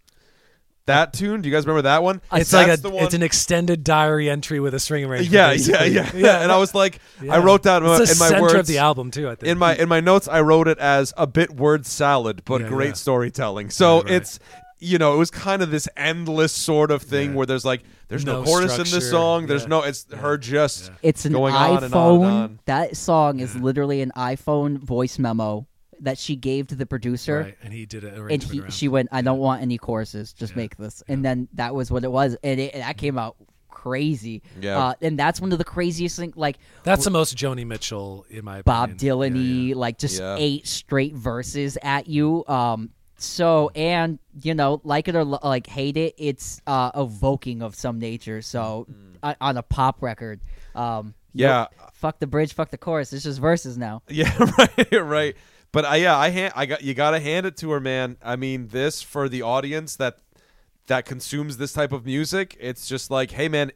That 0.85 1.13
tune, 1.13 1.41
do 1.41 1.47
you 1.47 1.55
guys 1.55 1.65
remember 1.65 1.83
that 1.83 2.03
one? 2.03 2.19
it's 2.33 2.51
like 2.51 2.67
a, 2.67 2.89
one- 2.89 3.05
it's 3.05 3.13
an 3.13 3.23
extended 3.23 3.85
diary 3.85 4.29
entry 4.29 4.59
with 4.59 4.73
a 4.73 4.81
string 4.81 5.05
arrangement. 5.05 5.31
yeah, 5.31 5.53
yeah, 5.53 5.83
yeah, 5.85 6.11
yeah. 6.15 6.41
And 6.43 6.51
I 6.51 6.57
was 6.57 6.75
like, 6.75 6.99
I 7.21 7.37
wrote 7.37 7.63
down 7.63 7.85
It's 7.85 8.11
in 8.11 8.17
the 8.17 8.19
my 8.19 8.27
center 8.27 8.41
words 8.41 8.53
of 8.55 8.67
the 8.67 8.79
album 8.79 9.09
too. 9.09 9.29
I 9.29 9.35
think 9.35 9.49
in 9.49 9.57
my 9.57 9.77
in 9.77 9.87
my 9.87 10.01
notes 10.01 10.27
I 10.27 10.41
wrote 10.41 10.67
it 10.67 10.77
as 10.79 11.13
a 11.15 11.25
bit 11.25 11.51
word 11.55 11.85
salad 11.85 12.41
but 12.43 12.59
Yeah, 12.63 12.67
great 12.67 12.87
yeah. 12.87 12.93
storytelling. 12.95 13.69
So 13.69 14.01
right. 14.01 14.11
it's 14.11 14.39
you 14.83 14.97
know, 14.97 15.13
it 15.13 15.17
was 15.17 15.31
kind 15.31 15.61
of 15.61 15.71
this 15.71 15.87
endless 15.97 16.51
sort 16.51 16.91
of 16.91 17.01
thing 17.01 17.29
Yeah. 17.31 17.35
where 17.37 17.45
there's 17.45 17.65
like 17.65 17.83
there's 18.09 18.25
no, 18.25 18.41
No 18.41 18.43
chorus 18.45 18.63
in 18.65 18.69
structure, 18.85 18.95
this 18.95 19.09
song. 19.09 19.47
There's 19.47 19.63
yeah. 19.63 19.67
no 19.69 19.81
it's 19.83 20.05
her 20.13 20.37
just 20.37 20.89
Yeah. 20.89 20.95
It's 21.01 21.25
an 21.25 21.33
Going 21.33 21.53
iPhone. 21.53 21.77
on 21.77 21.83
and 21.83 21.93
on 21.95 22.15
and 22.15 22.25
on. 22.25 22.59
That 22.65 22.97
song 22.97 23.39
is 23.39 23.55
literally 23.55 24.01
an 24.01 24.11
iPhone 24.15 24.77
voice 24.79 25.17
memo 25.17 25.65
that 26.01 26.17
she 26.17 26.35
gave 26.35 26.67
to 26.67 26.75
the 26.75 26.85
producer. 26.85 27.39
Right, 27.39 27.57
and 27.63 27.71
he 27.73 27.85
did 27.85 28.03
it. 28.03 28.13
and 28.17 28.43
he, 28.43 28.61
she 28.69 28.87
went, 28.89 29.09
"I 29.11 29.21
don't 29.21 29.39
want 29.39 29.61
any 29.61 29.77
choruses. 29.77 30.33
Just 30.33 30.51
Yeah. 30.53 30.57
make 30.57 30.75
this." 30.77 31.01
And 31.07 31.23
then 31.23 31.47
that 31.53 31.73
was 31.73 31.89
what 31.91 32.03
it 32.03 32.11
was, 32.11 32.35
and 32.43 32.59
it, 32.59 32.73
that 32.73 32.97
came 32.97 33.17
out 33.17 33.37
crazy. 33.69 34.41
Yeah. 34.61 34.77
uh, 34.77 34.93
and 35.01 35.17
that's 35.19 35.41
one 35.41 35.51
of 35.51 35.57
the 35.57 35.63
craziest 35.63 36.17
things. 36.17 36.35
Like 36.37 36.57
That's 36.83 37.03
the 37.03 37.09
most 37.09 37.35
Joni 37.37 37.65
Mitchell 37.65 38.25
in 38.29 38.45
my 38.45 38.61
Bob 38.61 38.91
opinion. 38.91 39.17
Dylan-y, 39.17 39.39
Yeah, 39.39 39.63
yeah. 39.69 39.75
like 39.75 39.97
just 39.97 40.19
Yeah. 40.19 40.35
eight 40.39 40.67
straight 40.67 41.15
verses 41.15 41.77
at 41.81 42.07
you. 42.07 42.45
Um, 42.47 42.91
so 43.23 43.71
and 43.75 44.19
you 44.41 44.53
know, 44.53 44.81
like 44.83 45.07
it 45.07 45.15
or 45.15 45.23
like 45.23 45.67
hate 45.67 45.97
it, 45.97 46.15
it's 46.17 46.61
uh, 46.67 46.91
evoking 46.95 47.61
of 47.61 47.75
some 47.75 47.99
nature. 47.99 48.41
So 48.41 48.87
uh, 49.21 49.35
on 49.41 49.57
a 49.57 49.63
pop 49.63 50.01
record, 50.01 50.41
um, 50.75 51.13
Yeah. 51.33 51.67
fuck 51.93 52.19
the 52.19 52.27
bridge, 52.27 52.53
fuck 52.53 52.69
the 52.71 52.77
chorus. 52.77 53.13
It's 53.13 53.23
just 53.23 53.39
verses 53.39 53.77
now. 53.77 54.01
Yeah, 54.09 54.33
right, 54.57 54.91
right. 55.01 55.35
But 55.71 55.85
I 55.85 55.95
yeah, 55.97 56.17
I 56.17 56.29
hand, 56.29 56.53
I 56.55 56.65
got 56.65 56.83
you 56.83 56.93
got 56.93 57.11
to 57.11 57.19
hand 57.19 57.45
it 57.45 57.57
to 57.57 57.71
her, 57.71 57.79
man. 57.79 58.17
I 58.23 58.35
mean, 58.35 58.67
this 58.67 59.01
for 59.01 59.27
the 59.27 59.41
audience 59.41 59.95
that 59.95 60.17
that 60.87 61.05
consumes 61.05 61.57
this 61.57 61.73
type 61.73 61.91
of 61.91 62.05
music, 62.05 62.57
it's 62.59 62.87
just 62.87 63.09
like, 63.09 63.31
hey, 63.31 63.47
man. 63.47 63.71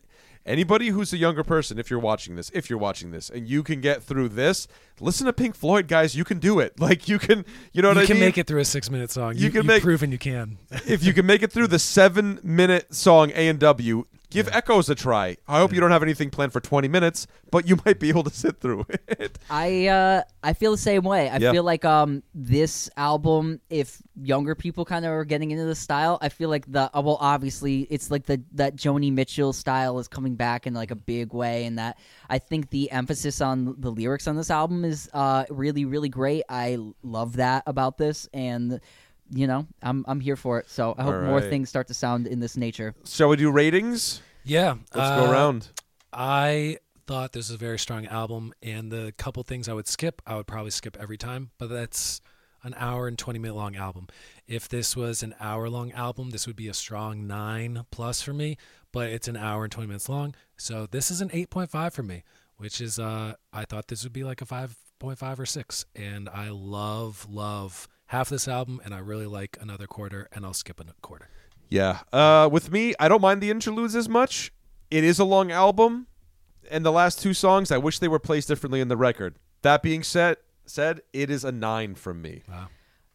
Anybody 0.47 0.87
who's 0.89 1.11
a 1.11 1.17
younger 1.17 1.43
person, 1.43 1.77
if 1.77 1.89
you're 1.91 1.99
watching 1.99 2.35
this, 2.37 2.49
if 2.53 2.69
you're 2.69 2.79
watching 2.79 3.11
this, 3.11 3.29
and 3.29 3.47
you 3.49 3.63
can 3.63 3.81
get 3.81 4.01
through 4.01 4.29
this, 4.29 4.67
listen 5.01 5.25
to 5.27 5.33
Pink 5.33 5.55
Floyd, 5.55 5.87
guys. 5.89 6.15
You 6.15 6.23
can 6.23 6.39
do 6.39 6.59
it. 6.61 6.73
Like 6.87 7.09
you 7.09 7.19
can, 7.19 7.43
you 7.73 7.81
know 7.81 7.89
what 7.89 7.97
You 7.97 8.03
I 8.03 8.05
can 8.05 8.19
make 8.19 8.37
it 8.37 8.47
through 8.47 8.61
a 8.61 8.65
six-minute 8.65 9.11
song. 9.11 9.35
You 9.35 9.45
You, 9.45 9.49
can 9.49 9.57
you've 9.57 9.65
make- 9.65 9.83
proven 9.83 10.11
you 10.11 10.17
can. 10.17 10.57
if 10.87 11.03
you 11.03 11.11
can 11.13 11.25
make 11.25 11.43
it 11.43 11.51
through 11.51 11.67
the 11.67 11.79
seven 11.79 12.39
minute 12.43 12.93
song 12.95 13.31
A 13.35 13.49
and 13.49 13.59
W, 13.59 14.05
give 14.29 14.47
Echoes 14.49 14.89
a 14.89 14.95
try. 14.95 15.37
I 15.47 15.59
hope 15.59 15.73
you 15.73 15.79
don't 15.79 15.91
have 15.91 16.03
anything 16.03 16.29
planned 16.29 16.53
for 16.53 16.59
twenty 16.59 16.87
minutes, 16.87 17.27
but 17.51 17.67
you 17.67 17.77
might 17.85 17.99
be 17.99 18.09
able 18.09 18.23
to 18.23 18.29
sit 18.29 18.59
through 18.59 18.85
it. 19.07 19.37
I 19.49 19.87
uh 19.87 20.21
I 20.43 20.53
feel 20.53 20.71
the 20.71 20.77
same 20.77 21.03
way. 21.03 21.29
I 21.29 21.37
Yeah. 21.37 21.51
feel 21.51 21.63
like 21.63 21.85
um 21.85 22.23
this 22.33 22.89
album, 22.97 23.61
if 23.69 24.01
younger 24.21 24.55
people 24.55 24.85
kind 24.85 25.05
of 25.05 25.11
are 25.11 25.25
getting 25.25 25.51
into 25.51 25.65
the 25.65 25.75
style, 25.75 26.17
I 26.21 26.29
feel 26.29 26.49
like 26.49 26.69
the 26.71 26.89
uh, 26.95 27.01
well 27.01 27.17
obviously 27.19 27.81
it's 27.89 28.11
like 28.11 28.25
the 28.25 28.41
that 28.53 28.75
Joni 28.75 29.11
Mitchell 29.11 29.53
style 29.53 29.99
is 29.99 30.07
coming 30.07 30.35
back 30.35 30.67
in 30.67 30.73
like 30.73 30.91
a 30.91 30.95
big 30.95 31.33
way, 31.33 31.65
and 31.65 31.77
that 31.79 31.97
I 32.29 32.39
think 32.39 32.69
the 32.69 32.91
emphasis 32.91 33.41
on 33.41 33.75
the 33.79 33.91
lyrics 33.91 34.27
on 34.27 34.35
this 34.35 34.51
album 34.51 34.83
is 34.85 35.09
uh 35.13 35.45
really 35.49 35.85
really 35.85 36.09
great. 36.09 36.43
I 36.49 36.77
love 37.03 37.37
that 37.37 37.63
about 37.65 37.97
this, 37.97 38.27
and 38.33 38.79
you 39.29 39.47
know 39.47 39.67
I'm 39.81 40.05
I'm 40.07 40.19
here 40.19 40.35
for 40.35 40.59
it. 40.59 40.69
So 40.69 40.95
I 40.97 41.03
hope 41.03 41.15
All 41.15 41.21
more 41.21 41.39
right. 41.39 41.49
things 41.49 41.69
start 41.69 41.87
to 41.87 41.93
sound 41.93 42.27
in 42.27 42.39
this 42.39 42.57
nature. 42.57 42.95
Shall 43.05 43.29
we 43.29 43.37
do 43.37 43.51
ratings? 43.51 44.21
Yeah. 44.43 44.75
Let's 44.93 45.09
uh, 45.09 45.25
go 45.25 45.31
around. 45.31 45.69
I 46.13 46.77
thought 47.05 47.31
this 47.33 47.49
was 47.49 47.55
a 47.55 47.57
very 47.57 47.79
strong 47.79 48.05
album, 48.05 48.53
and 48.61 48.91
the 48.91 49.13
couple 49.17 49.43
things 49.43 49.69
I 49.69 49.73
would 49.73 49.87
skip, 49.87 50.21
I 50.25 50.35
would 50.35 50.47
probably 50.47 50.71
skip 50.71 50.97
every 50.99 51.17
time. 51.17 51.51
But 51.57 51.69
that's 51.69 52.21
an 52.63 52.73
hour 52.77 53.07
and 53.07 53.17
20 53.17 53.39
minute 53.39 53.55
long 53.55 53.75
album. 53.75 54.07
If 54.47 54.67
this 54.67 54.95
was 54.95 55.23
an 55.23 55.35
hour 55.39 55.69
long 55.69 55.91
album, 55.91 56.31
this 56.31 56.47
would 56.47 56.55
be 56.55 56.67
a 56.67 56.73
strong 56.73 57.27
nine 57.27 57.85
plus 57.91 58.21
for 58.21 58.33
me. 58.33 58.57
But 58.91 59.09
it's 59.09 59.27
an 59.27 59.37
hour 59.37 59.63
and 59.63 59.71
20 59.71 59.87
minutes 59.87 60.09
long, 60.09 60.33
so 60.57 60.87
this 60.89 61.11
is 61.11 61.21
an 61.21 61.29
8.5 61.29 61.93
for 61.93 62.03
me, 62.03 62.23
which 62.55 62.81
is 62.81 62.97
uh, 62.97 63.33
I 63.53 63.65
thought 63.65 63.87
this 63.87 64.03
would 64.03 64.13
be 64.13 64.23
like 64.23 64.41
a 64.41 64.45
5.5 64.45 65.39
or 65.39 65.45
six, 65.45 65.85
and 65.95 66.29
I 66.29 66.49
love 66.49 67.27
love 67.29 67.87
half 68.07 68.29
this 68.29 68.47
album, 68.47 68.81
and 68.83 68.93
I 68.93 68.99
really 68.99 69.25
like 69.25 69.57
another 69.61 69.87
quarter, 69.87 70.27
and 70.31 70.45
I'll 70.45 70.53
skip 70.53 70.79
a 70.79 70.85
quarter. 71.01 71.29
Yeah. 71.69 71.99
Uh, 72.11 72.49
with 72.51 72.71
me, 72.71 72.93
I 72.99 73.07
don't 73.07 73.21
mind 73.21 73.41
the 73.41 73.51
interludes 73.51 73.95
as 73.95 74.07
much. 74.07 74.51
It 74.89 75.03
is 75.03 75.19
a 75.19 75.25
long 75.25 75.51
album, 75.51 76.07
and 76.71 76.85
the 76.85 76.91
last 76.91 77.21
two 77.21 77.33
songs, 77.33 77.71
I 77.71 77.77
wish 77.77 77.99
they 77.99 78.07
were 78.07 78.19
placed 78.19 78.47
differently 78.47 78.79
in 78.79 78.87
the 78.87 78.97
record. 78.97 79.35
That 79.61 79.81
being 79.81 80.03
said, 80.03 80.37
said 80.65 81.01
it 81.13 81.29
is 81.29 81.43
a 81.43 81.51
nine 81.51 81.95
from 81.95 82.21
me. 82.21 82.43
Wow. 82.47 82.67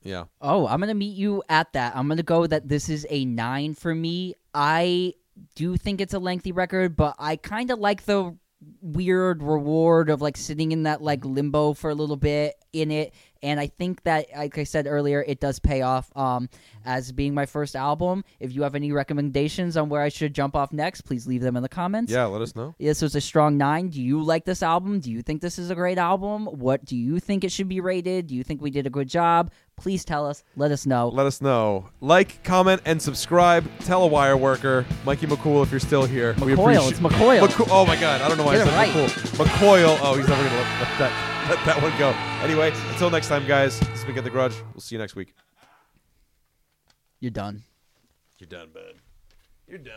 Yeah. 0.02 0.24
Oh, 0.40 0.66
I'm 0.66 0.80
gonna 0.80 0.94
meet 0.94 1.16
you 1.16 1.42
at 1.48 1.72
that. 1.74 1.94
I'm 1.96 2.08
gonna 2.08 2.22
go 2.22 2.46
that 2.46 2.68
this 2.68 2.88
is 2.88 3.06
a 3.08 3.24
nine 3.24 3.74
for 3.74 3.94
me. 3.94 4.34
I 4.52 5.14
do 5.54 5.76
think 5.76 6.00
it's 6.00 6.14
a 6.14 6.18
lengthy 6.18 6.52
record, 6.52 6.96
but 6.96 7.14
I 7.18 7.36
kind 7.36 7.70
of 7.70 7.78
like 7.78 8.04
the 8.04 8.36
weird 8.80 9.42
reward 9.42 10.10
of 10.10 10.20
like 10.20 10.36
sitting 10.36 10.72
in 10.72 10.84
that 10.84 11.02
like 11.02 11.24
limbo 11.24 11.72
for 11.72 11.90
a 11.90 11.94
little 11.94 12.16
bit 12.16 12.56
in 12.72 12.90
it. 12.90 13.14
And 13.42 13.58
I 13.58 13.66
think 13.66 14.02
that, 14.04 14.26
like 14.36 14.56
I 14.58 14.64
said 14.64 14.86
earlier, 14.86 15.24
it 15.26 15.40
does 15.40 15.58
pay 15.58 15.82
off. 15.82 16.10
Um, 16.16 16.48
as 16.84 17.12
being 17.12 17.32
my 17.34 17.46
first 17.46 17.76
album, 17.76 18.24
if 18.40 18.52
you 18.54 18.62
have 18.62 18.74
any 18.74 18.90
recommendations 18.92 19.76
on 19.76 19.88
where 19.88 20.02
I 20.02 20.08
should 20.08 20.34
jump 20.34 20.56
off 20.56 20.72
next, 20.72 21.02
please 21.02 21.26
leave 21.26 21.40
them 21.42 21.56
in 21.56 21.62
the 21.62 21.68
comments. 21.68 22.12
Yeah. 22.12 22.24
Let 22.26 22.42
us 22.42 22.54
know. 22.56 22.74
This 22.78 23.02
was 23.02 23.14
a 23.14 23.20
strong 23.20 23.56
nine. 23.56 23.88
Do 23.88 24.00
you 24.02 24.22
like 24.22 24.44
this 24.44 24.62
album? 24.62 25.00
Do 25.00 25.10
you 25.10 25.22
think 25.22 25.40
this 25.42 25.58
is 25.58 25.70
a 25.70 25.74
great 25.74 25.98
album? 25.98 26.46
What 26.46 26.84
do 26.84 26.96
you 26.96 27.20
think 27.20 27.44
it 27.44 27.52
should 27.52 27.68
be 27.68 27.80
rated? 27.80 28.26
Do 28.28 28.34
you 28.34 28.42
think 28.44 28.60
we 28.62 28.70
did 28.70 28.86
a 28.86 28.90
good 28.90 29.08
job? 29.08 29.50
Please 29.76 30.04
tell 30.04 30.26
us. 30.26 30.44
Let 30.56 30.70
us 30.70 30.86
know. 30.86 31.08
Let 31.08 31.26
us 31.26 31.40
know. 31.40 31.88
Like, 32.00 32.42
comment, 32.44 32.82
and 32.84 33.00
subscribe. 33.00 33.68
Tell 33.80 34.02
a 34.02 34.06
wire 34.06 34.36
worker, 34.36 34.84
Mikey 35.04 35.26
McCool, 35.26 35.62
if 35.62 35.70
you're 35.70 35.80
still 35.80 36.04
here. 36.04 36.34
We 36.34 36.52
McCoyle. 36.52 36.60
appreciate- 36.62 36.90
It's 36.90 37.00
McCoyle. 37.00 37.40
McCool. 37.48 37.68
Oh 37.70 37.86
my 37.86 37.98
God! 37.98 38.20
I 38.20 38.28
don't 38.28 38.36
know 38.38 38.44
why 38.44 38.56
Get 38.58 38.68
I 38.68 38.86
said 38.86 38.94
right. 38.96 39.08
McCool. 39.10 39.44
McCoyle. 39.46 39.98
Oh, 40.02 40.14
he's 40.14 40.28
never 40.28 40.42
gonna 40.42 40.56
let, 40.56 40.80
let 40.80 40.98
that 40.98 41.31
let 41.48 41.64
that 41.64 41.82
one 41.82 41.96
go. 41.98 42.10
Anyway, 42.44 42.72
until 42.90 43.10
next 43.10 43.26
time, 43.28 43.46
guys. 43.46 43.80
This 43.80 43.88
has 43.88 44.04
been 44.04 44.14
Get 44.14 44.22
the 44.24 44.30
Garage. 44.30 44.56
We'll 44.74 44.80
see 44.80 44.94
you 44.94 45.00
next 45.00 45.16
week. 45.16 45.34
You're 47.18 47.30
done. 47.30 47.62
You're 48.38 48.48
done, 48.48 48.70
bud. 48.72 48.94
You're 49.66 49.78
done. 49.78 49.94